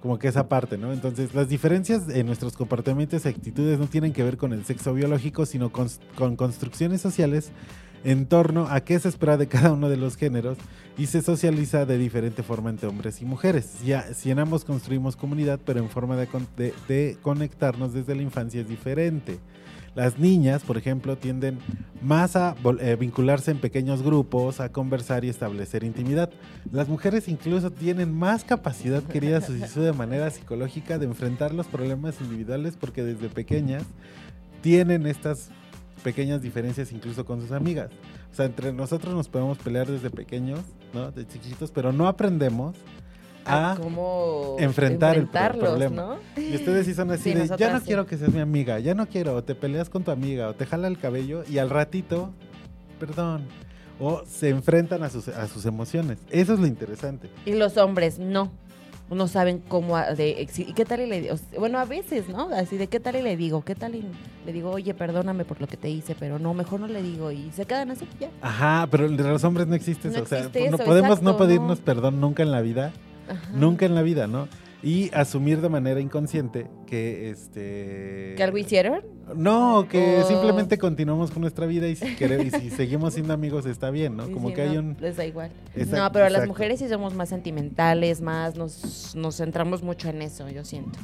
como 0.00 0.18
que 0.18 0.28
esa 0.28 0.48
parte, 0.48 0.76
¿no? 0.78 0.92
Entonces 0.92 1.34
las 1.34 1.48
diferencias 1.48 2.08
en 2.08 2.26
nuestros 2.26 2.56
comportamientos 2.56 3.24
y 3.24 3.28
actitudes 3.28 3.78
no 3.78 3.86
tienen 3.86 4.12
que 4.12 4.22
ver 4.24 4.36
con 4.36 4.52
el 4.52 4.64
sexo 4.64 4.92
biológico, 4.94 5.46
sino 5.46 5.70
con, 5.70 5.88
con 6.16 6.34
construcciones 6.36 7.00
sociales 7.00 7.52
en 8.04 8.26
torno 8.26 8.66
a 8.68 8.80
qué 8.80 8.98
se 8.98 9.08
espera 9.08 9.36
de 9.36 9.46
cada 9.46 9.72
uno 9.72 9.88
de 9.88 9.96
los 9.96 10.16
géneros 10.16 10.58
y 10.98 11.06
se 11.06 11.22
socializa 11.22 11.86
de 11.86 11.98
diferente 11.98 12.42
forma 12.42 12.68
entre 12.70 12.88
hombres 12.88 13.22
y 13.22 13.24
mujeres. 13.24 13.76
Ya, 13.84 14.02
si 14.14 14.30
en 14.30 14.38
ambos 14.38 14.64
construimos 14.64 15.16
comunidad, 15.16 15.60
pero 15.64 15.80
en 15.80 15.88
forma 15.88 16.16
de, 16.16 16.26
con- 16.26 16.46
de- 16.56 16.74
de 16.88 17.16
conectarnos 17.22 17.92
desde 17.94 18.14
la 18.14 18.22
infancia 18.22 18.60
es 18.60 18.68
diferente. 18.68 19.38
Las 19.94 20.18
niñas, 20.18 20.62
por 20.62 20.78
ejemplo, 20.78 21.16
tienden 21.18 21.58
más 22.00 22.34
a 22.34 22.56
eh, 22.80 22.96
vincularse 22.98 23.50
en 23.50 23.58
pequeños 23.58 24.02
grupos, 24.02 24.58
a 24.58 24.70
conversar 24.72 25.22
y 25.24 25.28
establecer 25.28 25.84
intimidad. 25.84 26.30
Las 26.72 26.88
mujeres 26.88 27.28
incluso 27.28 27.70
tienen 27.70 28.10
más 28.10 28.42
capacidad, 28.42 29.02
querida 29.02 29.42
Susisu, 29.42 29.82
de 29.82 29.92
manera 29.92 30.30
psicológica 30.30 30.98
de 30.98 31.04
enfrentar 31.04 31.52
los 31.52 31.66
problemas 31.66 32.18
individuales 32.22 32.76
porque 32.80 33.02
desde 33.04 33.28
pequeñas 33.28 33.82
tienen 34.62 35.06
estas 35.06 35.50
pequeñas 36.02 36.42
diferencias 36.42 36.92
incluso 36.92 37.24
con 37.24 37.40
sus 37.40 37.52
amigas. 37.52 37.90
O 38.32 38.34
sea, 38.34 38.46
entre 38.46 38.72
nosotros 38.72 39.14
nos 39.14 39.28
podemos 39.28 39.58
pelear 39.58 39.86
desde 39.86 40.10
pequeños, 40.10 40.60
¿no? 40.92 41.10
De 41.10 41.26
chiquitos, 41.26 41.70
pero 41.70 41.92
no 41.92 42.08
aprendemos 42.08 42.76
a... 43.44 43.76
cómo 43.80 44.56
enfrentar 44.58 45.16
el 45.16 45.28
problema. 45.28 46.18
¿no? 46.36 46.42
Y 46.42 46.54
ustedes 46.54 46.86
sí 46.86 46.94
son 46.94 47.10
así 47.10 47.32
Sí, 47.32 47.34
de, 47.34 47.48
ya 47.56 47.72
no 47.72 47.80
sí. 47.80 47.86
quiero 47.86 48.06
que 48.06 48.16
seas 48.16 48.32
mi 48.32 48.40
amiga, 48.40 48.78
ya 48.78 48.94
no 48.94 49.06
quiero, 49.06 49.34
o 49.34 49.44
te 49.44 49.54
peleas 49.54 49.88
con 49.88 50.04
tu 50.04 50.10
amiga, 50.10 50.48
o 50.48 50.54
te 50.54 50.66
jala 50.66 50.88
el 50.88 50.98
cabello, 50.98 51.44
y 51.48 51.58
al 51.58 51.70
ratito, 51.70 52.30
perdón, 52.98 53.46
o 54.00 54.22
se 54.26 54.48
enfrentan 54.48 55.02
a 55.02 55.10
sus, 55.10 55.28
a 55.28 55.46
sus 55.48 55.66
emociones. 55.66 56.18
Eso 56.30 56.54
es 56.54 56.60
lo 56.60 56.66
interesante. 56.66 57.30
Y 57.44 57.52
los 57.52 57.76
hombres 57.76 58.18
no. 58.18 58.50
No 59.14 59.28
saben 59.28 59.62
cómo 59.68 59.96
a- 59.96 60.14
de 60.14 60.48
y 60.56 60.72
qué 60.72 60.84
tal 60.84 61.00
y 61.00 61.06
le 61.06 61.20
digo, 61.20 61.34
bueno, 61.58 61.78
a 61.78 61.84
veces, 61.84 62.28
¿no? 62.28 62.48
Así 62.54 62.76
de 62.76 62.86
qué 62.86 62.98
tal 63.00 63.16
y 63.16 63.22
le 63.22 63.36
digo, 63.36 63.62
qué 63.64 63.74
tal 63.74 63.94
y 63.94 64.04
le 64.46 64.52
digo, 64.52 64.70
"Oye, 64.70 64.94
perdóname 64.94 65.44
por 65.44 65.60
lo 65.60 65.66
que 65.66 65.76
te 65.76 65.88
hice", 65.90 66.14
pero 66.18 66.38
no, 66.38 66.54
mejor 66.54 66.80
no 66.80 66.86
le 66.86 67.02
digo 67.02 67.30
y 67.30 67.50
se 67.52 67.64
quedan 67.66 67.90
así 67.90 68.06
ya. 68.18 68.30
Ajá, 68.40 68.88
pero 68.90 69.06
entre 69.06 69.28
los 69.28 69.44
hombres 69.44 69.66
no 69.66 69.74
existe 69.74 70.08
No 70.08 70.22
o 70.22 70.26
sea, 70.26 70.38
existe 70.38 70.70
no 70.70 70.78
podemos 70.78 71.22
no 71.22 71.36
pedirnos 71.36 71.78
no. 71.80 71.84
perdón 71.84 72.20
nunca 72.20 72.42
en 72.42 72.50
la 72.52 72.60
vida, 72.62 72.92
Ajá. 73.28 73.50
nunca 73.54 73.86
en 73.86 73.94
la 73.94 74.02
vida, 74.02 74.26
¿no? 74.26 74.48
Y 74.82 75.10
asumir 75.14 75.60
de 75.60 75.68
manera 75.68 76.00
inconsciente 76.00 76.66
que 76.86 77.30
este... 77.30 78.34
¿Que 78.36 78.42
algo 78.42 78.58
hicieron? 78.58 79.02
No, 79.36 79.86
que 79.88 80.18
Oh. 80.24 80.26
simplemente 80.28 80.76
continuamos 80.76 81.30
con 81.30 81.42
nuestra 81.42 81.66
vida 81.66 81.86
y 81.88 81.94
si, 81.94 82.16
quere- 82.16 82.42
y 82.44 82.50
si 82.50 82.70
seguimos 82.70 83.14
siendo 83.14 83.32
amigos 83.32 83.64
está 83.66 83.90
bien, 83.90 84.16
¿no? 84.16 84.26
Sí, 84.26 84.32
Como 84.32 84.48
sí, 84.48 84.54
que 84.54 84.62
hay 84.62 84.76
un... 84.78 84.96
Les 85.00 85.16
da 85.16 85.24
igual. 85.24 85.50
No, 85.76 86.10
pero 86.12 86.24
las 86.24 86.32
exacto. 86.32 86.48
mujeres 86.48 86.80
sí 86.80 86.88
somos 86.88 87.14
más 87.14 87.28
sentimentales, 87.28 88.20
más 88.20 88.56
nos, 88.56 89.14
nos 89.14 89.36
centramos 89.36 89.82
mucho 89.84 90.08
en 90.08 90.20
eso, 90.20 90.48
yo 90.50 90.64
siento. 90.64 90.98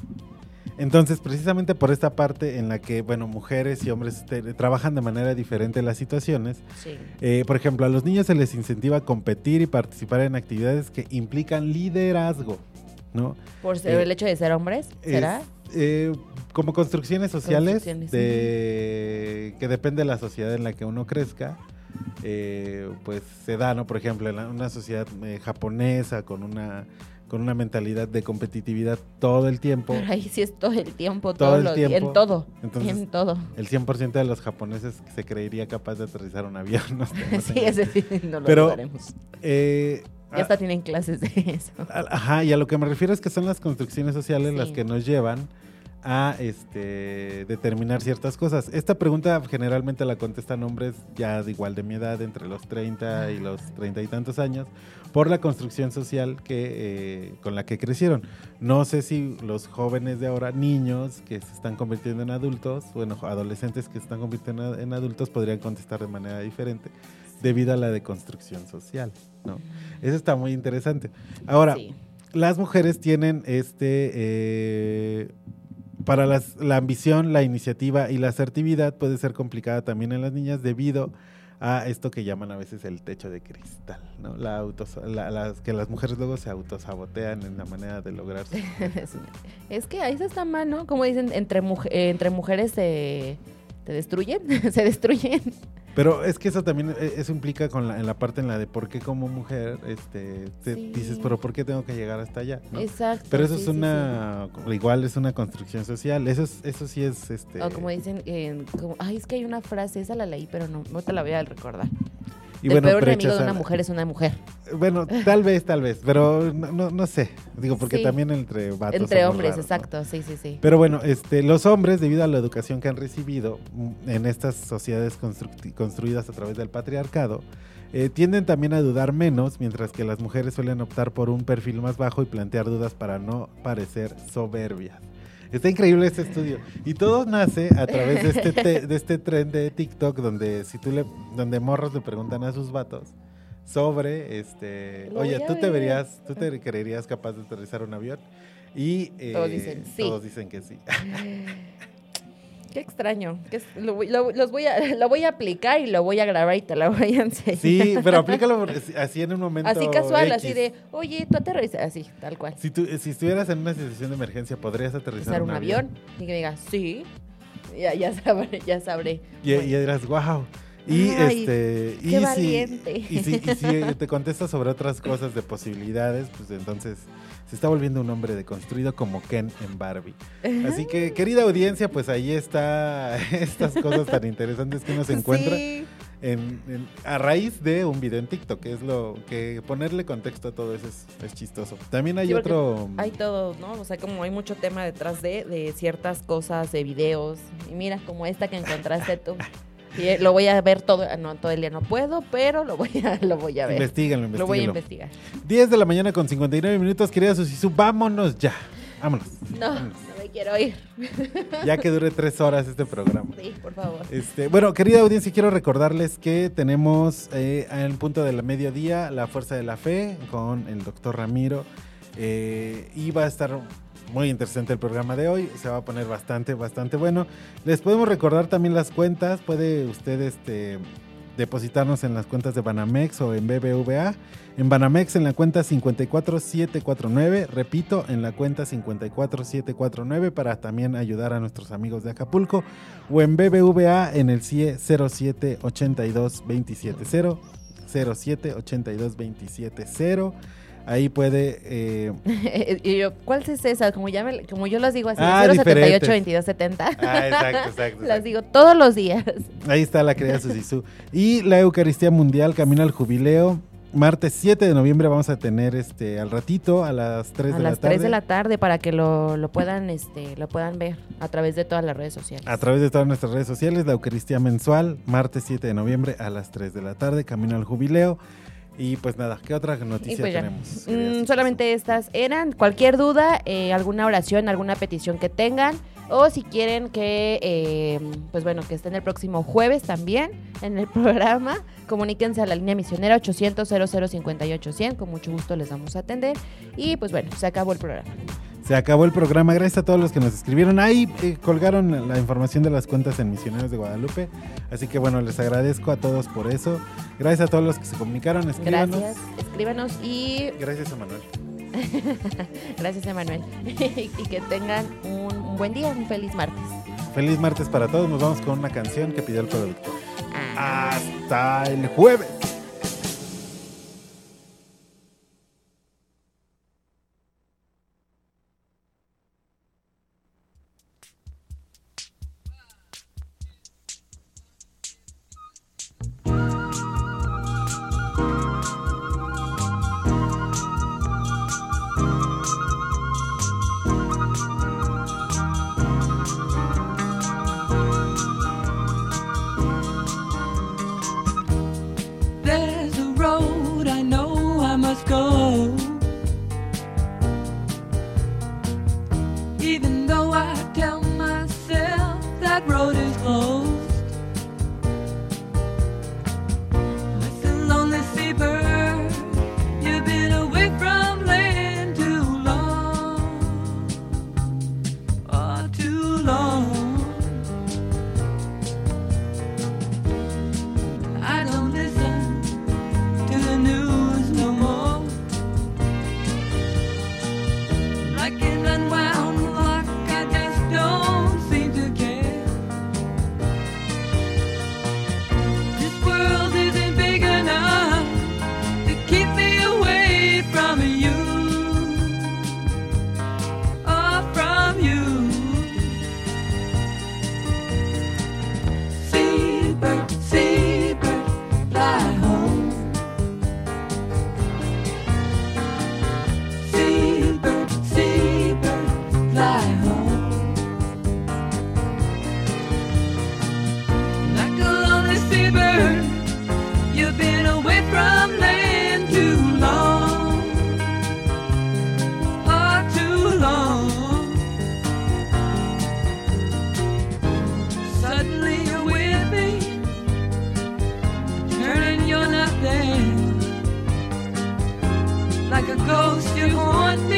Entonces, 0.77 1.19
precisamente 1.21 1.75
por 1.75 1.91
esta 1.91 2.15
parte 2.15 2.59
en 2.59 2.69
la 2.69 2.79
que, 2.81 3.03
bueno, 3.03 3.27
mujeres 3.27 3.85
y 3.85 3.91
hombres 3.91 4.25
te- 4.27 4.43
trabajan 4.55 4.95
de 4.95 5.01
manera 5.01 5.35
diferente 5.35 5.81
en 5.81 5.87
las 5.87 5.99
situaciones, 5.99 6.59
Sí. 6.83 6.97
eh, 7.21 7.43
por 7.47 7.57
ejemplo, 7.57 7.85
a 7.85 7.89
los 7.89 8.05
niños 8.05 8.27
se 8.27 8.35
les 8.35 8.55
incentiva 8.55 8.99
a 8.99 9.01
competir 9.01 9.61
y 9.63 9.67
participar 9.67 10.21
en 10.21 10.37
actividades 10.37 10.91
que 10.93 11.07
implican 11.11 11.73
liderazgo, 11.73 12.59
¿no? 13.13 13.37
Por 13.63 13.79
ser 13.79 13.95
Eh, 13.99 14.03
el 14.03 14.11
hecho 14.13 14.27
de 14.27 14.37
ser 14.37 14.53
hombres, 14.53 14.89
¿será? 15.03 15.41
Es, 15.71 15.77
eh, 15.77 16.13
como 16.53 16.73
construcciones 16.73 17.31
sociales 17.31 17.75
Construcciones, 17.85 18.11
de, 18.11 19.55
que 19.61 19.69
depende 19.69 20.01
de 20.03 20.07
la 20.07 20.19
sociedad 20.19 20.55
en 20.55 20.65
la 20.65 20.73
que 20.73 20.85
uno 20.85 21.07
crezca, 21.07 21.57
eh, 22.23 22.89
pues 23.05 23.23
se 23.45 23.57
da, 23.57 23.75
¿no? 23.75 23.87
Por 23.87 23.97
ejemplo, 23.97 24.29
en 24.29 24.37
la- 24.37 24.49
una 24.49 24.69
sociedad 24.71 25.07
eh, 25.23 25.41
japonesa 25.43 26.23
con 26.23 26.43
una 26.43 26.87
con 27.29 27.43
una 27.43 27.53
mentalidad 27.53 28.09
de 28.09 28.23
competitividad 28.23 28.99
todo 29.19 29.49
el 29.51 29.61
tiempo. 29.61 29.93
Pero 30.01 30.11
ahí 30.11 30.23
sí 30.23 30.41
es 30.41 30.59
todo 30.59 30.73
el 30.73 30.95
tiempo, 30.95 31.35
Todo 31.35 31.57
el 31.57 31.65
días, 31.75 31.75
tiempo. 31.91 32.09
en 32.09 32.13
todo, 32.15 32.47
Entonces, 32.63 32.91
en 32.97 33.07
todo. 33.07 33.37
El 33.59 33.69
100% 33.69 34.13
de 34.13 34.25
los 34.25 34.41
japoneses 34.41 34.95
se 35.15 35.25
creería 35.25 35.69
capaz 35.69 35.97
de 35.97 36.05
aterrizar 36.05 36.47
un 36.47 36.57
avión. 36.57 36.81
no 36.97 37.05
sé, 37.05 37.15
no 37.33 37.41
sí, 37.43 37.53
ese 37.59 37.85
sí, 37.85 38.03
no 38.23 38.41
lo 38.41 38.47
Pero. 38.47 38.75
Eh, 39.43 40.05
Ya 40.33 40.43
hasta 40.43 40.57
tienen 40.57 40.83
clases 40.83 41.21
de 41.21 41.29
eso. 41.47 41.73
Ajá, 41.89 42.45
y 42.45 42.53
a 42.53 42.57
lo 42.57 42.67
que 42.67 42.77
me 42.79 42.87
refiero 42.87 43.13
es 43.13 43.21
que 43.21 43.31
son 43.31 43.47
las 43.47 43.61
construcciones 43.61 44.15
sociales 44.15 44.55
las 44.55 44.71
que 44.71 44.85
nos 44.85 45.07
llevan 45.07 45.49
a 46.05 46.37
este 46.39 47.45
determinar 47.47 48.01
ciertas 48.01 48.37
cosas. 48.37 48.69
Esta 48.73 48.95
pregunta 48.95 49.43
generalmente 49.49 50.05
la 50.05 50.17
contestan 50.17 50.63
hombres 50.63 50.95
ya 51.17 51.43
de 51.43 51.51
igual 51.51 51.75
de 51.75 51.83
mi 51.83 51.95
edad, 51.95 52.23
entre 52.23 52.47
los 52.47 52.63
30 52.69 53.33
y 53.33 53.39
los 53.39 53.61
30 53.75 54.03
y 54.03 54.07
tantos 54.07 54.39
años, 54.39 54.69
por 55.13 55.29
la 55.29 55.41
construcción 55.41 55.91
social 55.91 56.43
que 56.43 57.29
eh, 57.29 57.35
con 57.43 57.55
la 57.55 57.67
que 57.67 57.79
crecieron. 57.79 58.23
No 58.61 58.85
sé 58.85 59.03
si 59.03 59.37
los 59.43 59.67
jóvenes 59.67 60.21
de 60.21 60.29
ahora, 60.29 60.53
niños 60.53 61.23
que 61.27 61.41
se 61.41 61.53
están 61.53 61.77
convirtiendo 61.77 62.23
en 62.23 62.31
adultos, 62.31 62.85
bueno, 62.95 63.19
adolescentes 63.23 63.89
que 63.89 63.99
se 63.99 64.05
están 64.05 64.21
convirtiendo 64.21 64.79
en 64.79 64.93
adultos, 64.93 65.31
podrían 65.31 65.59
contestar 65.59 66.01
de 66.01 66.07
manera 66.07 66.41
diferente 66.41 66.91
debido 67.43 67.73
a 67.73 67.77
la 67.77 67.91
deconstrucción 67.91 68.67
social, 68.67 69.13
¿no? 69.45 69.59
Eso 70.03 70.17
está 70.17 70.37
muy 70.37 70.53
interesante. 70.53 71.11
Ahora, 71.47 71.75
Sí. 71.75 71.95
las 72.33 72.59
mujeres 72.59 73.01
tienen 73.01 73.43
este 73.47 74.11
eh, 74.15 75.29
para 76.05 76.27
las- 76.27 76.57
la 76.57 76.77
ambición, 76.77 77.33
la 77.33 77.43
iniciativa 77.43 78.11
y 78.11 78.19
la 78.19 78.29
asertividad 78.29 78.95
puede 78.97 79.19
ser 79.19 79.33
complicada 79.35 79.83
también 79.83 80.13
en 80.13 80.23
las 80.23 80.33
niñas 80.33 80.63
debido 80.63 81.13
a 81.61 81.89
esto 81.89 82.13
que 82.13 82.23
llaman 82.23 82.53
a 82.53 82.57
veces 82.57 82.85
el 82.85 83.03
techo 83.03 83.29
de 83.31 83.41
cristal, 83.41 84.01
¿no? 84.23 84.37
La 84.37 84.59
autos- 84.63 84.97
la- 85.05 85.31
las, 85.33 85.61
que 85.61 85.73
las 85.73 85.91
mujeres 85.91 86.17
luego 86.17 86.37
se 86.37 86.51
autosabotean 86.51 87.43
en 87.43 87.57
la 87.59 87.65
manera 87.65 88.01
de 88.01 88.13
lograr 88.13 88.47
su- 88.47 88.55
es 89.69 89.87
que 89.87 90.01
ahí 90.01 90.17
se 90.17 90.25
está 90.27 90.45
mal, 90.45 90.71
¿no? 90.71 90.87
Como 90.87 91.03
dicen, 91.05 91.31
entre, 91.33 91.61
muje- 91.61 91.89
eh, 91.91 92.11
entre 92.11 92.31
mujeres 92.31 92.71
se, 92.73 93.39
te 93.85 93.93
destruyen, 93.93 94.41
se 94.73 94.85
destruyen. 94.85 95.43
Pero 95.95 96.23
es 96.25 96.39
que 96.39 96.49
eso 96.49 96.63
también, 96.63 96.91
eh, 97.01 97.15
eso 97.17 97.33
implica 97.33 97.69
con 97.69 97.89
la, 97.89 97.99
en 97.99 98.07
la 98.07 98.15
parte 98.15 98.41
en 98.41 98.47
la 98.47 98.57
de 98.59 98.67
por 98.69 98.89
qué 98.89 99.01
como 99.01 99.27
mujer, 99.27 99.79
este, 99.87 100.49
te 100.63 100.75
Sí. 100.75 100.93
dices, 100.95 101.19
pero 101.21 101.39
¿por 101.39 101.53
qué 101.53 101.65
tengo 101.65 101.85
que 101.85 101.95
llegar 101.97 102.21
hasta 102.21 102.41
allá? 102.41 102.61
¿no? 102.71 102.79
Exacto. 102.81 103.27
Pero 103.31 103.45
eso 103.45 103.55
sí, 103.55 103.61
es 103.63 103.65
sí, 103.67 103.71
una, 103.73 104.49
igual 104.71 105.03
es 105.03 105.17
una 105.17 105.33
construcción 105.33 105.85
social, 105.85 106.29
eso, 106.29 106.45
es, 106.45 106.61
eso 106.63 106.87
sí 106.87 107.03
es, 107.03 107.31
este... 107.31 107.61
O 107.63 107.71
como 107.71 107.89
dicen, 107.91 108.23
eh, 108.27 108.65
como, 108.81 108.95
ay, 109.01 109.17
es 109.17 109.27
que 109.27 109.37
hay 109.37 109.45
una 109.45 109.61
frase, 109.61 110.01
esa 110.01 110.15
la 110.15 110.27
leí, 110.27 110.49
pero 110.51 110.69
no, 110.69 110.85
no 110.93 111.03
te 111.03 111.13
la 111.13 111.23
voy 111.23 111.33
a 111.33 111.43
recordar. 111.43 111.89
Y 112.63 112.67
el 112.67 112.73
bueno, 112.73 112.89
peor 112.89 113.09
enemigo 113.09 113.37
de 113.37 113.43
una 113.43 113.53
mujer 113.53 113.81
es 113.81 113.89
una 113.89 114.05
mujer. 114.05 114.33
Bueno, 114.73 115.07
tal 115.25 115.43
vez, 115.43 115.65
tal 115.65 115.81
vez, 115.81 116.01
pero 116.05 116.53
no, 116.53 116.73
no, 116.73 116.91
no 116.91 117.07
sé. 117.07 117.31
Digo, 117.57 117.79
porque 117.79 117.99
Sí. 117.99 118.03
también 118.03 118.31
entre 118.31 118.71
vatos 118.73 119.01
Entre 119.01 119.25
hombres, 119.27 119.53
raros, 119.53 119.57
¿no? 119.71 119.77
exacto, 119.77 120.05
sí, 120.05 120.23
sí, 120.23 120.37
sí. 120.41 120.59
Pero 120.61 120.77
bueno, 120.77 121.01
este, 121.03 121.43
los 121.43 121.67
hombres, 121.67 122.01
debido 122.01 122.25
a 122.25 122.27
la 122.27 122.39
educación 122.39 122.81
que 122.81 122.89
han 122.89 122.97
recibido 122.97 123.59
mm, 123.73 124.11
en 124.11 124.27
estas 124.27 124.57
sociedades 124.57 125.19
construidas 125.75 126.29
a 126.29 126.33
través 126.33 126.57
del 126.57 126.69
patriarcado, 126.69 127.43
eh, 127.93 128.11
tienden 128.11 128.45
también 128.45 128.75
a 128.75 128.83
dudar 128.83 129.13
menos, 129.15 129.61
mientras 129.61 129.93
que 129.93 130.05
las 130.05 130.21
mujeres 130.21 130.55
suelen 130.55 130.81
optar 130.83 131.13
por 131.13 131.31
un 131.31 131.45
perfil 131.45 131.81
más 131.81 131.97
bajo 131.97 132.21
y 132.23 132.27
plantear 132.27 132.67
dudas 132.67 132.93
para 132.93 133.19
no 133.19 133.49
parecer 133.63 134.15
soberbias. 134.31 134.99
Está 135.53 135.69
increíble 135.71 136.07
este 136.07 136.23
estudio. 136.23 136.59
Y 136.85 136.95
todo 136.95 137.25
nace 137.25 137.69
a 137.77 137.87
través 137.87 138.23
de 138.23 138.29
este, 138.31 138.53
te- 138.53 138.87
de 138.87 138.95
este 138.97 139.19
tren 139.19 139.51
de 139.51 139.71
TikTok 139.71 140.19
donde 140.19 140.65
si 140.65 140.79
tú 140.79 140.91
le, 140.93 141.05
donde 141.37 141.59
morros 141.61 141.95
le 141.95 142.01
preguntan 142.01 142.45
a 142.45 142.53
sus 142.53 142.71
vatos 142.71 143.09
sobre 143.65 144.39
este 144.41 145.11
Lo 145.13 145.21
oye, 145.21 145.39
tú 145.47 145.55
te 145.55 145.63
ver. 145.63 145.73
verías, 145.73 146.23
tú 146.27 146.35
te 146.35 146.61
creerías 146.61 147.07
capaz 147.07 147.33
de 147.33 147.43
aterrizar 147.43 147.83
un 147.83 147.95
avión. 147.95 148.19
Y 148.75 149.13
eh, 149.19 149.33
Todos 149.33 149.51
dicen 149.51 149.85
sí. 149.87 150.03
Todos 150.03 150.23
dicen 150.23 150.49
que 150.49 150.61
sí. 150.61 150.79
Qué 152.73 152.81
extraño. 152.81 153.39
que 153.51 153.57
es- 153.59 153.67
lo, 153.77 154.03
los 154.33 154.51
voy 154.51 154.67
a, 154.67 154.95
lo 154.97 155.09
voy 155.09 155.25
a 155.25 155.31
aplicar 155.31 155.81
y 155.81 155.87
lo 155.87 156.03
voy 156.03 156.21
a 156.21 156.25
grabar 156.27 156.55
y 156.57 156.63
te 156.63 156.77
lo 156.77 156.93
voy 156.93 157.17
a 157.19 157.23
enseñar. 157.23 157.59
Sí, 157.59 157.95
pero 158.05 158.19
aplícalo 158.21 158.67
así 158.97 159.23
en 159.23 159.33
un 159.33 159.41
momento. 159.41 159.71
Así 159.71 159.89
casual, 159.89 160.31
así 160.33 160.53
de, 160.53 160.73
oye, 160.91 161.27
tú 161.31 161.39
aterrizas, 161.39 161.81
así, 161.83 162.05
tal 162.21 162.37
cual. 162.39 162.55
Si, 162.59 162.71
tú, 162.71 162.87
si 162.99 163.11
estuvieras 163.11 163.49
en 163.49 163.59
una 163.59 163.75
situación 163.75 164.11
de 164.11 164.17
emergencia, 164.17 164.57
¿podrías 164.57 164.95
aterrizar 164.95 165.29
Usar 165.35 165.43
un 165.43 165.51
avión 165.51 165.89
y 166.17 166.21
que 166.21 166.27
me 166.27 166.37
diga, 166.37 166.57
sí, 166.71 167.05
ya, 167.79 167.95
ya 167.95 168.13
sabré, 168.13 168.61
ya 168.67 168.81
sabré. 168.81 169.21
Y, 169.43 169.53
y 169.53 169.61
dirás, 169.77 170.07
wow. 170.07 170.45
Y 170.87 171.11
Ay, 171.11 171.41
este. 171.41 171.97
y 172.01 172.11
qué 172.11 172.19
si- 172.19 172.25
valiente. 172.25 172.97
y, 172.99 173.19
si, 173.23 173.35
y 173.37 173.55
si 173.55 173.95
te 173.99 174.07
contestas 174.07 174.51
sobre 174.51 174.71
otras 174.71 175.01
cosas 175.03 175.35
de 175.35 175.43
posibilidades, 175.43 176.29
pues 176.37 176.51
entonces 176.51 176.97
se 177.49 177.55
está 177.55 177.69
volviendo 177.69 178.01
un 178.03 178.11
hombre 178.11 178.35
deconstruido 178.35 178.95
como 178.95 179.23
Ken 179.23 179.51
en 179.65 179.79
Barbie. 179.79 180.15
Así 180.67 180.87
que, 180.87 181.13
querida 181.15 181.43
audiencia, 181.45 181.91
pues 181.91 182.09
ahí 182.09 182.31
está 182.33 183.17
estas 183.33 183.73
cosas 183.75 184.07
tan 184.07 184.25
interesantes 184.27 184.83
que 184.85 184.93
uno 184.93 185.05
se 185.05 185.15
encuentra 185.15 185.57
Sí. 185.57 185.87
en- 186.21 186.61
en- 186.69 186.89
a 187.05 187.17
raíz 187.19 187.63
de 187.63 187.85
un 187.85 188.01
video 188.01 188.19
en 188.19 188.27
TikTok, 188.27 188.61
que 188.61 188.73
es 188.73 188.83
lo 188.83 189.17
que 189.29 189.63
ponerle 189.67 190.05
contexto 190.05 190.49
a 190.49 190.53
todo 190.53 190.75
eso 190.75 190.89
es, 190.89 191.07
es 191.25 191.33
chistoso. 191.35 191.79
También 191.91 192.19
hay 192.19 192.27
Sí, 192.29 192.35
otro. 192.35 192.91
Hay 192.99 193.13
todo, 193.13 193.55
¿no? 193.61 193.73
O 193.73 193.85
sea, 193.85 193.97
como 193.97 194.23
hay 194.25 194.31
mucho 194.31 194.55
tema 194.57 194.85
detrás 194.85 195.23
de, 195.23 195.45
de 195.45 195.73
ciertas 195.77 196.23
cosas, 196.23 196.71
de 196.73 196.85
videos. 196.85 197.39
Y 197.71 197.75
mira, 197.75 197.99
como 198.05 198.27
esta 198.27 198.49
que 198.49 198.57
encontraste 198.59 199.17
tú. 199.17 199.37
Y 199.97 200.03
eh, 200.09 200.19
lo 200.21 200.33
voy 200.33 200.47
a 200.49 200.61
ver 200.61 200.83
todo, 200.83 201.05
no, 201.17 201.35
todo 201.37 201.53
el 201.53 201.61
día 201.61 201.71
no 201.71 201.81
puedo, 201.81 202.23
pero 202.31 202.65
lo 202.65 202.77
voy 202.77 202.91
a, 203.05 203.19
lo 203.25 203.37
voy 203.37 203.59
a 203.61 203.67
ver. 203.67 203.77
Investíganlo, 203.77 204.29
Lo 204.37 204.47
voy 204.47 204.61
a 204.61 204.65
investigar. 204.65 205.09
10 205.47 205.71
de 205.71 205.77
la 205.77 205.85
mañana 205.85 206.13
con 206.13 206.29
59 206.29 206.79
minutos, 206.79 207.11
querida 207.11 207.35
Susisu, 207.35 207.71
vámonos 207.71 208.39
ya. 208.39 208.55
Vámonos. 209.01 209.27
No, 209.59 209.75
no 209.75 209.93
me 210.19 210.29
quiero 210.33 210.59
ir. 210.59 210.75
Ya 211.65 211.77
que 211.79 211.91
dure 211.91 212.11
tres 212.11 212.41
horas 212.41 212.67
este 212.67 212.85
programa. 212.85 213.31
Sí, 213.41 213.55
por 213.63 213.73
favor. 213.73 214.01
Este, 214.11 214.49
bueno, 214.49 214.75
querida 214.75 215.01
audiencia, 215.01 215.33
quiero 215.33 215.51
recordarles 215.51 216.19
que 216.19 216.51
tenemos 216.51 217.29
eh, 217.33 217.69
en 217.71 217.97
punto 217.97 218.25
de 218.25 218.33
la 218.33 218.43
mediodía 218.43 219.11
la 219.11 219.27
Fuerza 219.29 219.55
de 219.55 219.63
la 219.63 219.77
Fe 219.77 220.17
con 220.31 220.67
el 220.69 220.83
doctor 220.83 221.17
Ramiro. 221.17 221.65
Eh, 222.17 222.91
y 222.97 223.13
va 223.13 223.25
a 223.25 223.27
estar 223.29 223.61
muy 224.13 224.31
interesante 224.31 224.73
el 224.73 224.79
programa 224.79 225.17
de 225.17 225.29
hoy. 225.29 225.51
Se 225.61 225.69
va 225.69 225.79
a 225.79 225.85
poner 225.85 226.07
bastante, 226.07 226.55
bastante 226.55 226.97
bueno. 226.97 227.27
Les 227.65 227.81
podemos 227.81 228.07
recordar 228.09 228.47
también 228.47 228.75
las 228.75 228.91
cuentas. 228.91 229.41
Puede 229.41 229.87
usted 229.87 230.21
este, 230.23 230.79
depositarnos 231.37 232.05
en 232.05 232.15
las 232.15 232.27
cuentas 232.27 232.55
de 232.55 232.61
Banamex 232.61 233.21
o 233.21 233.35
en 233.35 233.47
BBVA. 233.47 234.15
En 234.57 234.69
Banamex 234.69 235.17
en 235.17 235.25
la 235.25 235.33
cuenta 235.35 235.63
54749, 235.63 237.47
repito, 237.47 238.05
en 238.09 238.23
la 238.23 238.33
cuenta 238.33 238.67
54749 238.67 240.31
para 240.33 240.61
también 240.61 240.97
ayudar 240.97 241.33
a 241.33 241.41
nuestros 241.41 241.71
amigos 241.71 242.03
de 242.03 242.11
Acapulco 242.11 242.65
o 243.09 243.23
en 243.23 243.37
BBVA 243.37 244.13
en 244.15 244.31
el 244.31 244.43
CIE 244.43 244.77
0782270 244.77 247.39
0782270 247.89 250.35
ahí 250.89 251.09
puede 251.09 251.61
eh, 251.65 252.13
y 252.83 252.99
yo, 252.99 253.13
¿cuál 253.25 253.43
es 253.47 253.65
esa? 253.65 253.93
Como, 253.93 254.09
ya 254.09 254.25
me- 254.25 254.45
como 254.47 254.67
yo 254.67 254.79
las 254.79 254.95
digo 254.95 255.09
así, 255.11 255.21
Ah, 255.23 255.45
078 255.47 255.59
diferentes. 255.59 256.09
2270. 256.09 256.85
Ah, 257.01 257.27
exacto, 257.29 257.69
exacto, 257.71 258.03
Las 258.05 258.25
digo 258.25 258.43
todos 258.43 258.77
los 258.77 258.95
días. 258.95 259.25
Ahí 259.69 259.83
está 259.83 260.03
la 260.03 260.15
querida 260.15 260.41
Susisú. 260.41 260.85
Y 261.13 261.43
la 261.43 261.61
Eucaristía 261.61 262.11
Mundial 262.11 262.55
Camino 262.55 262.83
al 262.83 262.91
Jubileo. 262.91 263.61
Martes 263.95 264.35
7 264.37 264.69
de 264.69 264.75
noviembre 264.75 265.09
vamos 265.09 265.31
a 265.31 265.39
tener 265.39 265.75
este 265.75 266.21
al 266.21 266.31
ratito 266.31 266.85
a 266.85 266.93
las 266.93 267.33
3 267.33 267.55
a 267.55 267.57
de 267.57 267.63
la 267.63 267.71
las 267.71 267.79
tarde. 267.81 267.95
3 267.95 268.03
de 268.03 268.09
la 268.11 268.21
tarde 268.21 268.59
para 268.59 268.77
que 268.77 268.93
lo, 268.93 269.39
lo 269.39 269.49
puedan 269.51 269.89
este 269.89 270.37
lo 270.37 270.47
puedan 270.47 270.79
ver 270.79 270.97
a 271.21 271.29
través 271.29 271.57
de 271.57 271.65
todas 271.65 271.83
las 271.83 271.97
redes 271.97 272.13
sociales. 272.13 272.47
A 272.47 272.59
través 272.59 272.83
de 272.83 272.91
todas 272.91 273.07
nuestras 273.07 273.33
redes 273.33 273.47
sociales, 273.47 273.87
la 273.87 273.93
Eucaristía 273.93 274.41
mensual, 274.41 274.99
martes 275.07 275.45
7 275.47 275.67
de 275.67 275.73
noviembre 275.73 276.17
a 276.19 276.29
las 276.29 276.51
3 276.51 276.75
de 276.75 276.83
la 276.83 276.97
tarde, 276.97 277.25
Camino 277.25 277.57
al 277.57 277.65
Jubileo. 277.65 278.19
Y 278.79 278.97
pues 278.97 279.19
nada, 279.19 279.41
¿qué 279.45 279.55
otra 279.55 279.77
noticia 279.77 280.15
Y 280.15 280.17
pues 280.17 280.33
tenemos? 280.33 280.87
Mm, 280.87 281.27
solamente 281.27 281.73
estas 281.73 282.11
eran. 282.13 282.53
Cualquier 282.53 282.97
duda, 282.97 283.41
eh, 283.45 283.73
alguna 283.73 284.07
oración, 284.07 284.49
alguna 284.49 284.77
petición 284.77 285.19
que 285.19 285.29
tengan. 285.29 285.77
O 286.11 286.31
si 286.31 286.43
quieren 286.43 286.89
que, 286.89 287.39
eh, 287.43 288.01
pues 288.33 288.43
bueno, 288.45 288.63
que 288.67 288.75
esté 288.75 288.89
en 288.89 288.95
el 288.95 289.03
próximo 289.03 289.43
jueves 289.43 289.83
también 289.83 290.31
en 290.63 290.79
el 290.79 290.87
programa, 290.89 291.59
comuníquense 291.87 292.41
a 292.41 292.47
la 292.47 292.55
línea 292.55 292.75
misionera 292.75 293.17
800 293.17 293.69
0058 293.69 294.73
100 294.73 294.95
Con 294.95 295.11
mucho 295.11 295.33
gusto 295.33 295.57
les 295.57 295.69
vamos 295.69 295.97
a 295.97 295.99
atender. 295.99 296.37
Y 296.77 296.97
pues 296.97 297.11
bueno, 297.11 297.31
se 297.37 297.47
acabó 297.47 297.73
el 297.73 297.79
programa. 297.79 298.09
Se 298.69 298.77
acabó 298.77 299.07
el 299.07 299.13
programa. 299.13 299.55
Gracias 299.55 299.79
a 299.79 299.83
todos 299.83 299.99
los 299.99 300.13
que 300.13 300.21
nos 300.21 300.35
escribieron. 300.35 300.79
Ahí 300.79 301.11
eh, 301.23 301.39
colgaron 301.43 302.07
la 302.07 302.19
información 302.19 302.63
de 302.63 302.69
las 302.69 302.87
cuentas 302.87 303.19
en 303.19 303.31
Misioneros 303.31 303.71
de 303.71 303.79
Guadalupe. 303.79 304.29
Así 304.71 304.87
que 304.89 304.99
bueno, 304.99 305.23
les 305.23 305.41
agradezco 305.41 305.91
a 305.91 305.97
todos 305.97 306.29
por 306.29 306.53
eso. 306.53 306.79
Gracias 307.19 307.49
a 307.49 307.51
todos 307.51 307.65
los 307.65 307.79
que 307.79 307.87
se 307.87 307.97
comunicaron. 307.97 308.51
Escríbanos. 308.51 309.01
Gracias. 309.01 309.25
Escríbanos 309.39 309.99
y 310.03 310.51
Gracias 310.61 310.93
a 310.93 310.97
Manuel. 310.97 311.23
gracias, 312.79 313.07
Emanuel. 313.07 313.41
y 313.65 314.29
que 314.29 314.43
tengan 314.51 314.85
un, 315.03 315.35
un 315.35 315.57
buen 315.57 315.73
día, 315.73 315.89
un 315.89 316.07
feliz 316.07 316.35
martes. 316.35 316.63
Feliz 317.15 317.41
martes 317.41 317.71
para 317.71 317.89
todos. 317.89 318.07
Nos 318.11 318.21
vamos 318.21 318.43
con 318.43 318.59
una 318.59 318.69
canción 318.69 319.13
que 319.13 319.23
pidió 319.23 319.41
el 319.41 319.47
productor. 319.47 319.95
Ah. 320.35 320.91
Hasta 320.91 321.73
el 321.73 321.87
jueves. 321.89 322.38
Suddenly 438.29 438.57
you're 438.65 438.85
with 438.85 439.33
me, 439.33 439.59
turning 441.51 442.07
you're 442.07 442.29
not. 442.29 442.53
Like 445.51 445.69
a 445.69 445.77
ghost, 445.77 446.37
you 446.37 446.49
haunt 446.51 447.03
me. 447.09 447.18